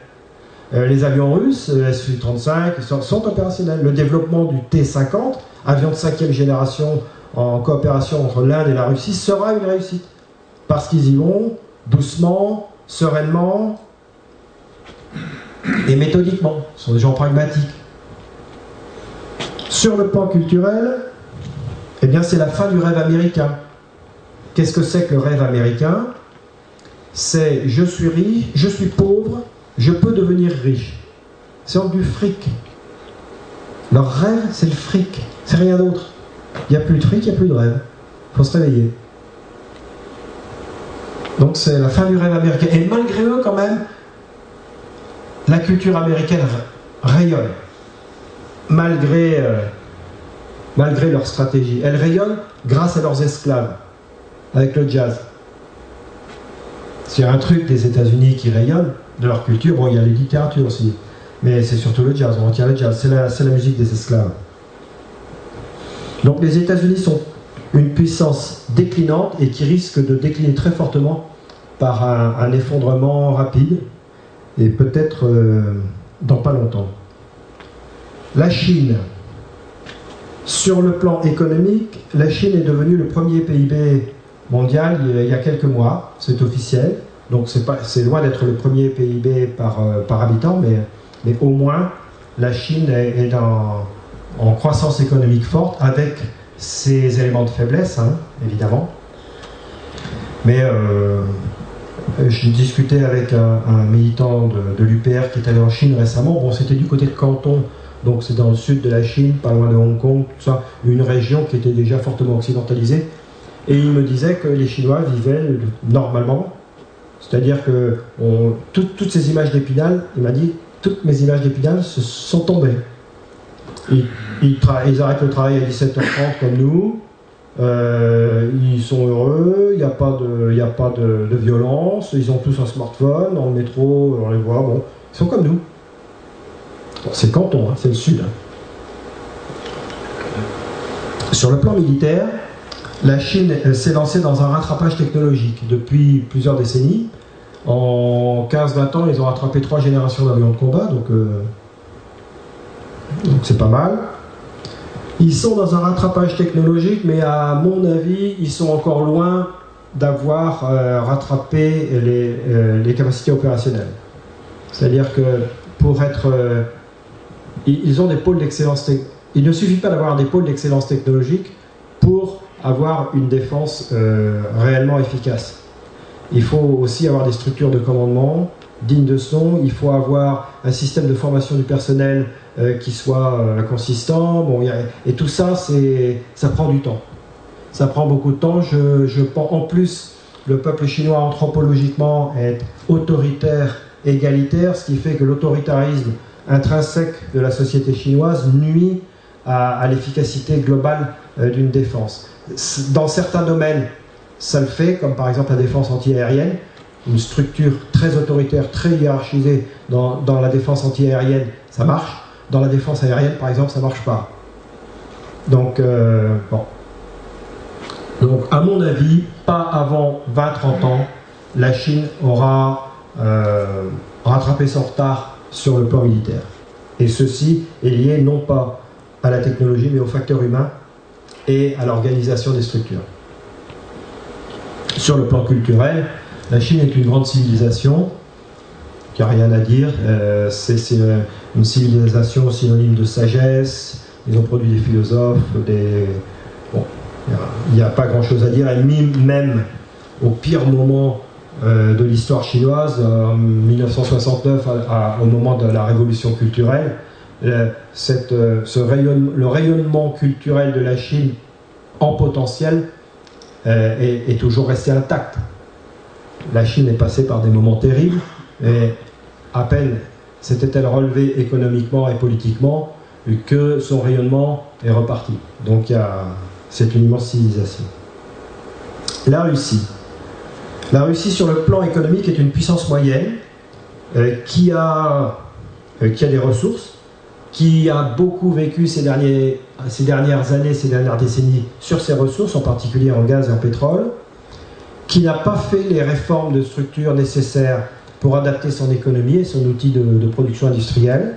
Euh, 0.74 0.86
les 0.86 1.04
avions 1.04 1.32
russes, 1.32 1.70
le 1.72 1.92
Su-35, 1.92 2.82
sont, 2.82 3.02
sont, 3.02 3.24
opérationnels. 3.26 3.80
Le 3.82 3.92
développement 3.92 4.44
du 4.44 4.58
T-50, 4.70 5.34
avion 5.64 5.90
de 5.90 5.94
cinquième 5.94 6.32
génération 6.32 7.02
en 7.36 7.60
coopération 7.60 8.24
entre 8.24 8.42
l'Inde 8.42 8.68
et 8.68 8.74
la 8.74 8.86
Russie, 8.86 9.14
sera 9.14 9.52
une 9.52 9.64
réussite. 9.64 10.04
Parce 10.66 10.88
qu'ils 10.88 11.08
y 11.08 11.16
vont 11.16 11.52
doucement, 11.86 12.70
sereinement 12.86 13.80
et 15.88 15.96
méthodiquement. 15.96 16.66
Ce 16.76 16.86
sont 16.86 16.94
des 16.94 16.98
gens 17.00 17.12
pragmatiques. 17.12 17.70
Sur 19.68 19.96
le 19.96 20.08
plan 20.08 20.28
culturel, 20.28 20.96
eh 22.02 22.06
bien, 22.06 22.22
c'est 22.22 22.36
la 22.36 22.46
fin 22.46 22.68
du 22.68 22.78
rêve 22.78 22.98
américain. 22.98 23.58
Qu'est-ce 24.54 24.72
que 24.72 24.82
c'est 24.82 25.06
que 25.06 25.14
le 25.14 25.20
rêve 25.20 25.42
américain? 25.42 26.06
C'est 27.12 27.68
je 27.68 27.82
suis 27.82 28.08
riche, 28.08 28.44
je 28.54 28.68
suis 28.68 28.86
pauvre, 28.86 29.42
je 29.78 29.92
peux 29.92 30.12
devenir 30.12 30.52
riche. 30.52 30.98
C'est 31.64 31.90
du 31.90 32.04
fric. 32.04 32.48
Leur 33.92 34.10
rêve, 34.10 34.44
c'est 34.52 34.66
le 34.66 34.72
fric. 34.72 35.22
C'est 35.44 35.56
rien 35.56 35.76
d'autre. 35.76 36.10
Il 36.68 36.76
n'y 36.76 36.82
a 36.82 36.84
plus 36.84 36.98
de 36.98 37.04
fric, 37.04 37.24
il 37.26 37.30
n'y 37.30 37.36
a 37.36 37.38
plus 37.38 37.48
de 37.48 37.54
rêve. 37.54 37.80
Il 38.32 38.36
faut 38.36 38.44
se 38.44 38.56
réveiller. 38.56 38.90
Donc 41.38 41.56
c'est 41.56 41.78
la 41.78 41.88
fin 41.88 42.06
du 42.06 42.16
rêve 42.16 42.32
américain. 42.32 42.66
Et 42.72 42.86
malgré 42.86 43.22
eux, 43.22 43.40
quand 43.42 43.54
même, 43.54 43.80
la 45.48 45.58
culture 45.58 45.96
américaine 45.96 46.40
rayonne. 47.02 47.50
Malgré, 48.68 49.38
euh, 49.38 49.60
malgré 50.76 51.10
leur 51.10 51.26
stratégie. 51.26 51.80
Elle 51.84 51.96
rayonne 51.96 52.36
grâce 52.66 52.96
à 52.96 53.02
leurs 53.02 53.22
esclaves, 53.22 53.74
avec 54.54 54.74
le 54.74 54.88
jazz. 54.88 55.20
S'il 57.06 57.24
y 57.24 57.26
a 57.26 57.32
un 57.32 57.38
truc 57.38 57.66
des 57.66 57.86
États-Unis 57.86 58.36
qui 58.36 58.50
rayonne, 58.50 58.92
de 59.20 59.28
leur 59.28 59.44
culture, 59.44 59.76
bon, 59.76 59.88
il 59.88 59.94
y 59.94 59.98
a 59.98 60.02
les 60.02 60.10
littératures 60.10 60.66
aussi, 60.66 60.94
mais 61.42 61.62
c'est 61.62 61.76
surtout 61.76 62.02
le 62.02 62.14
jazz, 62.14 62.36
on 62.40 62.48
retient 62.48 62.66
le 62.66 62.76
jazz, 62.76 62.98
c'est 63.00 63.08
la, 63.08 63.28
la 63.28 63.54
musique 63.54 63.78
des 63.78 63.90
esclaves. 63.90 64.30
Donc 66.24 66.42
les 66.42 66.58
États-Unis 66.58 66.98
sont 66.98 67.20
une 67.76 67.90
puissance 67.90 68.66
déclinante 68.74 69.34
et 69.40 69.50
qui 69.50 69.64
risque 69.64 70.04
de 70.04 70.16
décliner 70.16 70.54
très 70.54 70.70
fortement 70.70 71.26
par 71.78 72.04
un, 72.04 72.52
effondrement 72.52 73.34
rapide 73.34 73.80
et 74.58 74.70
peut-être 74.70 75.26
euh, 75.26 75.74
dans 76.22 76.36
pas 76.36 76.52
longtemps. 76.52 76.86
La 78.34 78.48
Chine, 78.48 78.96
sur 80.46 80.80
le 80.80 80.92
plan 80.92 81.20
économique, 81.22 82.04
la 82.14 82.30
Chine 82.30 82.56
est 82.56 82.64
devenue 82.64 82.96
le 82.96 83.08
premier 83.08 83.40
PIB 83.40 84.12
mondial 84.50 85.00
il 85.08 85.26
y 85.26 85.34
a 85.34 85.38
quelques 85.38 85.64
mois, 85.64 86.14
c'est 86.18 86.40
officiel. 86.40 86.96
Donc 87.30 87.48
c'est 87.48 88.04
loin 88.04 88.22
d'être 88.22 88.44
le 88.44 88.54
premier 88.54 88.88
PIB 88.88 89.48
par, 89.48 89.82
euh, 89.82 90.02
par 90.02 90.22
habitant, 90.22 90.60
mais, 90.62 90.78
mais, 91.24 91.36
au 91.40 91.50
moins 91.50 91.90
la 92.38 92.52
Chine 92.52 92.88
est, 92.88 93.34
en 94.38 94.52
croissance 94.52 95.00
économique 95.00 95.44
forte 95.44 95.76
avec 95.80 96.18
ses 96.58 97.20
éléments 97.20 97.44
de 97.44 97.50
faiblesse, 97.50 97.98
hein, 97.98 98.18
évidemment. 98.44 98.90
Mais 100.44 100.60
euh, 100.60 101.22
j'ai 102.28 102.50
discuté 102.50 103.04
avec 103.04 103.32
un, 103.32 103.84
militant 103.84 104.48
de, 104.48 104.76
de 104.78 104.84
l'UPR 104.84 105.30
qui 105.32 105.40
est 105.40 105.48
allé 105.48 105.60
en 105.60 105.70
Chine 105.70 105.96
récemment. 105.98 106.32
Bon, 106.32 106.52
c'était 106.52 106.74
du 106.74 106.86
côté 106.86 107.06
de 107.06 107.10
Canton, 107.10 107.62
donc 108.04 108.22
c'est 108.22 108.36
dans 108.36 108.50
le 108.50 108.56
sud 108.56 108.80
de 108.80 108.90
la 108.90 109.02
Chine, 109.02 109.34
pas 109.42 109.52
loin 109.52 109.68
de 109.70 109.76
Hong 109.76 109.98
Kong, 109.98 110.24
tout 110.38 110.44
ça, 110.44 110.62
une 110.84 111.02
région 111.02 111.44
qui 111.44 111.56
était 111.56 111.72
déjà 111.72 111.98
fortement 111.98 112.36
occidentalisée. 112.36 113.06
Et 113.68 113.76
il 113.76 113.90
me 113.90 114.02
disait 114.02 114.36
que 114.36 114.48
les 114.48 114.68
Chinois 114.68 115.00
vivaient 115.12 115.58
normalement 115.88 116.56
c'est-à-dire 117.20 117.64
que 117.64 117.98
toutes 118.72 119.10
ces 119.10 119.30
images 119.30 119.52
d'épinal, 119.52 120.04
il 120.16 120.22
m'a 120.22 120.32
dit, 120.32 120.52
toutes 120.82 121.04
mes 121.04 121.22
images 121.22 121.42
d'épinal 121.42 121.82
se 121.82 122.00
sont 122.00 122.40
tombées. 122.40 122.76
Ils, 123.90 124.58
arrêtent 124.68 125.22
le 125.22 125.30
travail 125.30 125.56
à 125.58 125.68
17h30 125.68 126.40
comme 126.40 126.56
nous, 126.56 127.00
euh, 127.58 128.50
ils 128.74 128.82
sont 128.82 129.06
heureux, 129.06 129.70
il 129.72 129.78
n'y 129.78 129.82
a 129.82 129.88
pas, 129.88 130.18
de, 130.18 131.36
violence, 131.36 132.12
ils 132.12 132.30
ont 132.30 132.38
tous 132.38 132.60
un 132.60 132.66
smartphone, 132.66 133.34
dans 133.34 133.46
le 133.46 133.52
métro, 133.52 134.20
on 134.24 134.30
les 134.30 134.38
voit, 134.38 134.60
bon, 134.60 134.82
ils 135.12 135.16
sont 135.16 135.26
comme 135.26 135.44
nous. 135.44 135.58
c'est 137.12 137.32
canton, 137.32 137.70
hein, 137.70 137.74
c'est 137.76 137.88
le 137.88 137.94
sud. 137.94 138.22
Sur 141.32 141.50
le 141.50 141.58
plan 141.58 141.72
militaire, 141.72 142.26
la 143.04 143.18
Chine 143.18 143.52
euh, 143.64 143.72
s'est 143.72 143.92
lancée 143.92 144.20
dans 144.20 144.42
un 144.42 144.48
rattrapage 144.48 144.96
technologique 144.96 145.62
depuis 145.68 146.24
plusieurs 146.28 146.56
décennies. 146.56 147.08
En 147.66 148.48
15-20 148.50 148.96
ans, 148.96 149.06
ils 149.08 149.20
ont 149.20 149.24
rattrapé 149.24 149.60
trois 149.60 149.80
générations 149.80 150.26
d'avions 150.26 150.50
de 150.50 150.56
combat, 150.56 150.88
euh, 151.10 151.42
donc 153.24 153.40
c'est 153.42 153.58
pas 153.58 153.68
mal. 153.68 153.98
Ils 155.18 155.34
sont 155.34 155.56
dans 155.56 155.74
un 155.74 155.78
rattrapage 155.78 156.36
technologique, 156.36 157.00
mais 157.04 157.22
à 157.22 157.54
mon 157.54 157.84
avis, 157.84 158.36
ils 158.38 158.50
sont 158.50 158.68
encore 158.70 159.04
loin 159.04 159.48
d'avoir 159.94 160.70
euh, 160.70 161.00
rattrapé 161.00 161.88
les, 162.84 162.94
capacités 162.94 163.32
opérationnelles. 163.32 163.88
C'est-à-dire 164.72 165.14
que 165.14 165.22
pour 165.78 166.02
être... 166.02 166.26
ils 167.66 168.00
ont 168.02 168.06
des 168.06 168.16
pôles 168.16 168.38
d'excellence... 168.38 168.90
Il 169.34 169.44
ne 169.44 169.52
suffit 169.52 169.76
pas 169.76 169.88
d'avoir 169.88 170.16
des 170.16 170.24
pôles 170.24 170.44
d'excellence 170.44 170.86
technologique 170.86 171.52
pour 172.00 172.42
avoir 172.62 173.10
une 173.14 173.28
défense 173.28 173.90
euh, 173.92 174.42
réellement 174.58 174.98
efficace. 174.98 175.60
Il 176.32 176.42
faut 176.42 176.78
aussi 176.80 177.06
avoir 177.06 177.24
des 177.24 177.32
structures 177.32 177.70
de 177.70 177.78
commandement 177.78 178.50
dignes 178.82 179.04
de 179.04 179.16
son, 179.16 179.60
il 179.62 179.70
faut 179.70 179.90
avoir 179.90 180.52
un 180.64 180.72
système 180.72 181.06
de 181.06 181.14
formation 181.14 181.56
du 181.56 181.62
personnel 181.62 182.26
euh, 182.58 182.78
qui 182.78 182.90
soit 182.90 183.40
euh, 183.40 183.62
consistant, 183.62 184.42
bon, 184.42 184.62
et 185.06 185.12
tout 185.12 185.28
ça, 185.28 185.54
ça 186.34 186.48
prend 186.48 186.68
du 186.68 186.80
temps. 186.80 187.00
Ça 187.72 187.86
prend 187.86 188.06
beaucoup 188.06 188.32
de 188.32 188.36
temps. 188.36 188.60
Je, 188.62 189.06
je, 189.06 189.22
en 189.34 189.60
plus, 189.62 190.12
le 190.46 190.58
peuple 190.58 190.86
chinois 190.86 191.18
anthropologiquement 191.18 192.34
est 192.38 192.58
autoritaire, 192.88 193.76
égalitaire, 194.04 194.76
ce 194.76 194.86
qui 194.86 194.96
fait 194.96 195.14
que 195.14 195.24
l'autoritarisme 195.24 196.12
intrinsèque 196.48 197.14
de 197.34 197.40
la 197.40 197.50
société 197.50 197.92
chinoise 197.92 198.50
nuit 198.54 199.02
à, 199.44 199.78
à 199.78 199.88
l'efficacité 199.88 200.58
globale 200.58 201.14
d'une 201.38 201.70
défense. 201.70 202.28
Dans 202.94 203.08
certains 203.08 203.42
domaines, 203.42 203.88
ça 204.38 204.60
le 204.60 204.66
fait, 204.66 204.94
comme 204.94 205.16
par 205.16 205.28
exemple 205.28 205.52
la 205.52 205.60
défense 205.60 205.90
antiaérienne, 205.90 206.56
une 207.08 207.18
structure 207.18 207.72
très 207.92 208.16
autoritaire, 208.16 208.70
très 208.70 208.90
hiérarchisée 208.90 209.68
dans, 209.88 210.40
la 210.40 210.48
défense 210.48 210.84
antiaérienne, 210.84 211.48
ça 211.70 211.84
marche. 211.84 212.12
Dans 212.50 212.60
la 212.60 212.68
défense 212.68 213.02
aérienne, 213.02 213.36
par 213.38 213.48
exemple, 213.48 213.70
ça 213.70 213.80
ne 213.80 213.84
marche 213.84 214.04
pas. 214.04 214.30
Donc, 215.48 215.80
euh, 215.80 216.36
bon. 216.50 216.62
Donc, 218.20 218.44
à 218.50 218.60
mon 218.60 218.80
avis, 218.80 219.24
pas 219.44 219.62
avant 219.72 220.22
20-30 220.34 220.84
ans, 220.84 221.06
la 221.56 221.72
Chine 221.72 222.06
aura 222.22 222.92
euh, 223.20 223.84
rattrapé 224.24 224.66
son 224.66 224.82
retard 224.82 225.38
sur 225.50 225.78
le 225.78 225.86
plan 225.86 226.02
militaire. 226.02 226.42
Et 226.98 227.08
ceci 227.08 227.64
est 227.84 227.90
lié 227.90 228.18
non 228.18 228.40
pas 228.40 228.80
à 229.22 229.30
la 229.30 229.38
technologie, 229.38 229.90
mais 229.92 230.00
au 230.00 230.06
facteur 230.06 230.42
humain 230.42 230.70
et 231.48 231.76
à 231.78 231.84
l'organisation 231.84 232.52
des 232.52 232.62
structures. 232.62 233.00
Sur 234.96 235.18
le 235.18 235.26
plan 235.26 235.44
culturel, 235.44 236.06
la 236.50 236.60
Chine 236.60 236.80
est 236.80 236.94
une 236.94 237.06
grande 237.06 237.26
civilisation, 237.26 238.10
qui 239.16 239.22
n'a 239.22 239.28
rien 239.28 239.50
à 239.50 239.58
dire. 239.58 239.88
Euh, 240.04 240.50
c'est 240.50 240.76
une 241.56 241.64
civilisation 241.64 242.50
synonyme 242.50 242.94
de 242.94 243.04
sagesse. 243.04 244.04
Ils 244.28 244.36
ont 244.36 244.42
produit 244.42 244.68
des 244.68 244.78
philosophes, 244.78 245.38
des. 245.66 246.06
Bon, 246.72 246.84
il 247.70 247.76
n'y 247.76 247.82
a, 247.82 247.88
pas 247.88 248.06
grand-chose 248.06 248.44
à 248.44 248.50
dire. 248.50 248.68
Et 248.68 248.82
même 248.82 249.64
au 250.22 250.30
pire 250.30 250.66
moment 250.66 251.22
euh, 251.64 251.94
de 251.94 252.04
l'histoire 252.04 252.44
chinoise, 252.44 253.00
en 253.00 253.36
1969, 253.36 254.66
au 255.22 255.24
moment 255.24 255.56
de 255.56 255.66
la 255.66 255.84
révolution 255.84 256.32
culturelle, 256.34 256.96
le, 257.42 257.72
rayonnement 259.46 260.10
culturel 260.10 260.74
de 260.74 260.80
la 260.80 260.96
Chine 260.96 261.30
en 262.00 262.12
potentiel 262.14 262.90
est, 263.64 264.38
toujours 264.38 264.68
resté 264.68 264.90
intact. 264.90 265.38
La 266.54 266.64
Chine 266.64 266.88
est 266.88 266.98
passée 266.98 267.26
par 267.26 267.40
des 267.42 267.50
moments 267.50 267.76
terribles, 267.76 268.20
et 268.64 268.90
à 269.52 269.64
peine 269.64 269.98
s'était-elle 270.40 270.86
relevée 270.86 271.40
économiquement 271.40 272.08
et 272.08 272.14
politiquement 272.14 272.94
que 273.46 273.80
son 273.80 274.00
rayonnement 274.00 274.64
est 274.84 274.90
reparti. 274.90 275.32
Donc 275.64 275.92
c'est 276.70 276.94
une 276.94 277.04
immense 277.04 277.30
civilisation. 277.30 277.84
La 279.26 279.42
Russie. 279.42 279.80
La 280.92 281.02
Russie, 281.02 281.32
sur 281.32 281.48
le 281.48 281.62
plan 281.62 281.82
économique, 281.82 282.28
est 282.28 282.38
une 282.38 282.50
puissance 282.50 282.88
moyenne 282.88 283.32
euh, 284.14 284.36
qui, 284.46 284.70
a, 284.70 285.38
euh, 286.00 286.10
qui 286.10 286.24
a 286.24 286.28
des 286.28 286.38
ressources, 286.38 286.94
qui 287.50 287.90
a 287.90 288.14
beaucoup 288.16 288.52
vécu 288.52 288.86
ces 288.86 289.02
dernières 289.02 290.52
années, 290.52 290.74
ces 290.74 290.88
dernières 290.88 291.16
décennies 291.16 291.64
sur 291.80 292.00
ses 292.00 292.12
ressources, 292.12 292.54
en 292.54 292.60
particulier 292.60 293.10
en 293.10 293.24
gaz 293.24 293.48
et 293.48 293.52
en 293.52 293.56
pétrole, 293.56 294.10
qui 295.06 295.20
n'a 295.20 295.34
pas 295.34 295.56
fait 295.56 295.82
les 295.88 296.02
réformes 296.02 296.52
de 296.52 296.62
structure 296.62 297.14
nécessaires 297.14 297.88
pour 298.20 298.36
adapter 298.36 298.70
son 298.70 298.90
économie 298.90 299.36
et 299.36 299.44
son 299.44 299.64
outil 299.66 299.90
de, 299.90 300.26
production 300.28 300.68
industrielle, 300.68 301.36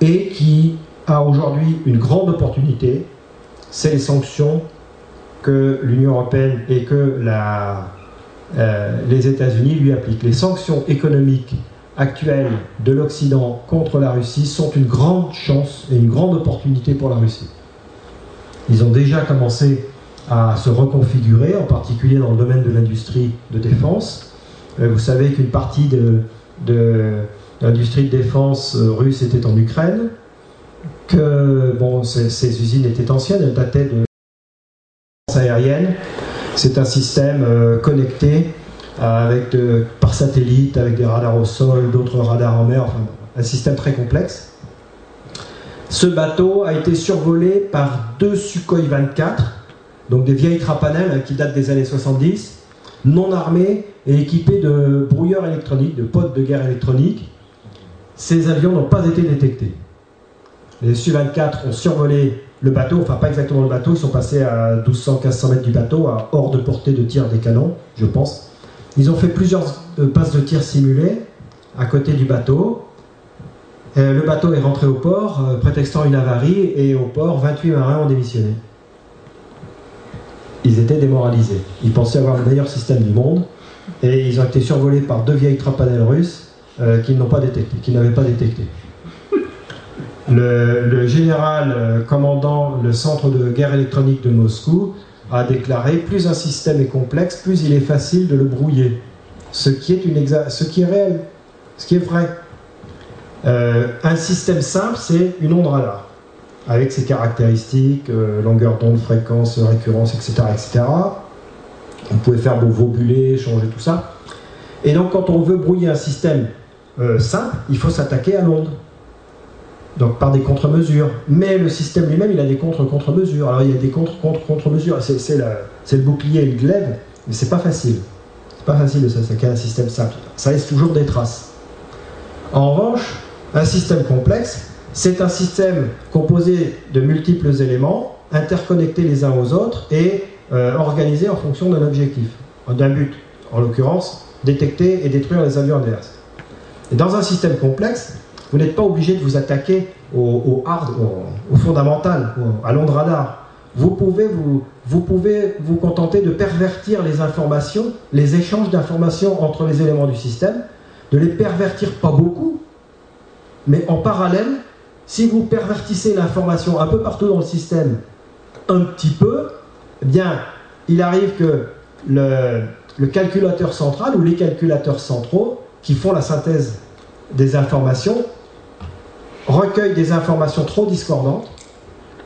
et 0.00 0.28
qui 0.28 0.76
a 1.06 1.22
aujourd'hui 1.22 1.78
une 1.86 1.98
grande 1.98 2.30
opportunité, 2.30 3.06
c'est 3.70 3.92
les 3.92 3.98
sanctions 3.98 4.62
que 5.42 5.80
l'Union 5.82 6.12
européenne 6.12 6.60
et 6.68 6.84
que 6.84 7.20
euh, 8.56 8.90
les 9.08 9.28
États-Unis 9.28 9.74
lui 9.74 9.92
appliquent. 9.92 10.22
Les 10.22 10.32
sanctions 10.32 10.84
économiques 10.88 11.54
actuelles 11.96 12.50
de 12.84 12.92
l'Occident 12.92 13.62
contre 13.66 13.98
la 13.98 14.12
Russie 14.12 14.46
sont 14.46 14.70
une 14.74 14.86
grande 14.86 15.32
chance 15.34 15.86
et 15.92 15.96
une 15.96 16.08
grande 16.08 16.34
opportunité 16.34 16.94
pour 16.94 17.10
la 17.10 17.16
Russie. 17.16 17.48
Ils 18.70 18.82
ont 18.84 18.90
déjà 18.90 19.20
commencé 19.20 19.88
à 20.30 20.56
se 20.56 20.70
reconfigurer, 20.70 21.56
en 21.56 21.64
particulier 21.64 22.16
dans 22.16 22.30
le 22.30 22.36
domaine 22.36 22.62
de 22.62 22.70
l'industrie 22.70 23.32
de 23.50 23.58
défense. 23.58 24.32
Euh, 24.80 24.88
vous 24.88 24.98
savez 24.98 25.32
qu'une 25.32 25.50
partie 25.50 25.88
de, 25.88 26.22
l'industrie 27.60 28.04
de 28.04 28.16
défense 28.16 28.76
euh, 28.76 28.92
russe 28.92 29.22
était 29.22 29.44
en 29.46 29.56
Ukraine 29.56 30.10
que 31.08 31.76
bon, 31.78 32.02
ces, 32.04 32.62
usines 32.62 32.86
étaient 32.86 33.10
anciennes, 33.10 33.42
elles 33.42 33.54
dataient 33.54 33.84
de 33.84 34.04
aérienne. 35.36 35.94
C'est 36.56 36.78
un 36.78 36.84
système 36.84 37.42
euh, 37.44 37.78
connecté 37.78 38.54
avec 39.00 39.56
par 40.00 40.12
satellite, 40.12 40.76
avec 40.76 40.96
des 40.96 41.06
radars 41.06 41.36
au 41.36 41.46
sol, 41.46 41.90
d'autres 41.90 42.18
radars 42.18 42.60
en 42.60 42.64
mer, 42.64 42.84
enfin, 42.84 43.00
un 43.36 43.42
système 43.42 43.74
très 43.74 43.94
complexe. 43.94 44.52
Ce 45.88 46.06
bateau 46.06 46.64
a 46.64 46.74
été 46.74 46.94
survolé 46.94 47.68
par 47.70 48.14
deux 48.18 48.36
Sukhoi 48.36 48.80
24, 48.88 49.61
donc 50.10 50.24
des 50.24 50.34
vieilles 50.34 50.58
trapanelles 50.58 51.10
hein, 51.14 51.20
qui 51.20 51.34
datent 51.34 51.54
des 51.54 51.70
années 51.70 51.84
70, 51.84 52.58
non 53.04 53.32
armés 53.32 53.84
et 54.06 54.20
équipés 54.20 54.60
de 54.60 55.06
brouilleurs 55.10 55.46
électroniques, 55.46 55.96
de 55.96 56.02
potes 56.02 56.36
de 56.36 56.42
guerre 56.42 56.64
électronique. 56.64 57.30
Ces 58.16 58.48
avions 58.48 58.72
n'ont 58.72 58.88
pas 58.88 59.06
été 59.06 59.22
détectés. 59.22 59.74
Les 60.82 60.94
Su-24 60.94 61.68
ont 61.68 61.72
survolé 61.72 62.42
le 62.60 62.70
bateau, 62.70 63.00
enfin 63.02 63.14
pas 63.14 63.28
exactement 63.28 63.62
le 63.62 63.68
bateau, 63.68 63.92
ils 63.92 63.98
sont 63.98 64.08
passés 64.08 64.42
à 64.42 64.76
1200-1500 64.86 65.50
mètres 65.50 65.62
du 65.62 65.72
bateau, 65.72 66.08
hors 66.32 66.50
de 66.50 66.58
portée 66.58 66.92
de 66.92 67.02
tir 67.02 67.28
des 67.28 67.38
canons, 67.38 67.74
je 67.96 68.06
pense. 68.06 68.50
Ils 68.96 69.10
ont 69.10 69.16
fait 69.16 69.28
plusieurs 69.28 69.64
euh, 69.98 70.06
passes 70.08 70.32
de 70.32 70.40
tir 70.40 70.62
simulées 70.62 71.22
à 71.78 71.86
côté 71.86 72.12
du 72.12 72.24
bateau. 72.24 72.84
Euh, 73.96 74.12
le 74.12 74.22
bateau 74.26 74.52
est 74.52 74.60
rentré 74.60 74.86
au 74.86 74.94
port, 74.94 75.48
euh, 75.48 75.58
prétextant 75.58 76.04
une 76.04 76.14
avarie, 76.14 76.72
et 76.76 76.94
au 76.94 77.06
port, 77.06 77.38
28 77.40 77.70
marins 77.70 77.98
ont 78.02 78.06
démissionné. 78.06 78.54
Ils 80.64 80.78
étaient 80.78 80.98
démoralisés. 80.98 81.60
Ils 81.82 81.92
pensaient 81.92 82.18
avoir 82.18 82.38
le 82.38 82.44
meilleur 82.44 82.68
système 82.68 83.02
du 83.02 83.10
monde, 83.10 83.42
et 84.02 84.28
ils 84.28 84.40
ont 84.40 84.44
été 84.44 84.60
survolés 84.60 85.00
par 85.00 85.24
deux 85.24 85.34
vieilles 85.34 85.56
trapanelles 85.56 86.02
russes 86.02 86.48
qu'ils 87.04 87.16
n'ont 87.18 87.26
pas 87.26 87.38
détectées, 87.38 87.76
qu'ils 87.82 87.94
n'avaient 87.94 88.10
pas 88.10 88.22
détectées. 88.22 88.66
Le, 90.30 91.06
général 91.06 91.74
euh, 91.76 92.00
commandant 92.02 92.80
le 92.82 92.92
centre 92.92 93.28
de 93.28 93.50
guerre 93.50 93.74
électronique 93.74 94.22
de 94.22 94.30
Moscou 94.30 94.94
a 95.30 95.44
déclaré 95.44 95.96
plus 95.96 96.26
un 96.26 96.34
système 96.34 96.80
est 96.80 96.86
complexe, 96.86 97.36
plus 97.42 97.64
il 97.64 97.72
est 97.72 97.80
facile 97.80 98.28
de 98.28 98.36
le 98.36 98.44
brouiller. 98.44 99.00
Ce 99.50 99.68
qui 99.68 99.94
est, 99.94 100.04
une 100.04 100.26
ce 100.26 100.64
qui 100.64 100.82
est 100.82 100.86
réel, 100.86 101.20
ce 101.76 101.86
qui 101.86 101.96
est 101.96 102.04
vrai. 102.04 102.28
Euh, 103.44 103.88
un 104.04 104.16
système 104.16 104.62
simple, 104.62 104.96
c'est 104.98 105.34
une 105.40 105.52
onde 105.52 105.66
radar, 105.66 106.08
avec 106.68 106.92
ses 106.92 107.04
caractéristiques, 107.04 108.08
euh, 108.10 108.42
longueur 108.42 108.78
d'onde, 108.78 108.98
fréquence, 108.98 109.58
récurrence, 109.58 110.14
etc., 110.14 110.42
etc. 110.52 110.80
On 112.12 112.16
pouvait 112.16 112.38
faire 112.38 112.60
vos 112.60 112.86
bulets, 112.86 113.36
changer 113.36 113.66
tout 113.66 113.80
ça. 113.80 114.14
Et 114.84 114.92
donc, 114.92 115.12
quand 115.12 115.30
on 115.30 115.42
veut 115.42 115.56
brouiller 115.56 115.88
un 115.88 115.94
système 115.94 116.48
simple, 117.18 117.56
il 117.70 117.78
faut 117.78 117.88
s'attaquer 117.88 118.36
à 118.36 118.42
l'onde 118.42 118.68
donc 119.96 120.18
par 120.18 120.30
des 120.30 120.40
contre-mesures. 120.40 121.10
Mais 121.28 121.58
le 121.58 121.68
système 121.68 122.08
lui-même, 122.08 122.32
il 122.32 122.40
a 122.40 122.46
des 122.46 122.56
contre-contre-mesures. 122.56 123.48
Alors 123.48 123.62
il 123.62 123.70
y 123.70 123.74
a 123.74 123.80
des 123.80 123.90
contre-contre-contre-mesures. 123.90 124.98
C'est 125.02 125.96
le 125.96 126.02
bouclier 126.02 126.42
et 126.42 126.46
le 126.46 126.56
glaive, 126.56 126.96
mais 127.26 127.34
c'est 127.34 127.48
pas 127.48 127.58
facile. 127.58 127.96
C'est 128.56 128.64
pas 128.64 128.76
facile 128.76 129.02
de 129.02 129.08
s'attaquer 129.08 129.48
à 129.48 129.50
un 129.50 129.56
système 129.56 129.88
simple. 129.88 130.14
Ça 130.36 130.52
laisse 130.52 130.66
toujours 130.66 130.92
des 130.92 131.04
traces. 131.04 131.50
En 132.52 132.74
revanche, 132.74 133.16
un 133.54 133.64
système 133.64 134.04
complexe, 134.04 134.68
c'est 134.92 135.20
un 135.20 135.28
système 135.28 135.88
composé 136.12 136.78
de 136.92 137.00
multiples 137.00 137.62
éléments, 137.62 138.16
interconnectés 138.30 139.02
les 139.02 139.24
uns 139.24 139.32
aux 139.32 139.52
autres 139.52 139.86
et 139.90 140.24
euh, 140.52 140.74
organisés 140.76 141.28
en 141.28 141.36
fonction 141.36 141.70
d'un 141.70 141.82
objectif, 141.82 142.28
d'un 142.68 142.90
but. 142.90 143.14
En 143.52 143.60
l'occurrence, 143.60 144.26
détecter 144.44 145.04
et 145.04 145.08
détruire 145.08 145.42
les 145.42 145.58
avions 145.58 145.76
adverses. 145.76 146.14
Dans 146.90 147.16
un 147.16 147.22
système 147.22 147.56
complexe, 147.58 148.18
vous 148.50 148.58
n'êtes 148.58 148.74
pas 148.74 148.82
obligé 148.82 149.14
de 149.14 149.22
vous 149.22 149.36
attaquer 149.36 149.88
au, 150.14 150.62
hard, 150.66 150.94
au, 151.50 151.56
fondamental, 151.56 152.34
à 152.64 152.72
l'onde. 152.72 152.90
Vous 153.74 153.90
pouvez 153.90 154.26
vous, 154.26 154.64
vous 154.86 155.00
pouvez 155.00 155.54
vous 155.60 155.76
contenter 155.76 156.20
de 156.20 156.30
pervertir 156.30 157.02
les 157.02 157.22
informations, 157.22 157.92
les 158.12 158.36
échanges 158.36 158.70
d'informations 158.70 159.42
entre 159.42 159.64
les 159.66 159.80
éléments 159.80 160.06
du 160.06 160.16
système, 160.16 160.64
de 161.10 161.18
les 161.18 161.28
pervertir 161.28 161.92
pas 161.92 162.10
beaucoup, 162.10 162.60
mais 163.66 163.84
en 163.88 163.96
parallèle, 163.96 164.48
si 165.06 165.26
vous 165.26 165.44
pervertissez 165.44 166.14
l'information 166.14 166.80
un 166.80 166.86
peu 166.86 167.00
partout 167.00 167.28
dans 167.28 167.38
le 167.38 167.44
système, 167.44 167.98
un 168.68 168.80
petit 168.80 169.10
peu, 169.10 169.48
eh 170.02 170.06
bien, 170.06 170.40
il 170.88 171.02
arrive 171.02 171.32
que 171.36 171.66
le, 172.08 173.06
calculateur 173.12 173.72
central 173.72 174.16
ou 174.16 174.22
les 174.22 174.34
calculateurs 174.34 175.00
centraux 175.00 175.60
qui 175.82 175.94
font 175.94 176.12
la 176.12 176.20
synthèse 176.20 176.78
des 177.32 177.56
informations 177.56 178.24
recueillent 179.46 179.94
des 179.94 180.12
informations 180.12 180.64
trop 180.64 180.86
discordantes 180.86 181.48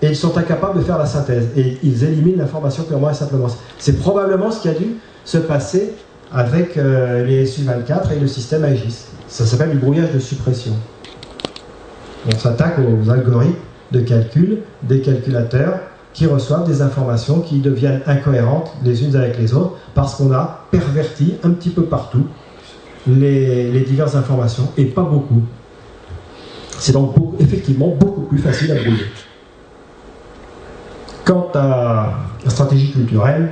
et 0.03 0.09
ils 0.09 0.17
sont 0.17 0.37
incapables 0.37 0.79
de 0.79 0.85
faire 0.85 0.99
la 0.99 1.07
synthèse. 1.07 1.49
Et 1.57 1.79
ils 1.83 2.05
éliminent 2.05 2.39
l'information 2.39 2.83
purement 2.83 3.11
et 3.11 3.15
simplement. 3.15 3.47
C'est 3.79 3.99
probablement 3.99 4.51
ce 4.51 4.61
qui 4.61 4.69
a 4.69 4.75
dû 4.75 4.97
se 5.25 5.39
passer 5.39 5.95
avec 6.33 6.77
euh, 6.77 7.25
les 7.25 7.47
SU-24 7.47 8.13
et 8.15 8.21
le 8.21 8.27
système 8.27 8.65
AGIS. 8.65 9.07
Ça 9.29 9.47
s'appelle 9.47 9.71
du 9.71 9.79
brouillage 9.79 10.13
de 10.13 10.19
suppression. 10.19 10.73
On 12.27 12.39
s'attaque 12.39 12.79
aux 12.79 13.11
algorithmes 13.11 13.55
de 13.93 14.01
calcul 14.01 14.59
des 14.83 15.01
calculateurs 15.01 15.79
qui 16.13 16.27
reçoivent 16.27 16.67
des 16.67 16.83
informations 16.83 17.41
qui 17.41 17.59
deviennent 17.59 18.01
incohérentes 18.07 18.73
les 18.83 19.05
unes 19.05 19.15
avec 19.15 19.39
les 19.39 19.55
autres 19.55 19.73
parce 19.95 20.15
qu'on 20.15 20.33
a 20.33 20.67
perverti 20.71 21.35
un 21.45 21.51
petit 21.51 21.71
peu 21.71 21.83
partout 21.83 22.27
les, 23.07 23.85
diverses 23.87 24.15
informations 24.15 24.69
et 24.77 24.87
pas 24.87 25.03
beaucoup. 25.03 25.43
C'est 26.79 26.93
donc 26.93 27.15
effectivement 27.39 27.89
beaucoup 27.89 28.23
plus 28.23 28.39
facile 28.39 28.73
à 28.73 28.75
brouiller. 28.77 29.05
Quant 31.25 31.51
à 31.55 32.15
la 32.45 32.51
stratégie 32.51 32.93
culturelle, 32.93 33.51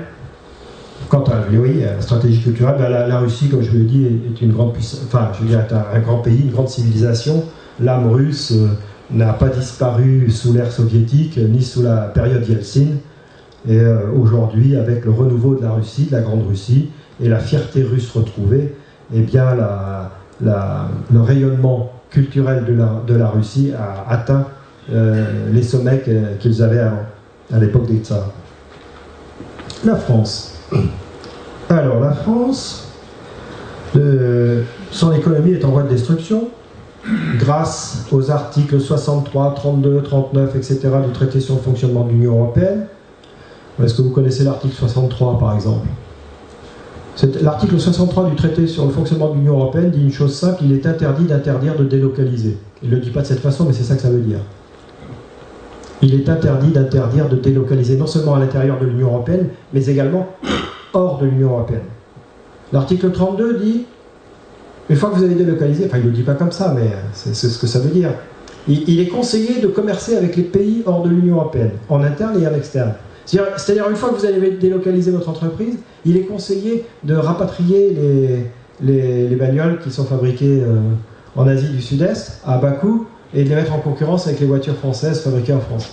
quant 1.09 1.25
à 1.25 1.35
la 1.51 2.01
stratégie 2.01 2.41
culturelle, 2.41 2.77
ben, 2.79 2.89
la, 2.89 3.19
Russie, 3.19 3.49
comme 3.49 3.63
je 3.63 3.71
vous 3.71 3.79
l'ai 3.79 3.85
dit, 3.85 4.07
est 4.07 4.41
une 4.41 4.53
grande 4.53 4.75
enfin, 5.07 5.31
je 5.35 5.43
veux 5.43 5.49
dire, 5.49 5.65
un, 5.71 5.99
grand 6.01 6.19
pays, 6.19 6.43
une 6.43 6.51
grande 6.51 6.69
civilisation. 6.69 7.45
L'âme 7.81 8.11
russe 8.11 8.53
euh, 8.53 8.69
n'a 9.11 9.33
pas 9.33 9.49
disparu 9.49 10.31
sous 10.31 10.53
l'ère 10.53 10.71
soviétique 10.71 11.39
ni 11.39 11.63
sous 11.63 11.83
la 11.83 12.03
période 12.03 12.47
Yeltsin. 12.49 12.87
Et 13.69 13.79
euh, 13.79 14.11
aujourd'hui, 14.13 14.77
avec 14.77 15.05
le 15.05 15.11
renouveau 15.11 15.57
de 15.57 15.63
la 15.63 15.73
Russie, 15.73 16.07
de 16.07 16.13
la 16.13 16.23
Grande 16.23 16.47
Russie, 16.47 16.91
et 17.21 17.29
la 17.29 17.39
fierté 17.39 17.83
russe 17.83 18.11
retrouvée, 18.11 18.75
eh 19.15 19.21
bien, 19.21 19.47
le 20.41 21.21
rayonnement 21.21 21.93
culturel 22.11 22.65
de 22.65 23.15
la, 23.15 23.29
Russie 23.29 23.73
a 23.73 24.11
atteint 24.13 24.47
euh, 24.93 25.51
les 25.53 25.63
sommets 25.63 26.03
qu'ils 26.41 26.63
avaient 26.63 26.81
à 27.53 27.59
l'époque 27.59 27.87
des 27.87 27.99
tsars. 27.99 28.31
La 29.85 29.97
France. 29.97 30.59
Alors 31.71 32.01
la 32.01 32.13
France, 32.13 32.93
son 34.91 35.13
économie 35.13 35.53
est 35.53 35.65
en 35.65 35.71
voie 35.71 35.85
de 35.85 35.89
destruction. 35.89 36.49
Grâce 37.39 38.06
aux 38.12 38.31
articles 38.31 38.81
63, 38.81 39.55
32, 39.55 40.02
39, 40.02 40.56
etc. 40.56 40.81
du 41.05 41.12
traité 41.12 41.40
sur 41.40 41.55
le 41.55 41.60
fonctionnement 41.60 42.05
de 42.05 42.10
l'Union 42.10 42.39
européenne. 42.39 42.86
Est-ce 43.82 43.94
que 43.94 44.02
vous 44.02 44.10
connaissez 44.10 44.44
l'article 44.44 44.74
63 44.74 45.39
par 45.39 45.55
exemple? 45.55 45.86
L'article 47.43 47.78
63 47.78 48.31
du 48.31 48.36
traité 48.36 48.66
sur 48.66 48.86
le 48.86 48.90
fonctionnement 48.90 49.31
de 49.31 49.35
l'Union 49.35 49.55
européenne 49.55 49.90
dit 49.90 50.02
une 50.02 50.12
chose 50.12 50.35
simple, 50.35 50.62
il 50.64 50.72
est 50.72 50.86
interdit 50.86 51.24
d'interdire 51.24 51.76
de 51.76 51.85
délocaliser. 51.85 52.59
Il 52.82 52.90
ne 52.90 52.97
le 52.97 53.01
dit 53.01 53.10
pas 53.10 53.22
de 53.22 53.26
cette 53.26 53.40
façon, 53.40 53.64
mais 53.64 53.72
c'est 53.72 53.85
ça 53.85 53.94
que 53.94 54.02
ça 54.02 54.10
veut 54.10 54.20
dire. 54.20 54.40
Il 56.02 56.14
est 56.14 56.28
interdit 56.28 56.70
d'interdire 56.72 57.28
de 57.28 57.36
délocaliser 57.36 57.97
non 57.97 58.06
seulement 58.06 58.35
à 58.35 58.40
l'intérieur 58.40 58.78
de 58.81 58.86
l'Union 58.86 59.09
européenne, 59.09 59.48
mais 59.72 59.86
également 59.86 60.28
hors 60.93 61.18
de 61.18 61.26
l'Union 61.26 61.51
européenne. 61.51 61.85
L'article 62.72 63.12
32 63.12 63.59
dit, 63.59 63.85
une 64.90 64.97
fois 64.97 65.11
que 65.11 65.16
vous 65.16 65.24
avez 65.24 65.35
délocalisé, 65.35 65.86
enfin 65.86 65.98
il 65.98 66.05
ne 66.05 66.11
le 66.11 66.16
dit 66.16 66.23
pas 66.23 66.35
comme 66.35 66.52
ça, 66.52 66.74
mais 66.77 66.90
c'est 67.12 67.35
ce 67.35 67.59
que 67.59 67.66
ça 67.66 67.78
veut 67.78 67.90
dire, 67.90 68.11
il, 68.69 69.01
est 69.01 69.09
conseillé 69.09 69.61
de 69.61 69.66
commercer 69.66 70.16
avec 70.16 70.36
les 70.36 70.43
pays 70.43 70.82
hors 70.86 71.02
de 71.02 71.11
l'Union 71.11 71.36
européenne, 71.36 71.73
en 71.89 72.02
interne 72.02 72.43
et 72.43 72.47
en 72.47 72.55
externe. 72.55 72.94
C'est-à-dire, 73.27 73.89
une 73.89 73.97
fois 73.97 74.11
que 74.11 74.16
vous 74.16 74.27
avez 74.27 74.52
délocalisé 74.52 75.11
votre 75.11 75.28
entreprise, 75.28 75.77
il 76.05 76.16
est 76.16 76.23
conseillé 76.23 76.85
de 77.05 77.15
rapatrier 77.15 77.97
les, 78.82 79.28
les, 79.28 79.36
bagnoles 79.36 79.81
qui 79.81 79.90
sont 79.90 80.05
fabriquées 80.05 80.61
euh, 80.62 80.77
en 81.36 81.47
Asie 81.47 81.69
du 81.69 81.81
Sud-Est 81.81 82.43
à 82.47 82.59
bas 82.59 82.73
coût 82.73 83.06
et 83.32 83.44
de 83.44 83.48
les 83.48 83.55
mettre 83.55 83.73
en 83.73 83.78
concurrence 83.78 84.27
avec 84.27 84.40
les 84.40 84.47
voitures 84.47 84.77
françaises 84.77 85.20
fabriquées 85.20 85.55
en 85.55 85.61
France. 85.61 85.93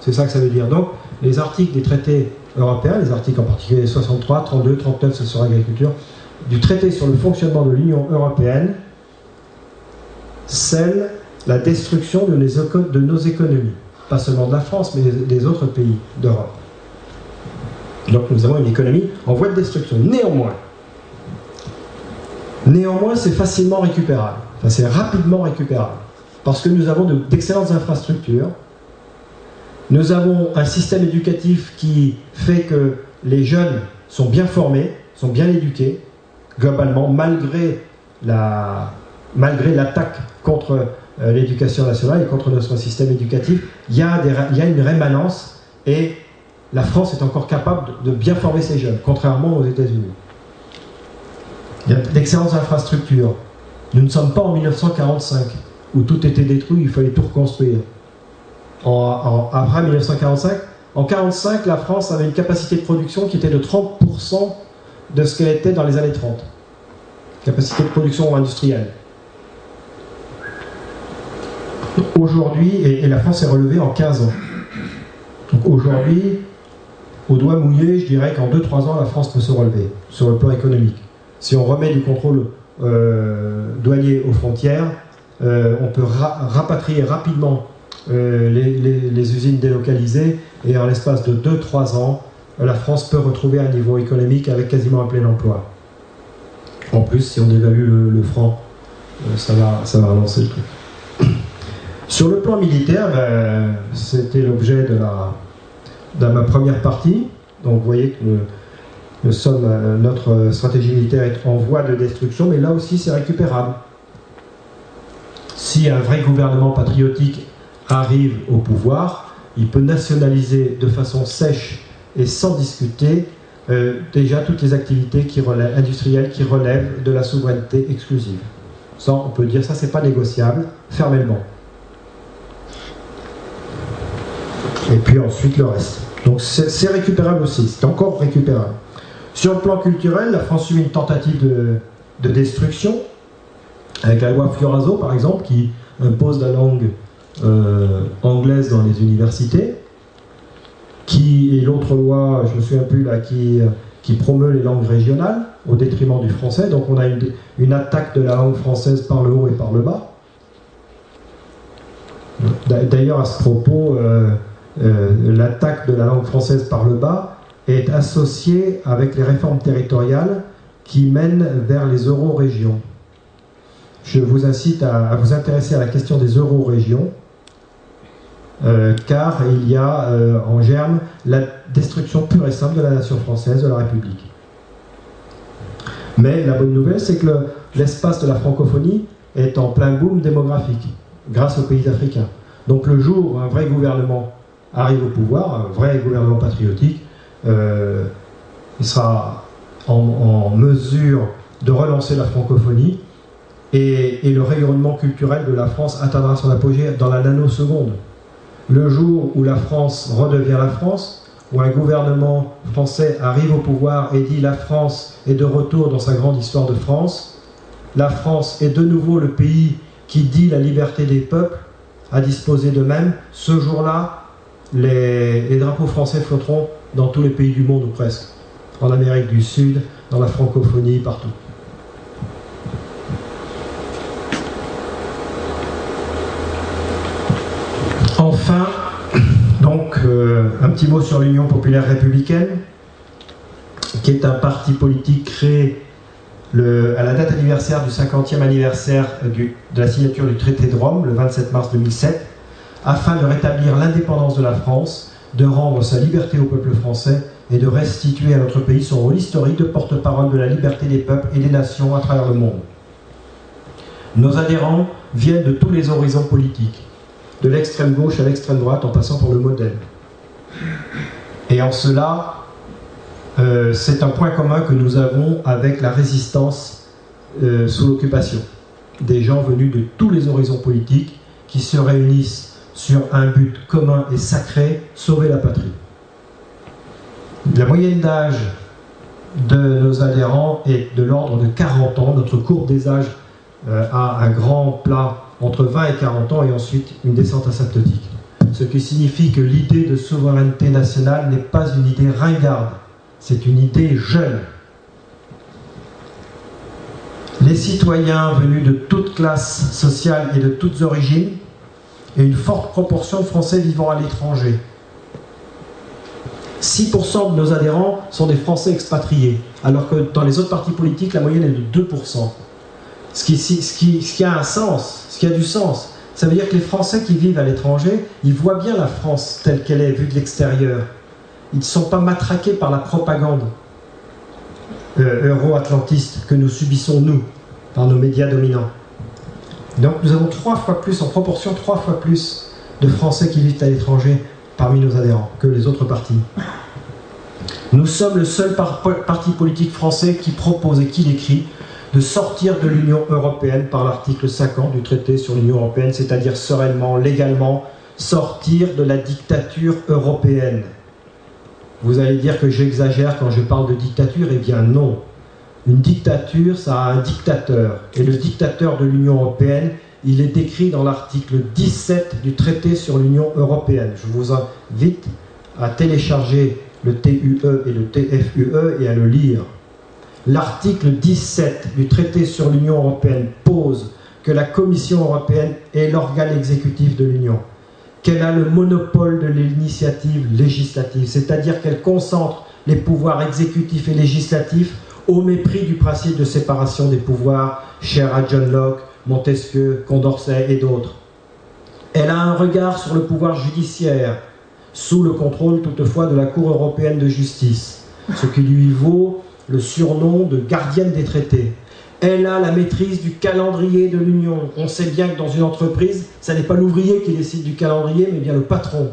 C'est 0.00 0.12
ça 0.12 0.24
que 0.24 0.32
ça 0.32 0.40
veut 0.40 0.48
dire. 0.48 0.66
Donc, 0.68 0.88
les 1.22 1.38
articles 1.38 1.74
des 1.74 1.82
traités 1.82 2.32
européens, 2.56 2.98
les 3.02 3.12
articles 3.12 3.40
en 3.40 3.44
particulier 3.44 3.86
63, 3.86 4.44
32, 4.44 4.76
39, 4.78 5.14
c'est 5.14 5.24
sur 5.24 5.42
l'agriculture, 5.42 5.92
du 6.48 6.60
traité 6.60 6.90
sur 6.90 7.06
le 7.06 7.14
fonctionnement 7.14 7.64
de 7.64 7.72
l'Union 7.72 8.06
européenne, 8.10 8.74
scellent 10.46 11.10
la 11.46 11.58
destruction 11.58 12.26
de, 12.26 13.00
nos 13.00 13.16
économies. 13.16 13.72
Pas 14.08 14.18
seulement 14.18 14.46
de 14.46 14.52
la 14.52 14.60
France, 14.60 14.94
mais 14.94 15.02
des 15.02 15.46
autres 15.46 15.66
pays 15.66 15.96
d'Europe. 16.20 16.52
Donc 18.10 18.30
nous 18.30 18.44
avons 18.44 18.58
une 18.58 18.66
économie 18.66 19.04
en 19.26 19.34
voie 19.34 19.48
de 19.48 19.54
destruction. 19.54 19.96
Néanmoins, 19.98 20.54
néanmoins 22.66 23.14
c'est 23.14 23.30
facilement 23.30 23.80
récupérable. 23.80 24.38
C'est 24.68 24.86
rapidement 24.86 25.42
récupérable. 25.42 25.94
Parce 26.42 26.62
que 26.62 26.68
nous 26.68 26.88
avons 26.88 27.04
d'excellentes 27.30 27.70
infrastructures. 27.70 28.48
Nous 29.90 30.12
avons 30.12 30.50
un 30.54 30.64
système 30.64 31.04
éducatif 31.04 31.74
qui 31.76 32.16
fait 32.32 32.62
que 32.62 32.94
les 33.24 33.44
jeunes 33.44 33.80
sont 34.08 34.28
bien 34.28 34.46
formés, 34.46 34.92
sont 35.14 35.28
bien 35.28 35.48
éduqués, 35.48 36.00
globalement, 36.60 37.08
malgré 37.08 37.84
la 38.24 38.92
malgré 39.36 39.74
l'attaque 39.74 40.18
contre 40.42 40.88
euh, 41.20 41.32
l'éducation 41.32 41.86
nationale 41.86 42.22
et 42.22 42.26
contre 42.26 42.50
notre 42.50 42.76
système 42.76 43.10
éducatif, 43.10 43.62
il 43.88 43.96
y, 43.96 44.02
a 44.02 44.18
une 44.66 44.80
rémanence 44.80 45.60
et 45.86 46.16
la 46.72 46.82
France 46.82 47.14
est 47.14 47.22
encore 47.22 47.46
capable 47.46 47.92
de 48.04 48.10
bien 48.10 48.34
former 48.34 48.62
ses 48.62 48.78
jeunes, 48.78 48.98
contrairement 49.04 49.56
aux 49.56 49.64
États-Unis. 49.64 50.10
Il 51.86 51.92
y 51.92 51.96
a 51.96 51.98
d'excellentes 51.98 52.54
infrastructures. 52.54 53.34
Nous 53.94 54.02
ne 54.02 54.08
sommes 54.08 54.32
pas 54.32 54.42
en 54.42 54.52
1945, 54.52 55.46
où 55.94 56.02
tout 56.02 56.24
était 56.26 56.42
détruit, 56.42 56.82
il 56.82 56.88
fallait 56.88 57.10
tout 57.10 57.22
reconstruire. 57.22 57.78
Après 58.84 59.82
1945, 59.82 60.52
en 60.94 61.02
1945, 61.02 61.66
la 61.66 61.76
France 61.76 62.12
avait 62.12 62.24
une 62.24 62.32
capacité 62.32 62.76
de 62.76 62.82
production 62.82 63.26
qui 63.28 63.36
était 63.36 63.50
de 63.50 63.58
30% 63.58 64.54
de 65.14 65.24
ce 65.24 65.38
qu'elle 65.38 65.56
était 65.56 65.72
dans 65.72 65.84
les 65.84 65.96
années 65.96 66.12
30. 66.12 66.44
Capacité 67.44 67.82
de 67.82 67.88
production 67.88 68.34
industrielle. 68.36 68.88
Aujourd'hui, 72.18 72.76
et, 72.82 73.08
la 73.08 73.18
France 73.18 73.42
est 73.42 73.46
relevée 73.46 73.80
en 73.80 73.90
15 73.90 74.22
ans. 74.22 74.32
Donc 75.52 75.66
aujourd'hui, 75.66 76.40
au 77.28 77.36
doigt 77.36 77.56
mouillé, 77.56 77.98
je 78.00 78.06
dirais 78.06 78.34
qu'en 78.34 78.48
2-3 78.48 78.82
ans, 78.88 79.00
la 79.00 79.06
France 79.06 79.32
peut 79.32 79.40
se 79.40 79.52
relever 79.52 79.88
sur 80.10 80.30
le 80.30 80.36
plan 80.36 80.50
économique. 80.50 80.96
Si 81.40 81.56
on 81.56 81.64
remet 81.64 81.92
du 81.92 82.02
contrôle 82.02 82.46
euh, 82.82 83.74
douanier 83.82 84.22
aux 84.28 84.32
frontières, 84.32 84.92
euh, 85.42 85.76
on 85.80 85.86
peut 85.88 86.04
rapatrier 86.04 87.02
rapidement 87.02 87.66
euh, 88.10 88.50
les, 88.50 89.36
usines 89.36 89.58
délocalisées 89.58 90.38
et 90.66 90.76
en 90.76 90.86
l'espace 90.86 91.22
de 91.24 91.34
2-3 91.34 91.96
ans, 91.96 92.22
la 92.64 92.74
France 92.74 93.08
peut 93.08 93.18
retrouver 93.18 93.58
un 93.58 93.68
niveau 93.68 93.98
économique 93.98 94.48
avec 94.48 94.68
quasiment 94.68 95.02
un 95.02 95.06
plein 95.06 95.24
emploi. 95.24 95.70
En 96.92 97.02
plus, 97.02 97.20
si 97.20 97.40
on 97.40 97.48
évalue 97.50 98.12
le, 98.12 98.22
franc, 98.22 98.60
ça, 99.36 99.52
va, 99.54 99.80
ça 99.84 100.04
relancer 100.04 100.42
le 100.42 100.48
truc. 100.48 100.64
Sur 102.08 102.28
le 102.28 102.40
plan 102.40 102.56
militaire, 102.56 103.08
ben, 103.12 103.76
c'était 103.92 104.42
l'objet 104.42 104.82
de 104.82 104.96
la, 104.96 105.32
dans 106.18 106.32
ma 106.32 106.42
première 106.42 106.82
partie. 106.82 107.28
Donc 107.62 107.80
vous 107.80 107.86
voyez 107.86 108.10
que 108.10 108.24
euh, 109.26 109.98
notre 109.98 110.52
stratégie 110.52 110.92
militaire 110.92 111.24
est 111.24 111.46
en 111.46 111.56
voie 111.56 111.82
de 111.82 111.94
destruction, 111.94 112.46
mais 112.46 112.58
là 112.58 112.72
aussi 112.72 112.98
c'est 112.98 113.12
récupérable. 113.12 113.74
Si 115.56 115.88
un 115.88 116.00
vrai 116.00 116.22
gouvernement 116.22 116.70
patriotique 116.70 117.46
arrive 117.88 118.38
au 118.50 118.58
pouvoir, 118.58 119.34
il 119.56 119.68
peut 119.68 119.80
nationaliser 119.80 120.78
de 120.80 120.88
façon 120.88 121.26
sèche 121.26 121.79
et 122.16 122.26
sans 122.26 122.56
discuter 122.56 123.26
euh, 123.70 124.00
déjà 124.12 124.38
toutes 124.38 124.62
les 124.62 124.74
activités 124.74 125.24
qui 125.24 125.40
relèvent, 125.40 125.76
industrielles 125.76 126.30
qui 126.30 126.42
relèvent 126.42 127.02
de 127.02 127.12
la 127.12 127.22
souveraineté 127.22 127.86
exclusive. 127.90 128.40
Ça, 128.98 129.12
on 129.12 129.30
peut 129.30 129.46
dire 129.46 129.64
ça, 129.64 129.74
c'est 129.74 129.92
pas 129.92 130.02
négociable, 130.02 130.66
fermement. 130.90 131.38
et 134.92 134.96
puis 134.96 135.18
ensuite 135.18 135.56
le 135.56 135.66
reste. 135.66 136.00
Donc 136.26 136.40
c'est 136.40 136.90
récupérable 136.90 137.42
aussi, 137.42 137.66
c'est 137.68 137.86
encore 137.86 138.20
récupérable. 138.20 138.74
Sur 139.34 139.54
le 139.54 139.60
plan 139.60 139.78
culturel, 139.78 140.32
la 140.32 140.40
France 140.40 140.66
subit 140.66 140.82
une 140.82 140.90
tentative 140.90 141.40
de, 141.40 142.28
destruction, 142.28 142.96
avec 144.02 144.20
la 144.20 144.32
loi 144.32 144.52
Fioraso 144.58 144.96
par 144.96 145.14
exemple, 145.14 145.44
qui 145.44 145.70
impose 146.02 146.40
la 146.40 146.52
langue 146.52 146.90
euh, 147.44 148.02
anglaise 148.22 148.70
dans 148.70 148.82
les 148.82 149.00
universités, 149.00 149.74
qui, 151.10 151.58
et 151.58 151.60
l'autre 151.62 151.94
loi, 151.94 152.44
je 152.48 152.56
me 152.56 152.60
souviens 152.60 152.84
plus 152.84 153.02
là, 153.02 153.18
qui, 153.18 153.60
qui 154.02 154.14
promeut 154.14 154.52
les 154.52 154.62
langues 154.62 154.86
régionales 154.86 155.42
au 155.68 155.74
détriment 155.74 156.20
du 156.20 156.30
français. 156.30 156.68
Donc 156.68 156.88
on 156.88 156.96
a 156.98 157.06
une, 157.58 157.72
attaque 157.72 158.16
de 158.16 158.22
la 158.22 158.36
langue 158.36 158.54
française 158.54 159.02
par 159.02 159.24
le 159.24 159.32
haut 159.32 159.48
et 159.48 159.52
par 159.52 159.72
le 159.72 159.80
bas. 159.80 160.12
D'ailleurs, 162.68 163.20
à 163.20 163.24
ce 163.24 163.42
propos, 163.42 163.96
euh, 163.96 164.30
euh, 164.82 165.10
l'attaque 165.36 165.90
de 165.90 165.94
la 165.94 166.06
langue 166.06 166.24
française 166.24 166.68
par 166.68 166.88
le 166.88 166.94
bas 166.94 167.36
est 167.66 167.90
associée 167.90 168.80
avec 168.84 169.16
les 169.16 169.24
réformes 169.24 169.58
territoriales 169.58 170.44
qui 170.84 171.06
mènent 171.06 171.46
vers 171.66 171.86
les 171.86 172.04
euro-régions. 172.06 172.80
Je 174.04 174.20
vous 174.20 174.46
incite 174.46 174.82
à, 174.82 175.16
vous 175.16 175.32
intéresser 175.32 175.74
à 175.74 175.78
la 175.78 175.88
question 175.88 176.16
des 176.16 176.38
euro-régions, 176.38 177.10
euh, 178.64 178.94
car 179.06 179.38
il 179.50 179.68
y 179.68 179.76
a 179.76 180.04
euh, 180.10 180.38
en 180.46 180.60
germe 180.60 180.98
la 181.24 181.40
destruction 181.72 182.22
pure 182.22 182.46
et 182.46 182.52
simple 182.52 182.76
de 182.76 182.82
la 182.82 182.90
nation 182.90 183.16
française, 183.18 183.62
de 183.62 183.68
la 183.68 183.76
République. 183.76 184.30
Mais 186.18 186.44
la 186.44 186.58
bonne 186.58 186.72
nouvelle, 186.72 187.00
c'est 187.00 187.16
que 187.16 187.46
l'espace 187.74 188.20
de 188.22 188.28
la 188.28 188.34
francophonie 188.34 189.06
est 189.36 189.56
en 189.56 189.68
plein 189.68 189.94
boom 189.94 190.20
démographique, 190.20 190.88
grâce 191.30 191.58
aux 191.58 191.62
pays 191.62 191.88
africains. 191.88 192.28
Donc 192.68 192.86
le 192.86 193.00
jour 193.00 193.34
où 193.34 193.38
un 193.38 193.48
vrai 193.48 193.66
gouvernement 193.66 194.32
arrive 194.74 195.04
au 195.04 195.08
pouvoir, 195.08 195.66
un 195.66 195.72
vrai 195.72 196.00
gouvernement 196.04 196.36
patriotique, 196.36 197.02
euh, 197.46 198.04
il 198.78 198.86
sera 198.86 199.44
en, 199.88 200.50
mesure 200.50 201.28
de 201.62 201.72
relancer 201.72 202.16
la 202.16 202.24
francophonie 202.24 203.00
et, 203.72 204.20
le 204.22 204.42
rayonnement 204.42 204.94
culturel 204.94 205.46
de 205.46 205.52
la 205.52 205.66
France 205.66 206.02
atteindra 206.02 206.36
son 206.36 206.50
apogée 206.50 206.90
dans 206.98 207.08
la 207.08 207.22
nanoseconde. 207.22 207.92
Le 208.70 208.88
jour 208.88 209.32
où 209.34 209.42
la 209.42 209.56
France 209.56 210.12
redevient 210.16 210.56
la 210.58 210.68
France, 210.68 211.26
où 211.52 211.60
un 211.60 211.70
gouvernement 211.70 212.54
français 212.72 213.18
arrive 213.20 213.52
au 213.52 213.58
pouvoir 213.58 214.14
et 214.14 214.20
dit 214.20 214.40
la 214.40 214.52
France 214.52 215.14
est 215.26 215.34
de 215.34 215.44
retour 215.44 215.88
dans 215.88 215.98
sa 215.98 216.14
grande 216.14 216.38
histoire 216.38 216.66
de 216.66 216.74
France, 216.74 217.38
la 217.96 218.08
France 218.08 218.62
est 218.62 218.68
de 218.68 218.82
nouveau 218.82 219.18
le 219.18 219.30
pays 219.30 219.78
qui 220.06 220.22
dit 220.22 220.48
la 220.48 220.60
liberté 220.60 221.04
des 221.04 221.18
peuples 221.18 221.58
à 222.12 222.20
disposer 222.20 222.70
d'eux-mêmes, 222.70 223.14
ce 223.32 223.58
jour-là, 223.58 224.24
les, 224.72 225.58
drapeaux 225.58 225.86
français 225.86 226.20
flotteront 226.20 226.68
dans 226.94 227.08
tous 227.08 227.22
les 227.22 227.30
pays 227.30 227.52
du 227.52 227.62
monde 227.62 227.84
ou 227.84 227.88
presque, 227.88 228.28
en 228.80 228.92
Amérique 228.92 229.28
du 229.28 229.42
Sud, 229.42 229.80
dans 230.10 230.20
la 230.20 230.28
francophonie, 230.28 230.98
partout. 230.98 231.28
Enfin, 238.50 238.66
donc, 239.60 240.00
euh, 240.04 240.48
un 240.60 240.70
petit 240.70 240.88
mot 240.88 241.00
sur 241.00 241.20
l'Union 241.20 241.46
populaire 241.46 241.86
républicaine, 241.86 242.58
qui 244.02 244.10
est 244.10 244.24
un 244.24 244.32
parti 244.32 244.72
politique 244.72 245.24
créé 245.24 245.84
à 246.52 247.04
la 247.04 247.14
date 247.14 247.30
anniversaire 247.30 247.84
du 247.84 247.90
50e 247.90 248.42
anniversaire 248.42 249.06
de 249.22 249.80
la 249.80 249.86
signature 249.86 250.26
du 250.26 250.34
traité 250.34 250.66
de 250.66 250.74
Rome, 250.74 251.06
le 251.06 251.12
27 251.12 251.52
mars 251.52 251.70
2007, 251.72 252.26
afin 252.84 253.14
de 253.16 253.24
rétablir 253.24 253.76
l'indépendance 253.76 254.36
de 254.36 254.42
la 254.42 254.54
France, 254.54 255.12
de 255.34 255.44
rendre 255.44 255.84
sa 255.84 256.00
liberté 256.00 256.40
au 256.40 256.46
peuple 256.46 256.74
français 256.74 257.22
et 257.52 257.58
de 257.58 257.68
restituer 257.68 258.34
à 258.34 258.38
notre 258.38 258.58
pays 258.58 258.82
son 258.82 258.98
rôle 258.98 259.16
historique 259.16 259.58
de 259.58 259.64
porte-parole 259.64 260.32
de 260.32 260.38
la 260.38 260.46
liberté 260.46 260.86
des 260.86 260.98
peuples 260.98 261.28
et 261.36 261.38
des 261.38 261.50
nations 261.50 261.94
à 261.94 262.00
travers 262.00 262.26
le 262.26 262.34
monde. 262.34 262.58
Nos 264.16 264.36
adhérents 264.36 264.88
viennent 265.14 265.44
de 265.44 265.52
tous 265.52 265.70
les 265.70 265.88
horizons 265.88 266.24
politiques, 266.24 266.82
de 267.42 267.48
l'extrême 267.48 267.94
gauche 267.94 268.20
à 268.20 268.24
l'extrême 268.24 268.58
droite 268.58 268.84
en 268.84 268.90
passant 268.90 269.18
par 269.18 269.30
le 269.30 269.38
modèle. 269.38 269.76
Et 271.48 271.62
en 271.62 271.72
cela, 271.72 272.44
euh, 273.38 273.72
c'est 273.72 274.02
un 274.02 274.08
point 274.08 274.30
commun 274.30 274.60
que 274.60 274.72
nous 274.72 274.96
avons 274.96 275.40
avec 275.44 275.80
la 275.80 275.90
résistance 275.90 276.88
euh, 277.42 277.66
sous 277.68 277.88
l'occupation. 277.88 278.40
Des 279.00 279.22
gens 279.22 279.42
venus 279.42 279.72
de 279.72 279.84
tous 279.96 280.10
les 280.10 280.28
horizons 280.28 280.58
politiques 280.58 281.18
qui 281.48 281.60
se 281.60 281.78
réunissent 281.78 282.56
sur 282.74 283.02
un 283.12 283.26
but 283.26 283.54
commun 283.66 284.06
et 284.12 284.16
sacré, 284.16 284.82
sauver 284.94 285.28
la 285.28 285.38
patrie. 285.38 285.72
La 287.56 287.66
moyenne 287.66 288.00
d'âge 288.00 288.38
de 289.48 289.56
nos 289.56 290.02
adhérents 290.02 290.62
est 290.66 290.94
de 290.96 291.02
l'ordre 291.02 291.38
de 291.38 291.46
40 291.46 291.98
ans. 291.98 292.14
Notre 292.14 292.36
courbe 292.36 292.66
des 292.66 292.88
âges 292.88 293.10
euh, 293.68 293.86
a 293.92 294.22
un 294.22 294.30
grand 294.30 294.72
plat 294.84 295.16
entre 295.40 295.64
20 295.64 295.86
et 295.86 295.96
40 295.96 296.32
ans 296.32 296.42
et 296.42 296.52
ensuite 296.52 296.92
une 297.04 297.14
descente 297.14 297.46
asymptotique. 297.46 298.08
Ce 298.52 298.64
qui 298.64 298.80
signifie 298.80 299.32
que 299.32 299.40
l'idée 299.40 299.84
de 299.84 299.96
souveraineté 299.96 300.68
nationale 300.68 301.30
n'est 301.30 301.38
pas 301.38 301.66
une 301.74 301.86
idée 301.86 302.10
ringarde, 302.10 302.70
c'est 303.18 303.46
une 303.46 303.58
idée 303.58 303.96
jeune. 303.96 304.40
Les 307.40 307.54
citoyens 307.54 308.32
venus 308.32 308.64
de 308.64 308.72
toutes 308.72 309.14
classes 309.14 309.72
sociales 309.72 310.30
et 310.36 310.40
de 310.40 310.48
toutes 310.48 310.82
origines, 310.82 311.38
et 312.18 312.22
une 312.22 312.34
forte 312.34 312.72
proportion 312.72 313.20
de 313.20 313.26
Français 313.26 313.60
vivant 313.60 313.88
à 313.88 314.00
l'étranger. 314.00 314.58
6% 316.60 317.32
de 317.32 317.36
nos 317.36 317.52
adhérents 317.52 318.00
sont 318.10 318.26
des 318.26 318.36
Français 318.36 318.72
expatriés, 318.72 319.40
alors 319.64 319.88
que 319.88 320.10
dans 320.12 320.24
les 320.24 320.38
autres 320.38 320.50
partis 320.50 320.72
politiques, 320.72 321.14
la 321.14 321.20
moyenne 321.20 321.44
est 321.44 321.76
de 321.78 321.82
2%. 321.82 322.30
Ce 323.12 323.24
qui, 323.24 324.24
a 324.24 324.38
un 324.38 324.42
sens, 324.42 325.06
ce 325.10 325.18
qui 325.18 325.26
a 325.26 325.30
du 325.30 325.42
sens. 325.42 325.90
Ça 326.14 326.26
veut 326.26 326.34
dire 326.34 326.48
que 326.48 326.54
les 326.54 326.60
Français 326.60 327.02
qui 327.02 327.14
vivent 327.14 327.38
à 327.38 327.42
l'étranger, 327.42 328.06
ils 328.24 328.34
voient 328.34 328.58
bien 328.58 328.76
la 328.76 328.86
France 328.86 329.40
telle 329.42 329.64
qu'elle 329.64 329.80
est, 329.80 329.92
vue 329.92 330.06
de 330.06 330.14
l'extérieur 330.14 330.82
ils 331.52 331.58
ne 331.58 331.64
sont 331.64 331.88
pas 331.88 331.98
matraqués 331.98 332.52
par 332.52 332.70
la 332.70 332.78
propagande 332.78 333.42
euh, 334.98 335.34
euro-atlantiste 335.34 336.26
que 336.26 336.34
nous 336.34 336.48
subissons, 336.48 337.00
nous, 337.00 337.24
par 337.74 337.86
nos 337.86 337.96
médias 337.96 338.28
dominants. 338.28 338.70
Donc 339.78 339.94
nous 340.02 340.12
avons 340.12 340.26
trois 340.26 340.56
fois 340.56 340.80
plus, 340.80 341.00
en 341.02 341.08
proportion 341.08 341.54
trois 341.54 341.76
fois 341.76 342.00
plus 342.00 342.50
de 342.80 342.88
Français 342.88 343.30
qui 343.30 343.40
vivent 343.40 343.62
à 343.62 343.66
l'étranger 343.66 344.22
parmi 344.56 344.80
nos 344.80 344.96
adhérents 344.96 345.30
que 345.38 345.46
les 345.46 345.66
autres 345.66 345.84
partis. 345.84 346.18
Nous 347.72 347.86
sommes 347.86 348.18
le 348.18 348.24
seul 348.24 348.54
parti 348.54 349.30
politique 349.30 349.72
français 349.72 350.16
qui 350.16 350.32
propose 350.32 350.80
et 350.80 350.86
qui 350.86 351.02
l'écrit 351.02 351.46
de 351.92 352.00
sortir 352.00 352.60
de 352.60 352.68
l'Union 352.68 353.04
européenne 353.08 353.66
par 353.68 353.84
l'article 353.84 354.28
50 354.28 354.72
du 354.72 354.82
traité 354.82 355.16
sur 355.16 355.34
l'Union 355.34 355.56
européenne, 355.56 355.92
c'est-à-dire 355.92 356.36
sereinement, 356.36 356.96
légalement, 356.96 357.64
sortir 357.96 358.68
de 358.76 358.82
la 358.82 358.96
dictature 358.96 359.74
européenne. 359.88 360.62
Vous 361.82 361.98
allez 361.98 362.16
dire 362.16 362.38
que 362.38 362.48
j'exagère 362.48 363.18
quand 363.18 363.30
je 363.30 363.40
parle 363.40 363.68
de 363.70 363.74
dictature, 363.74 364.28
eh 364.30 364.36
bien 364.36 364.62
non. 364.62 365.00
Une 365.66 365.80
dictature, 365.80 366.56
ça 366.56 366.80
a 366.80 366.92
un 366.92 367.02
dictateur. 367.02 367.80
Et 367.94 368.02
le 368.02 368.12
dictateur 368.12 368.78
de 368.78 368.84
l'Union 368.84 369.14
européenne, 369.14 369.72
il 370.04 370.20
est 370.20 370.34
décrit 370.34 370.70
dans 370.70 370.84
l'article 370.84 371.36
17 371.54 372.22
du 372.22 372.34
traité 372.34 372.74
sur 372.76 372.98
l'Union 372.98 373.32
européenne. 373.36 373.92
Je 373.96 374.06
vous 374.06 374.32
invite 374.32 375.06
à 375.58 375.68
télécharger 375.68 376.58
le 376.84 376.94
TUE 376.94 377.40
et 377.66 377.72
le 377.72 377.86
TFUE 377.86 378.52
et 378.80 378.88
à 378.88 378.94
le 378.94 379.06
lire. 379.06 379.44
L'article 380.32 380.92
17 380.92 381.74
du 381.76 381.88
traité 381.88 382.24
sur 382.24 382.50
l'Union 382.50 382.76
européenne 382.76 383.30
pose 383.42 383.90
que 384.22 384.30
la 384.30 384.44
Commission 384.44 385.00
européenne 385.00 385.54
est 385.74 385.90
l'organe 385.90 386.38
exécutif 386.38 386.96
de 386.96 387.04
l'Union 387.04 387.40
qu'elle 388.04 388.22
a 388.22 388.30
le 388.30 388.48
monopole 388.48 389.18
de 389.18 389.26
l'initiative 389.26 390.28
législative, 390.32 391.08
c'est-à-dire 391.08 391.60
qu'elle 391.60 391.82
concentre 391.82 392.44
les 392.68 392.76
pouvoirs 392.76 393.22
exécutifs 393.22 393.88
et 393.88 393.94
législatifs 393.94 394.74
au 395.08 395.20
mépris 395.20 395.64
du 395.64 395.74
principe 395.74 396.16
de 396.16 396.24
séparation 396.24 396.88
des 396.88 396.98
pouvoirs 396.98 397.64
cher 397.80 398.14
à 398.14 398.24
John 398.24 398.52
Locke, 398.52 398.82
Montesquieu, 399.08 399.84
Condorcet 399.88 400.46
et 400.48 400.58
d'autres. 400.58 400.94
Elle 401.92 402.08
a 402.08 402.20
un 402.20 402.34
regard 402.34 402.78
sur 402.78 402.94
le 402.94 403.02
pouvoir 403.02 403.34
judiciaire, 403.34 404.18
sous 404.72 405.02
le 405.02 405.10
contrôle 405.10 405.60
toutefois 405.60 406.06
de 406.06 406.14
la 406.14 406.26
Cour 406.26 406.50
européenne 406.50 407.00
de 407.00 407.08
justice, 407.08 407.82
ce 408.14 408.26
qui 408.26 408.42
lui 408.42 408.70
vaut 408.70 409.24
le 409.50 409.58
surnom 409.58 410.24
de 410.24 410.38
gardienne 410.38 410.92
des 410.92 411.04
traités. 411.04 411.52
Elle 412.00 412.26
a 412.26 412.40
la 412.40 412.52
maîtrise 412.52 413.02
du 413.02 413.12
calendrier 413.12 413.88
de 413.88 413.98
l'Union. 413.98 414.50
On 414.56 414.68
sait 414.68 414.90
bien 414.90 415.08
que 415.08 415.18
dans 415.18 415.28
une 415.28 415.42
entreprise, 415.42 416.06
ce 416.22 416.32
n'est 416.32 416.42
pas 416.42 416.54
l'ouvrier 416.54 417.02
qui 417.02 417.12
décide 417.12 417.42
du 417.42 417.54
calendrier, 417.54 418.08
mais 418.10 418.20
bien 418.20 418.32
le 418.32 418.42
patron. 418.42 418.90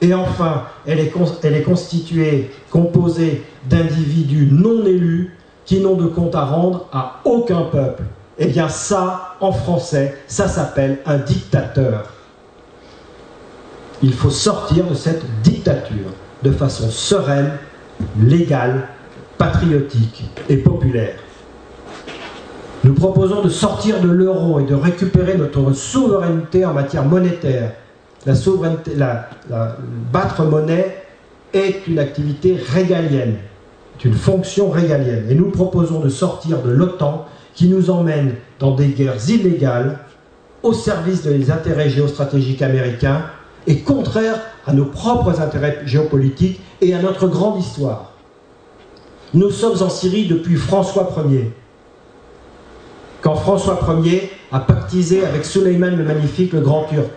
Et 0.00 0.14
enfin, 0.14 0.64
elle 0.86 1.00
est, 1.00 1.62
constituée, 1.62 2.50
composée 2.70 3.42
d'individus 3.68 4.48
non 4.50 4.84
élus 4.84 5.34
qui 5.64 5.80
n'ont 5.80 5.96
de 5.96 6.06
compte 6.06 6.34
à 6.34 6.44
rendre 6.44 6.86
à 6.92 7.20
aucun 7.24 7.62
peuple. 7.62 8.02
Eh 8.38 8.46
bien 8.46 8.68
ça, 8.68 9.36
en 9.40 9.50
français, 9.50 10.16
ça 10.28 10.48
s'appelle 10.48 10.98
un 11.06 11.18
dictateur. 11.18 12.12
Il 14.02 14.12
faut 14.12 14.30
sortir 14.30 14.84
de 14.86 14.94
cette 14.94 15.24
dictature 15.42 16.12
de 16.44 16.52
façon 16.52 16.88
sereine, 16.90 17.50
légale, 18.20 18.86
patriotique 19.38 20.24
et 20.48 20.56
populaire. 20.56 21.14
Nous 22.84 22.94
proposons 22.94 23.42
de 23.42 23.48
sortir 23.48 24.00
de 24.00 24.08
l'euro 24.08 24.60
et 24.60 24.64
de 24.64 24.74
récupérer 24.74 25.36
notre 25.36 25.72
souveraineté 25.72 26.64
en 26.64 26.72
matière 26.72 27.04
monétaire. 27.04 27.72
La 28.26 28.34
souveraineté, 28.34 28.94
la, 28.96 29.28
battre 30.12 30.44
monnaie 30.44 31.04
est 31.52 31.86
une 31.86 31.98
activité 31.98 32.56
régalienne, 32.56 33.36
est 33.98 34.04
une 34.04 34.14
fonction 34.14 34.70
régalienne. 34.70 35.26
Et 35.28 35.34
nous 35.34 35.50
proposons 35.50 36.00
de 36.00 36.08
sortir 36.08 36.62
de 36.62 36.70
l'OTAN 36.70 37.26
qui 37.54 37.68
nous 37.68 37.90
emmène 37.90 38.34
dans 38.58 38.74
des 38.74 38.88
guerres 38.88 39.28
illégales 39.28 39.98
au 40.62 40.72
service 40.72 41.22
des 41.22 41.50
intérêts 41.50 41.90
géostratégiques 41.90 42.62
américains 42.62 43.22
et 43.66 43.80
contraire 43.80 44.40
à 44.66 44.72
nos 44.72 44.84
propres 44.84 45.40
intérêts 45.40 45.80
géopolitiques 45.84 46.60
et 46.80 46.94
à 46.94 47.02
notre 47.02 47.28
grande 47.28 47.58
histoire. 47.58 48.12
Nous 49.34 49.50
sommes 49.50 49.82
en 49.82 49.90
Syrie 49.90 50.26
depuis 50.26 50.56
François 50.56 51.08
Ier 51.28 51.52
quand 53.20 53.34
François 53.34 53.78
Ier 54.04 54.30
a 54.52 54.60
pactisé 54.60 55.26
avec 55.26 55.44
Suleiman 55.44 55.96
le 55.96 56.04
Magnifique, 56.04 56.52
le 56.52 56.60
Grand 56.60 56.84
Turc. 56.84 57.08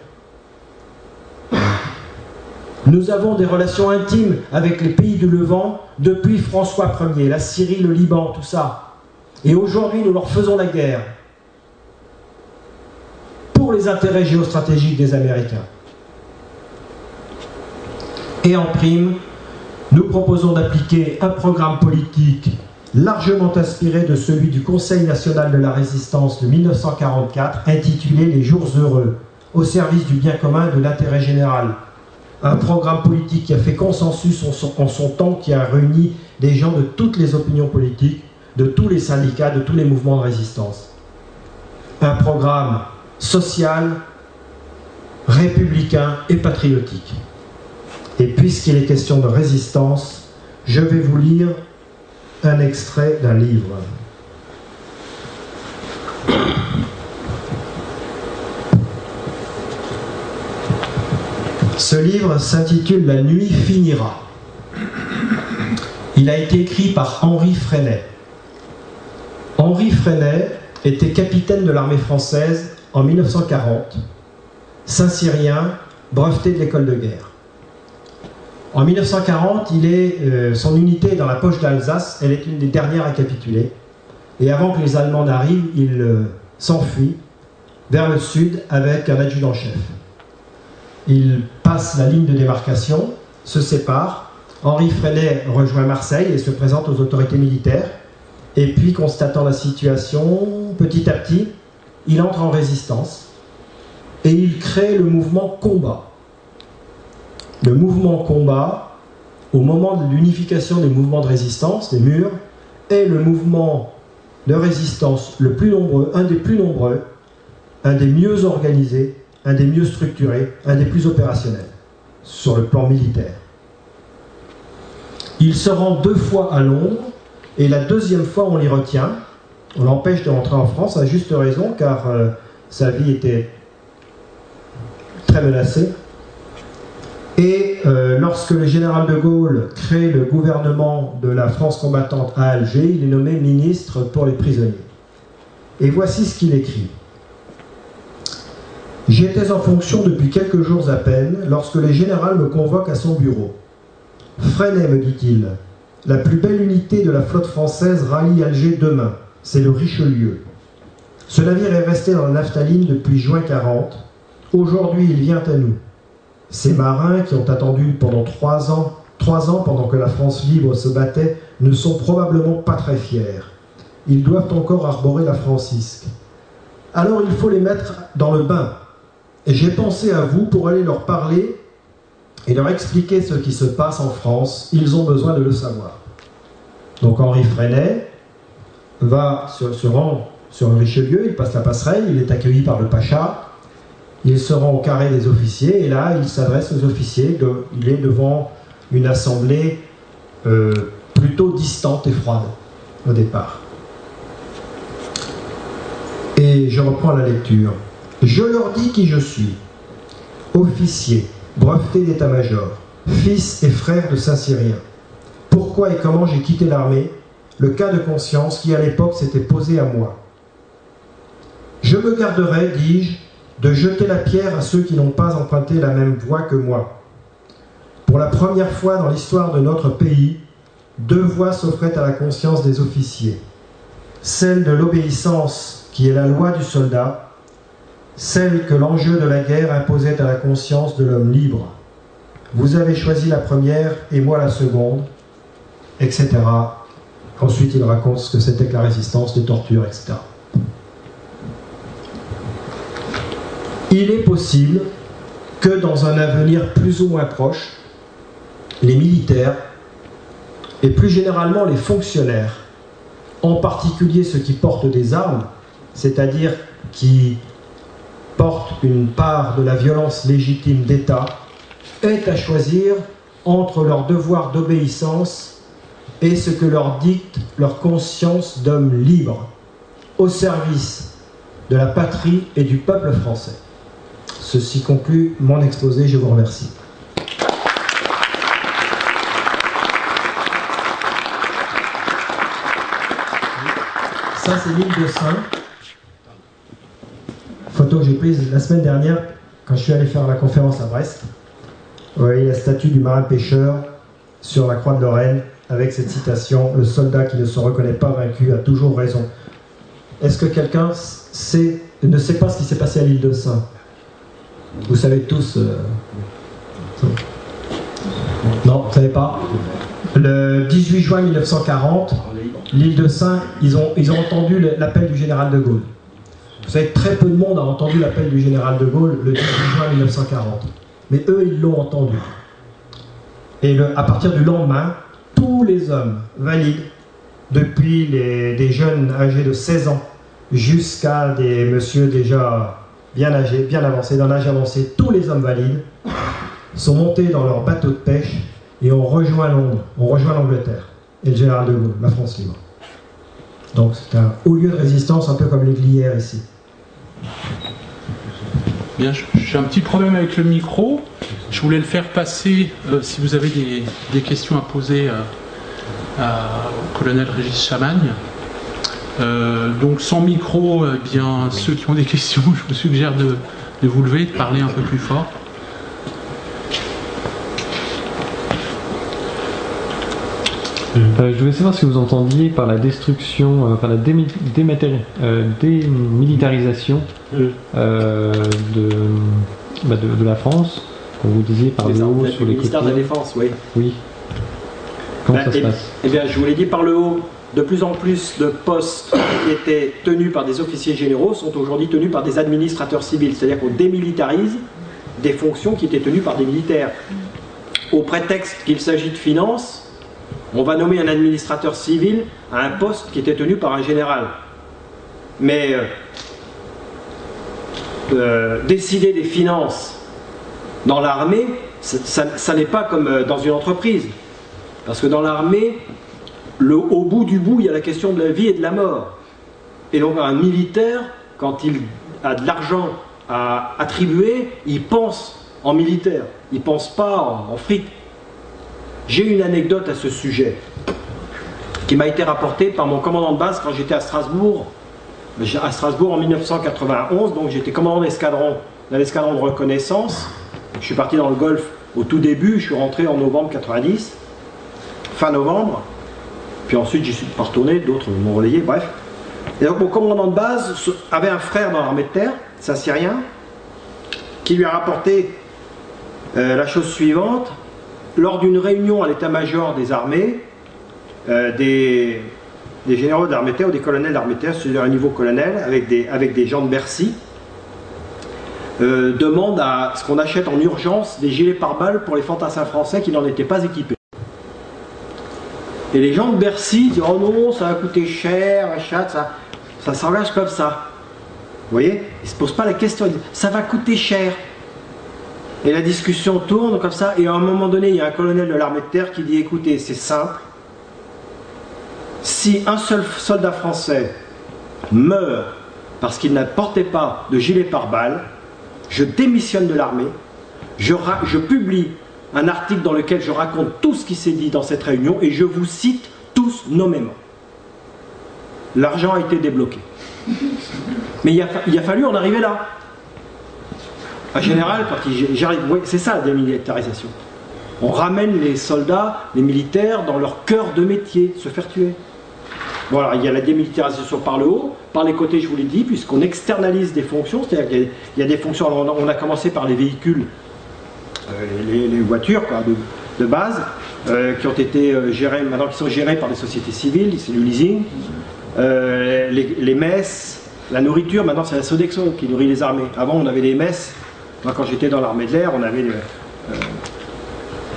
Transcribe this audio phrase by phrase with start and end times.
[2.88, 7.82] Nous avons des relations intimes avec les pays du Levant depuis François Ier, la Syrie,
[7.82, 8.96] le Liban, tout ça.
[9.46, 11.02] Et aujourd'hui, nous leur faisons la guerre
[13.54, 15.66] pour les intérêts géostratégiques des Américains.
[18.44, 19.16] Et en prime,
[19.92, 22.58] nous proposons d'appliquer un programme politique
[22.96, 28.68] largement inspiré de celui du Conseil national de la résistance de 1944, intitulé Les jours
[28.78, 29.18] heureux,
[29.54, 31.76] au service du bien commun et de l'intérêt général.
[32.44, 34.44] Un programme politique qui a fait consensus
[34.78, 38.24] en son, temps, qui a réuni des gens de toutes les opinions politiques,
[38.58, 40.90] de tous les syndicats, de tous les mouvements de résistance.
[42.02, 42.80] Un programme
[43.20, 43.92] social,
[45.28, 47.14] républicain et patriotique.
[48.22, 50.26] Et puisqu'il est question de résistance,
[50.68, 51.48] je vais vous lire
[52.44, 53.78] un extrait d'un livre.
[61.78, 64.22] Ce livre s'intitule La nuit finira.
[66.16, 68.06] Il a été écrit par Henri Freinet
[69.58, 73.98] Henri Freinet était capitaine de l'armée française en 1940,
[74.86, 75.72] Saint-Cyrien,
[76.12, 77.31] breveté de l'école de guerre.
[78.74, 82.58] En 1940, il est, euh, son unité est dans la poche d'Alsace, elle est une
[82.58, 83.72] des dernières à capituler.
[84.40, 86.24] Et avant que les Allemands n'arrivent, il euh,
[86.58, 87.18] s'enfuit
[87.90, 89.76] vers le sud avec un adjudant-chef.
[91.08, 93.12] Il passe la ligne de démarcation,
[93.44, 94.32] se sépare.
[94.64, 97.90] Henri Freinet rejoint Marseille et se présente aux autorités militaires.
[98.56, 101.50] Et puis, constatant la situation, petit à petit,
[102.08, 103.28] il entre en résistance
[104.24, 106.11] et il crée le mouvement combat.
[107.64, 108.98] Le mouvement combat,
[109.54, 112.32] au moment de l'unification des mouvements de résistance, des murs,
[112.90, 113.94] est le mouvement
[114.48, 117.02] de résistance le plus nombreux, un des plus nombreux,
[117.84, 119.16] un des mieux organisés,
[119.46, 121.66] un des mieux structurés, un des plus opérationnels
[122.24, 123.34] sur le plan militaire.
[125.40, 127.12] Il se rend deux fois à Londres
[127.58, 129.12] et la deuxième fois on l'y retient.
[129.78, 132.30] On l'empêche de rentrer en France à juste raison car euh,
[132.70, 133.50] sa vie était
[135.28, 135.90] très menacée.
[137.42, 142.50] Et euh, lorsque le général de Gaulle crée le gouvernement de la France combattante à
[142.52, 144.76] Alger, il est nommé ministre pour les prisonniers.
[145.80, 146.92] Et voici ce qu'il écrit.
[149.10, 153.16] J'étais en fonction depuis quelques jours à peine lorsque le général me convoque à son
[153.16, 153.56] bureau.
[154.38, 155.48] Freinet, me dit-il,
[156.06, 159.14] la plus belle unité de la flotte française rallie Alger demain.
[159.42, 160.42] C'est le Richelieu.
[161.28, 163.98] Ce navire est resté dans la naphtaline depuis juin 40.
[164.54, 165.74] Aujourd'hui, il vient à nous.
[166.52, 170.76] Ces marins qui ont attendu pendant trois ans, trois ans pendant que la France libre
[170.76, 173.42] se battait, ne sont probablement pas très fiers.
[174.08, 176.06] Ils doivent encore arborer la Francisque.
[176.94, 178.74] Alors il faut les mettre dans le bain,
[179.48, 181.58] et j'ai pensé à vous pour aller leur parler
[182.48, 184.70] et leur expliquer ce qui se passe en France.
[184.74, 186.00] Ils ont besoin de le savoir.
[187.02, 188.12] Donc Henri Freinet
[189.00, 193.51] va se, rend sur Richelieu, il passe la passerelle, il est accueilli par le pacha,
[194.26, 197.40] il se rend au carré des officiers et là il s'adresse aux officiers,
[197.80, 198.52] il est devant
[198.92, 199.80] une assemblée
[200.46, 200.74] euh,
[201.14, 202.44] plutôt distante et froide
[203.08, 203.60] au départ.
[206.38, 207.74] Et je reprends la lecture.
[208.24, 209.56] Je leur dis qui je suis.
[210.54, 211.26] Officier,
[211.58, 212.70] breveté d'état-major,
[213.08, 214.76] fils et frère de Saint-Cyrien.
[215.50, 217.12] Pourquoi et comment j'ai quitté l'armée?
[217.58, 220.18] Le cas de conscience qui à l'époque s'était posé à moi.
[221.84, 223.18] Je me garderai, dis-je,
[223.62, 227.02] de jeter la pierre à ceux qui n'ont pas emprunté la même voie que moi.
[228.08, 230.40] Pour la première fois dans l'histoire de notre pays,
[230.98, 233.40] deux voies s'offraient à la conscience des officiers.
[234.22, 237.30] Celle de l'obéissance, qui est la loi du soldat,
[238.16, 241.68] celle que l'enjeu de la guerre imposait à la conscience de l'homme libre.
[242.54, 245.04] Vous avez choisi la première et moi la seconde,
[246.00, 246.30] etc.
[247.40, 250.14] Ensuite, il raconte ce que c'était que la résistance, les tortures, etc.
[253.94, 254.84] Il est possible
[255.60, 257.74] que dans un avenir plus ou moins proche,
[258.82, 259.58] les militaires,
[260.82, 262.56] et plus généralement les fonctionnaires,
[263.42, 265.44] en particulier ceux qui portent des armes,
[265.94, 266.54] c'est-à-dire
[266.94, 267.38] qui
[268.38, 271.26] porte une part de la violence légitime d'État,
[272.02, 272.96] est à choisir
[273.44, 275.60] entre leur devoir d'obéissance
[276.22, 279.50] et ce que leur dicte leur conscience d'homme libre,
[280.18, 281.16] au service
[281.70, 283.58] de la patrie et du peuple français.
[284.52, 286.72] Ceci conclut mon exposé, je vous remercie.
[294.36, 295.38] Ça, c'est l'île de Saint
[297.70, 299.24] photo que j'ai prise la semaine dernière
[299.64, 301.22] quand je suis allé faire la conférence à Brest.
[302.18, 303.76] Vous voyez la statue du marin pêcheur
[304.42, 308.12] sur la croix de Lorraine avec cette citation Le soldat qui ne se reconnaît pas
[308.12, 309.26] vaincu a toujours raison.
[310.22, 313.66] Est-ce que quelqu'un ne sait pas ce qui s'est passé à l'île de Saint?
[314.88, 315.58] Vous savez tous.
[315.58, 315.78] Euh,
[318.66, 319.40] non, vous ne savez pas
[320.16, 322.16] Le 18 juin 1940,
[322.74, 325.82] l'île de Saint, ils ont, entendu l'appel du général de Gaulle.
[326.64, 329.46] Vous savez, très peu de monde a entendu l'appel du général de Gaulle le 18
[329.76, 330.68] juin 1940.
[331.10, 332.18] Mais eux, ils l'ont entendu.
[333.64, 334.96] Et à partir du lendemain,
[335.36, 336.82] tous les hommes valides,
[337.52, 340.02] depuis des jeunes âgés de 16 ans
[340.52, 342.81] jusqu'à des messieurs déjà
[343.16, 345.82] bien âgés, bien avancés, d'un âge avancé, tous les hommes valides
[346.76, 348.38] sont montés dans leur bateau de pêche
[348.82, 350.88] et ont rejoint Londres, ont rejoint l'Angleterre
[351.24, 352.56] et le général de Gaulle, la France libre.
[353.76, 356.42] Donc c'est un haut lieu de résistance, un peu comme les Glières ici.
[358.98, 361.02] Bien, j'ai un petit problème avec le micro.
[361.50, 366.98] Je voulais le faire passer, euh, si vous avez des, questions à poser euh, au
[366.98, 368.12] colonel Régis Chamagne.
[369.20, 373.36] Euh, donc sans micro, eh bien ceux qui ont des questions, je vous suggère de,
[373.84, 375.28] de vous lever, de parler un peu plus fort.
[380.98, 384.28] Euh, je voulais savoir ce que vous entendiez par la destruction, euh, par la démi-
[385.24, 387.02] euh, démilitarisation
[387.76, 388.34] euh,
[388.76, 388.90] de,
[389.84, 390.82] bah, de, de la France,
[391.22, 392.96] comme vous disiez, par le haut, sur le les ministère de la.
[392.96, 393.52] Défense, oui.
[393.78, 393.94] Oui.
[395.26, 395.92] Comment Bah, ça se et- passe?
[396.04, 397.22] Eh bien, je vous l'ai dit par le haut,
[397.56, 399.14] de plus en plus de postes
[399.44, 403.36] qui étaient tenus par des officiers généraux sont aujourd'hui tenus par des administrateurs civils.
[403.36, 404.58] C'est-à-dire qu'on démilitarise
[405.22, 406.92] des fonctions qui étaient tenues par des militaires.
[407.92, 409.92] Au prétexte qu'il s'agit de finances,
[410.54, 414.28] on va nommer un administrateur civil à un poste qui était tenu par un général.
[415.40, 415.84] Mais euh,
[418.14, 419.98] euh, décider des finances
[420.86, 421.48] dans l'armée,
[421.82, 424.08] ça, n'est pas comme euh, dans une entreprise.
[424.86, 425.78] Parce que dans l'armée,
[426.62, 428.62] le- au bout du bout, il y a la question de la vie et de
[428.62, 429.18] la mort.
[429.94, 431.02] Et donc un militaire,
[431.38, 431.82] quand il
[432.24, 432.90] a de l'argent
[433.28, 436.24] à attribuer, il pense en militaire,
[436.54, 437.86] il pense pas en, en fric.
[439.08, 440.56] J'ai une anecdote à ce sujet
[441.88, 444.68] qui m'a été rapportée par mon commandant de base quand j'étais à Strasbourg.
[445.64, 448.58] À Strasbourg en 1991, donc j'étais commandant d'escadron,
[448.92, 450.28] dans l'escadron de reconnaissance.
[450.80, 451.66] Je suis parti dans le Golfe
[451.98, 454.14] au tout début, je suis rentré en novembre 90,
[455.16, 455.82] fin novembre.
[456.72, 458.88] Puis ensuite, j'y suis pas retourné, d'autres m'ont relayé, bref.
[459.62, 462.32] Et donc, mon commandant de base se- avait un frère dans l'armée de terre,
[462.62, 463.18] c'est un Syrien,
[464.46, 465.38] qui lui a rapporté
[466.38, 467.52] euh, la chose suivante.
[468.16, 470.46] Lors d'une réunion à l'état-major des armées,
[471.28, 472.22] euh, des,
[472.88, 475.90] généraux d'armée de terre ou des colonels d'armée de terre, c'est-à-dire un niveau colonel, avec
[475.90, 477.14] des, avec des gens de Bercy,
[478.80, 483.02] euh, demandent à ce qu'on achète en urgence des gilets pare-balles pour les fantassins français
[483.02, 483.96] qui n'en étaient pas équipés.
[485.94, 489.32] Et les gens de Bercy disent Oh non, ça va coûter cher, machin, ça,
[489.80, 490.88] ça s'engage comme ça.
[491.70, 492.04] Vous voyez?
[492.24, 494.34] Ils ne se posent pas la question, ils disent Ça va coûter cher.
[495.66, 498.12] Et la discussion tourne comme ça, et à un moment donné, il y a un
[498.12, 500.40] colonel de l'armée de terre qui dit Écoutez, c'est simple.
[502.24, 504.14] Si un seul soldat français
[504.92, 505.56] meurt
[506.00, 508.24] parce qu'il ne portait pas de gilet pare-balles,
[508.90, 510.08] je démissionne de l'armée,
[510.78, 510.96] je,
[511.26, 511.92] je publie
[512.34, 515.32] un article dans lequel je raconte tout ce qui s'est dit dans cette réunion et
[515.32, 517.14] je vous cite tous nommément.
[518.76, 519.80] L'argent a été débloqué.
[521.24, 522.68] Mais il a, fa- il a fallu en arriver là.
[524.34, 527.10] En général, quand il- j'arrive, oui, c'est ça la démilitarisation.
[527.82, 531.94] On ramène les soldats, les militaires, dans leur cœur de métier, se faire tuer.
[532.92, 535.64] Voilà, il y a la démilitarisation par le haut, par les côtés, je vous l'ai
[535.64, 537.88] dit, puisqu'on externalise des fonctions, c'est-à-dire qu'il y a-
[538.18, 540.26] il y a des fonctions, alors on a- on a commencé par les véhicules,
[541.72, 542.44] les, les voitures
[543.20, 543.62] de, base,
[544.10, 547.32] euh, qui ont été euh, gérées, maintenant qui sont gérées par des sociétés civiles, c'est
[547.32, 547.84] du leasing,
[548.60, 550.42] Euh, les, messes,
[550.74, 552.84] la nourriture, maintenant c'est la Sodexo qui nourrit les armées.
[552.98, 553.94] Avant on avait des messes,
[554.44, 556.54] quand j'étais dans l'armée de l'air, on avait euh,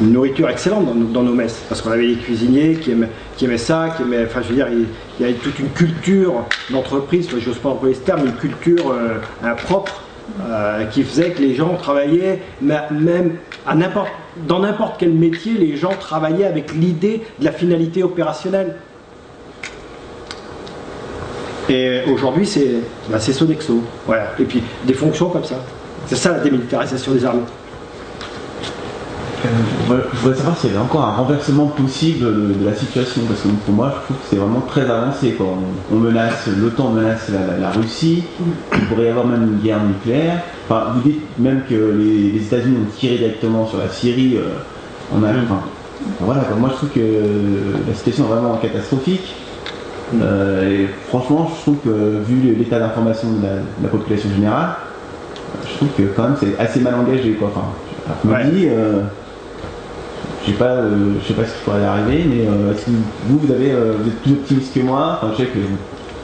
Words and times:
une 0.01 0.12
nourriture 0.12 0.48
excellente 0.51 0.86
dans, 1.12 1.22
nos- 1.22 1.32
messes, 1.35 1.62
parce 1.68 1.81
qu'on 1.81 1.93
avait 1.93 2.09
des 2.09 2.16
cuisiniers 2.16 2.74
qui 2.74 2.90
aimaient, 2.90 3.59
ça, 3.59 3.90
qui 3.97 4.02
aimaient, 4.02 4.24
enfin 4.24 4.40
je 4.43 4.48
veux 4.48 4.55
dire, 4.56 4.66
il, 4.68 4.86
y 5.24 5.28
avait 5.28 5.35
toute 5.39 5.59
une 5.60 5.70
culture 5.70 6.44
d'entreprise, 6.70 7.26
enfin, 7.28 7.36
j'ose 7.39 7.59
pas 7.59 7.68
employer 7.68 7.94
ce 7.94 8.01
terme, 8.01 8.26
une 8.26 8.35
culture 8.35 8.90
euh, 8.90 9.18
impropre, 9.44 10.02
euh, 10.40 10.84
qui 10.86 11.02
faisait 11.02 11.30
que 11.30 11.40
les 11.40 11.55
gens 11.55 11.74
travaillaient, 11.74 12.40
même 12.62 13.36
dans 14.48 14.59
n'importe 14.59 14.96
quel 14.98 15.12
métier, 15.12 15.52
les 15.52 15.76
gens 15.76 15.92
travaillaient 15.94 16.46
avec 16.46 16.72
l'idée 16.74 17.22
de 17.38 17.44
la 17.44 17.52
finalité 17.52 18.02
opérationnelle. 18.02 18.76
Et 21.68 22.01
aujourd'hui, 22.12 22.46
c'est 22.46 22.74
bah, 23.09 23.18
Sodexo. 23.18 23.82
Et 24.38 24.44
puis 24.44 24.62
des 24.84 24.94
fonctions 24.94 25.30
comme 25.30 25.44
ça. 25.44 25.56
C'est 26.06 26.16
ça 26.16 26.32
la 26.32 26.40
démilitarisation 26.40 27.12
des 27.12 27.24
armées. 27.24 27.42
Euh, 29.44 29.48
je 30.12 30.18
voudrais- 30.18 30.36
savoir 30.36 30.56
s'il 30.56 30.70
y 30.70 30.72
avait 30.72 30.82
encore 30.82 31.04
un 31.04 31.12
renversement 31.12 31.66
possible 31.66 32.24
de, 32.24 32.64
la 32.64 32.74
situation, 32.74 33.22
parce 33.28 33.42
que 33.42 33.48
pour 33.48 33.74
moi, 33.74 33.92
je 33.94 34.04
trouve 34.04 34.16
que 34.16 34.22
c'est 34.30 34.36
vraiment 34.36 34.62
très 34.62 34.88
avancé. 34.88 35.32
Quoi. 35.32 35.46
On, 35.92 35.96
menace, 35.96 36.48
l'OTAN 36.56 36.90
menace 36.90 37.30
la, 37.60 37.70
Russie, 37.70 38.24
il 38.72 38.80
pourrait 38.86 39.06
y 39.06 39.08
avoir 39.08 39.26
même 39.26 39.42
une 39.42 39.58
guerre 39.58 39.82
nucléaire. 39.82 40.40
Enfin, 40.68 40.92
vous 40.94 41.02
dites 41.02 41.22
même 41.38 41.62
que 41.68 41.74
les, 41.74 42.32
les 42.32 42.40
États-Unis 42.40 42.76
ont 42.82 42.90
tiré 42.96 43.18
directement 43.18 43.66
sur 43.66 43.78
la 43.78 43.88
Syrie. 43.88 44.36
euh, 44.36 44.54
on 45.14 45.22
a, 45.22 45.28
enfin, 45.28 45.60
voilà, 46.20 46.40
quoi. 46.42 46.56
moi 46.56 46.70
je 46.70 46.76
trouve 46.76 46.88
que 46.90 47.00
la 47.86 47.94
situation 47.94 48.24
est 48.24 48.28
vraiment 48.28 48.56
catastrophique. 48.56 49.34
Euh, 50.20 50.70
et 50.70 50.88
franchement, 51.08 51.50
je 51.56 51.62
trouve 51.62 51.76
que 51.84 52.20
vu 52.26 52.54
l'état 52.58 52.78
d'information 52.78 53.32
de 53.32 53.42
la, 53.42 53.54
de 53.54 53.82
la 53.82 53.88
population 53.88 54.28
générale, 54.30 54.76
je 55.66 55.76
trouve 55.76 55.88
que 55.96 56.02
quand 56.14 56.24
même 56.24 56.36
c'est 56.38 56.58
assez 56.58 56.80
mal 56.80 56.94
engagé. 56.94 57.32
Quoi. 57.32 57.48
Enfin, 57.54 57.66
je 58.24 58.28
me 58.28 58.50
dis, 58.50 58.68
euh, 58.68 59.02
je 60.44 60.50
sais 60.52 60.58
pas, 60.58 60.66
euh, 60.66 61.14
je 61.22 61.28
sais 61.28 61.34
pas 61.34 61.44
ce 61.46 61.54
qui 61.54 61.64
pourrait 61.64 61.84
arriver, 61.84 62.24
mais 62.26 62.46
euh, 62.46 62.72
vous, 63.26 63.38
vous 63.38 63.52
avez, 63.52 63.72
euh, 63.72 63.94
vous 63.98 64.08
êtes 64.08 64.20
plus 64.20 64.32
optimiste 64.32 64.74
que 64.74 64.80
moi. 64.80 65.18
Enfin, 65.22 65.32
je 65.32 65.44
sais 65.44 65.48
que. 65.48 65.58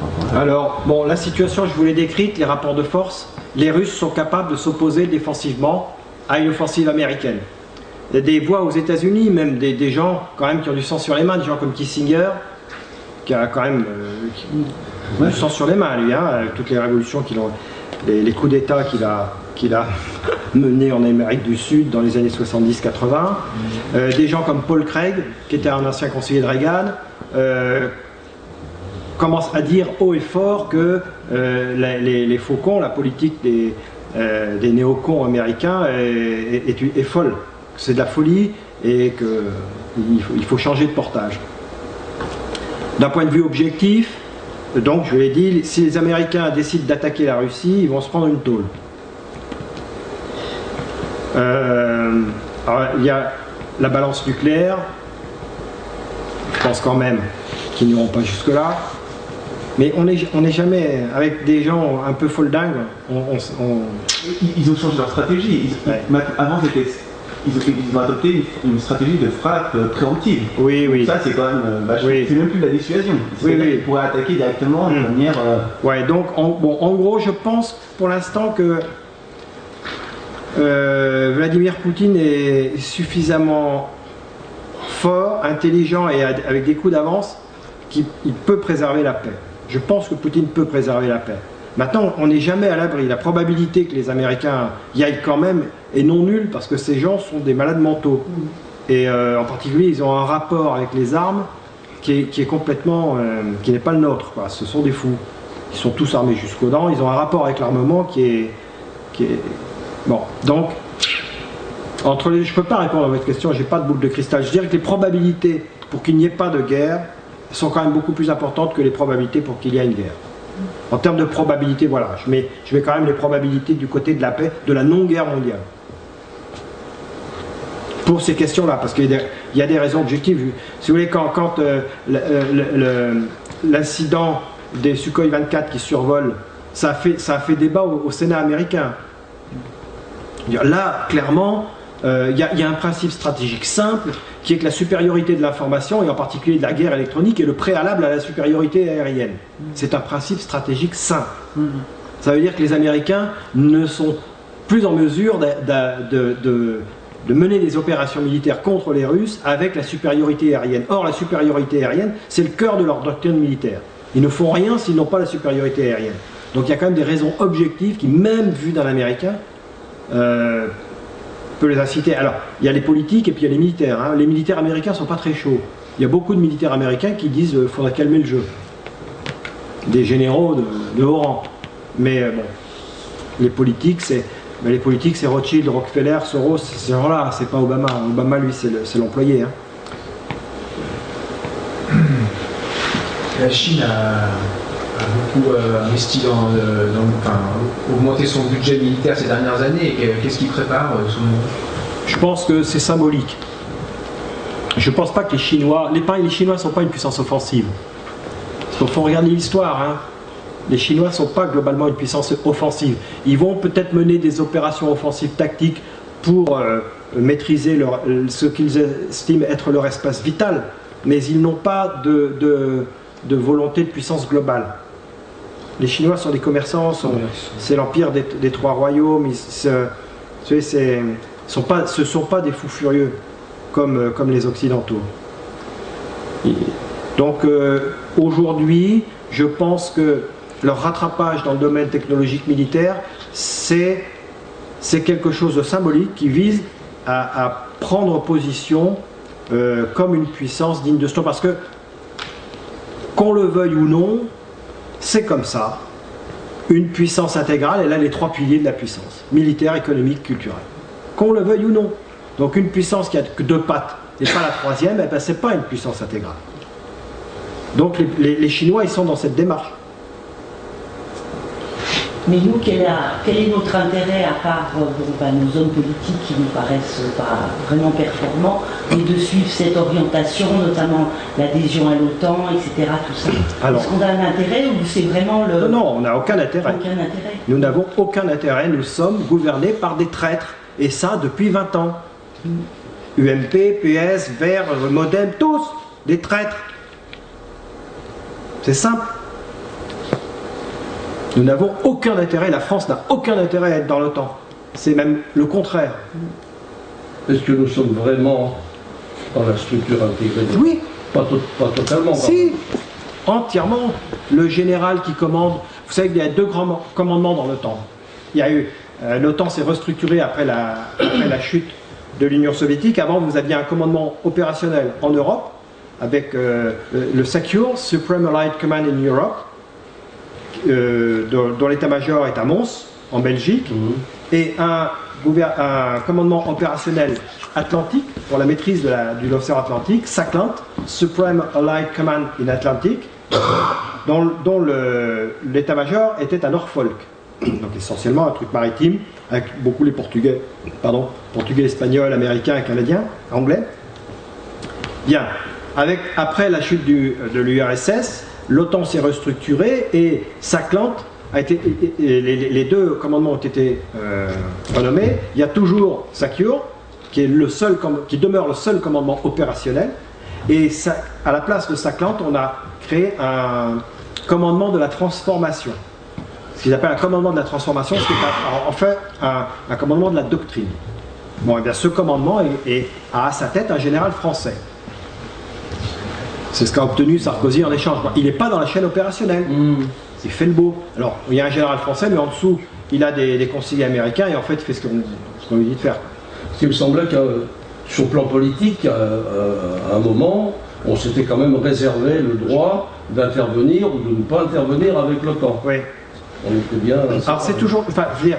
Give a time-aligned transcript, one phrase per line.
[0.03, 0.41] enfin, voilà.
[0.41, 3.33] Alors, bon, la situation, je vous l'ai décrite, les rapports de force.
[3.57, 5.97] Les Russes sont capables de s'opposer défensivement
[6.29, 7.39] à une offensive américaine.
[8.13, 10.75] Il y a des voix aux États-Unis, même des, des gens quand même qui ont
[10.75, 12.29] du sang sur les mains, des gens comme Kissinger,
[13.25, 16.79] qui a quand même euh, du sang sur les mains, lui, hein, avec toutes les
[16.79, 17.43] révolutions qu'il a,
[18.07, 19.87] les, les coups d'État qu'il a, qu'il a
[20.55, 23.15] menés en Amérique du Sud dans les années 70-80.
[23.95, 25.17] Euh, des gens comme Paul Craig,
[25.49, 26.87] qui était un ancien conseiller de Reagan,
[27.37, 27.89] euh,
[29.19, 33.75] commence à dire haut et fort que euh, les, faucons, la politique des,
[34.73, 37.35] néocons américains est, folle,
[37.75, 41.39] que c'est de la folie et qu'il faut, il faut changer de portage.
[42.99, 44.17] D'un point de vue objectif,
[44.75, 48.29] Donc, je l'ai dit, si les Américains décident d'attaquer la Russie, ils vont se prendre
[48.29, 48.65] une tôle.
[51.37, 52.23] Euh,
[52.67, 53.33] alors, il y a
[53.81, 54.79] la balance nucléaire.
[56.55, 57.19] Je pense quand même
[57.75, 58.77] qu'ils n'iront pas jusque-là.
[59.79, 62.75] Mais on n'est on est jamais, avec des gens un peu foldingues,
[63.11, 63.83] on, on- on-
[64.43, 65.71] Ils, ils ont changé leur stratégie.
[65.87, 66.03] Ils- Ouais.
[66.37, 66.91] Avant, c'était-
[67.47, 70.43] ils, ont, ils ont adopté une, stratégie de frappe euh, préemptive.
[70.59, 71.07] Oui, oui.
[71.07, 71.97] Ça, c'est quand même euh.
[72.05, 72.27] Oui.
[72.29, 73.15] C'est même plus de la dissuasion.
[73.43, 73.71] Oui, oui.
[73.71, 75.03] qu'ils pourraient attaquer directement de Mm.
[75.03, 75.35] manière.
[75.39, 78.81] euh, Ouais, donc en, bon, en gros, je pense pour l'instant que
[80.59, 83.91] euh, Vladimir Poutine est suffisamment
[84.89, 87.37] fort, intelligent et avec des coups d'avance
[87.89, 89.31] qu'il il peut préserver la paix.
[89.69, 91.37] Je pense que Poutine peut préserver la paix.
[91.77, 93.07] Maintenant, on n'est jamais à l'abri.
[93.07, 95.65] La probabilité que les Américains y aillent quand même
[95.95, 98.25] est non nulle parce que ces gens sont des malades mentaux.
[98.89, 101.45] Et euh, en particulier, ils ont un rapport avec les armes
[102.03, 104.33] qui est, complètement, euh, qui n'est pas le nôtre.
[104.49, 105.17] Ce sont des fous.
[105.73, 106.89] Ils sont tous armés jusqu'aux dents.
[106.89, 108.51] Ils ont un rapport avec l'armement qui est
[110.07, 110.21] bon.
[110.45, 110.71] Donc,
[112.05, 113.53] entre les, je peux pas répondre à votre question.
[113.53, 114.43] J'ai pas de boule de cristal.
[114.45, 117.01] Je dirais que les probabilités pour qu'il n'y ait pas de guerre
[117.53, 120.13] sont quand même beaucoup plus importantes que les probabilités pour qu'il y ait une guerre.
[120.93, 124.15] En termes de probabilité, voilà, je mets, je mets quand même les probabilités du côté
[124.15, 125.61] de la paix, de la non-guerre mondiale.
[128.05, 129.11] Pour ces questions-là, parce qu'il
[129.55, 130.53] y a des- raisons objectives.
[130.81, 133.23] Si vous voulez, quand, quand euh, le-
[133.69, 134.43] l'incident
[134.75, 136.35] des Sukhoi 24 qui survolent,
[136.73, 138.95] ça a fait, ça a fait débat au Sénat américain.
[140.63, 141.67] Là, clairement,
[142.05, 144.11] euh, il y, a- un principe stratégique simple
[144.43, 147.45] qui est que la supériorité de l'information, et en particulier de la guerre électronique, est
[147.47, 149.33] le préalable à la supériorité aérienne.
[149.75, 151.29] C'est un principe stratégique simple.
[152.21, 154.17] Ça veut dire que les Américains ne sont
[154.69, 156.37] plus en mesure de-
[157.29, 160.85] de mener des opérations militaires contre les Russes avec la supériorité aérienne.
[160.89, 163.81] Or, la supériorité aérienne, c'est le cœur de leur doctrine militaire.
[164.15, 166.15] Ils ne font rien s'ils n'ont pas la supériorité aérienne.
[166.55, 169.35] Donc il y a quand même des raisons objectives qui, même vues d'un Américain,
[170.13, 170.67] euh,
[171.61, 172.15] peut les inciter.
[172.15, 174.01] Alors, il y a les politiques et puis il y a les militaires.
[174.01, 174.15] hein.
[174.17, 175.61] Les militaires américains sont pas très chauds.
[175.99, 178.45] Il y a beaucoup de militaires américains qui disent qu'il faudrait calmer le jeu.
[179.89, 180.57] Des généraux
[180.97, 181.43] de, haut rang.
[181.99, 182.43] Mais euh, bon,
[183.41, 184.25] les politiques, c'est
[184.63, 187.89] mais les politiques, c'est Rothschild, Rockefeller, Soros, ces gens-là, c'est pas Obama.
[188.07, 189.43] Obama, lui, c'est le- c'est l'employé.
[189.43, 189.49] hein.
[193.41, 194.29] La Chine a
[195.35, 197.39] beaucoup euh, investi dans, euh, dans- enfin,
[197.93, 199.95] augmenté son budget militaire ces dernières années.
[200.01, 201.27] Et Qu'est-ce qu'il prépare euh, vous?
[202.07, 203.37] Je pense que c'est symbolique.
[204.77, 207.67] Je pense pas que les Chinois, les, les Chinois sont pas une puissance offensive.
[208.81, 209.83] Il faut regarder l'histoire.
[209.83, 209.97] hein.
[210.71, 212.97] Les Chinois sont pas globalement une puissance offensive.
[213.27, 215.83] Ils vont peut-être mener des opérations offensives tactiques
[216.23, 216.79] pour euh,
[217.17, 217.79] maîtriser
[218.29, 218.79] ce qu'ils
[219.09, 220.65] estiment être leur espace vital,
[221.05, 222.87] mais ils n'ont pas de
[223.37, 224.75] volonté de puissance globale.
[225.81, 227.13] Les Chinois sont des commerçants, sont-
[227.59, 229.27] c'est l'empire des, des trois royaumes.
[229.27, 231.03] Ils, se- vous savez, c'est-
[231.47, 233.13] sont pas, ce ne sont pas des fous furieux
[233.73, 235.01] comme, euh, comme les Occidentaux.
[237.17, 240.23] Donc euh, aujourd'hui, je pense que
[240.63, 242.97] leur rattrapage dans le domaine technologique militaire,
[243.33, 244.05] c'est
[244.81, 246.63] c'est quelque chose de symbolique qui vise
[247.07, 248.97] à, à prendre position
[249.53, 251.23] euh, comme une puissance digne de ce nom.
[251.23, 251.55] Parce que,
[253.15, 254.21] qu'on le veuille ou non,
[255.01, 255.79] c'est comme ça.
[256.69, 260.59] Une puissance intégrale, elle a les trois piliers de la puissance militaire, économique, culturelle.
[261.17, 261.93] Qu'on le veuille ou non.
[262.39, 265.41] Donc une puissance qui a que deux pattes et pas la troisième, eh ben, c'est
[265.41, 266.37] pas une puissance intégrale.
[267.77, 269.73] Donc les, les- les Chinois, ils sont dans cette démarche.
[272.29, 275.71] Mais nous, quel, a- quel est notre intérêt, à part euh, bon, ben, nos hommes
[275.71, 281.95] politiques qui nous paraissent pas vraiment performants, mais de suivre cette orientation, notamment l'adhésion à
[281.95, 282.91] l'OTAN, etc.
[283.07, 283.31] Tout ça?
[283.31, 285.61] Est-ce qu'on a un intérêt ou c'est vraiment le.
[285.61, 286.75] Non, non, on n'a aucun intérêt.
[286.79, 287.37] Aucun intérêt.
[287.49, 290.55] Nous n'avons aucun intérêt, nous sommes gouvernés par des traîtres.
[290.79, 291.97] Et ça depuis 20 ans.
[293.19, 295.63] UMP, PS, Vert, euh, Modem, tous
[296.07, 296.57] des traîtres.
[298.63, 299.03] C'est simple.
[301.37, 304.37] Nous n'avons aucun intérêt, la France n'a aucun intérêt à être dans l'OTAN.
[304.75, 305.95] C'est même le contraire.
[307.29, 308.57] Est-ce que nous sommes vraiment
[309.35, 310.47] dans la structure intégrée?
[310.59, 310.81] Oui,
[311.13, 312.15] Pas, to- pas totalement.
[312.15, 312.53] Si,
[313.27, 313.93] entièrement.
[314.33, 315.55] Le général qui commande,
[315.87, 317.79] vous savez qu'il y a deux grands commandements dans l'OTAN.
[318.35, 318.69] Il y a eu,
[319.03, 321.69] euh, l'OTAN s'est restructuré après la, après la chute
[322.21, 322.99] de l'Union soviétique.
[322.99, 325.51] Avant, vous aviez un commandement opérationnel en Europe
[326.01, 329.37] avec euh, le, le Secure, Supreme Allied Command in Europe,
[330.69, 333.71] euh, dont, dont l'état-major est à Mons, en Belgique,
[334.33, 334.91] et un,
[336.07, 337.15] commandement opérationnel
[337.55, 340.55] atlantique pour la maîtrise de la- de l'océan Atlantique, SACLANT,
[340.87, 343.09] Supreme Allied Command in Atlantic.
[344.07, 344.33] dont,
[345.53, 346.97] l'état-major était à Norfolk.
[347.43, 348.99] Donc essentiellement un truc maritime,
[349.31, 350.41] avec beaucoup les Portugais,
[350.83, 353.63] pardon, Portugais, Espagnols, Américains, Canadiens, Anglais.
[355.07, 355.27] Bien,
[355.77, 360.95] avec, après la chute du- de l'URSS, l'OTAN s'est restructurée et Saklant
[361.33, 361.61] a été,
[361.99, 364.29] les, deux commandements ont été euh,
[364.75, 365.17] renommés.
[365.37, 366.65] Il y a toujours Sakure,
[367.13, 367.79] qui, est le seul,
[368.09, 369.91] qui demeure le seul commandement opérationnel.
[370.49, 370.69] Et
[371.25, 373.79] à la place de Saklant, on a créé un
[374.27, 375.73] commandement de la transformation.
[376.57, 380.11] Ce qu'ils appellent un commandement de la transformation, ce qui est en fait un, commandement
[380.11, 380.69] de la doctrine.
[381.43, 384.55] Bon, et bien ce commandement est- est- a à sa tête un général français.
[386.53, 387.99] C'est ce qu'a obtenu Sarkozy en échange.
[388.17, 389.45] Il n'est pas dans la chaîne opérationnelle.
[390.25, 390.75] Il fait le beau.
[390.97, 392.61] Alors, il y a un général français, mais en dessous,
[392.93, 395.01] il a des, des conseillers américains et en fait, il fait ce qu'on
[395.41, 395.97] ce qu'on lui dit de faire.
[396.49, 397.39] Parce qu'il me semblait que euh,
[397.89, 400.53] sur le plan politique, euh, euh, à un moment,
[400.87, 405.63] on s'était quand même réservé le droit d'intervenir ou de ne pas intervenir avec l'OTAN.
[405.65, 405.77] Oui.
[406.47, 406.99] On était bien.
[407.27, 408.39] Alors c'est toujours, enfin, je veux dire,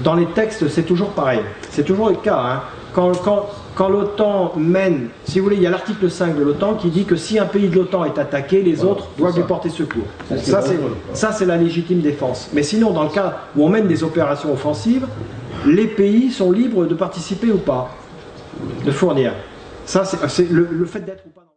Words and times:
dans 0.00 0.14
les 0.14 0.26
textes, 0.26 0.68
c'est 0.68 0.82
toujours 0.82 1.08
pareil. 1.10 1.40
C'est 1.70 1.84
toujours 1.84 2.08
le 2.10 2.16
cas. 2.16 2.38
hein. 2.38 2.60
Quand, 2.94 3.12
quand, 3.22 3.46
quand 3.78 3.88
l'OTAN 3.88 4.54
mène, 4.56 5.08
si 5.24 5.38
vous 5.38 5.44
voulez, 5.44 5.56
il 5.56 5.62
y 5.62 5.66
a 5.66 5.70
l'article 5.70 6.10
5 6.10 6.36
de 6.36 6.42
l'OTAN 6.42 6.74
qui 6.74 6.88
dit 6.90 7.04
que 7.04 7.14
si 7.14 7.38
un 7.38 7.46
pays 7.46 7.68
de 7.68 7.76
l'OTAN 7.76 8.04
est 8.06 8.18
attaqué, 8.18 8.60
les 8.60 8.74
Voilà, 8.74 8.90
autres 8.90 9.08
doivent 9.16 9.32
ça. 9.34 9.38
lui 9.38 9.46
porter 9.46 9.70
secours. 9.70 10.02
Ça, 10.36 10.60
c'est 10.60 10.78
Ça, 11.12 11.30
c'est 11.30 11.46
la 11.46 11.56
légitime 11.56 12.00
défense. 12.00 12.50
Mais 12.52 12.64
sinon, 12.64 12.90
dans 12.90 13.04
le 13.04 13.10
cas 13.10 13.42
où 13.56 13.64
on 13.64 13.68
mène 13.68 13.86
des 13.86 14.02
opérations 14.02 14.52
offensives, 14.52 15.06
les 15.64 15.86
pays 15.86 16.32
sont 16.32 16.50
libres 16.50 16.86
de 16.86 16.94
participer 16.94 17.52
ou 17.52 17.58
pas, 17.58 17.90
de 18.84 18.90
fournir. 18.90 19.32
Ça, 19.86 20.04
c'est 20.04 20.50
le, 20.50 20.68
le 20.70 20.84
fait 20.84 21.00
d'être 21.00 21.24
ou 21.26 21.30
pas 21.30 21.47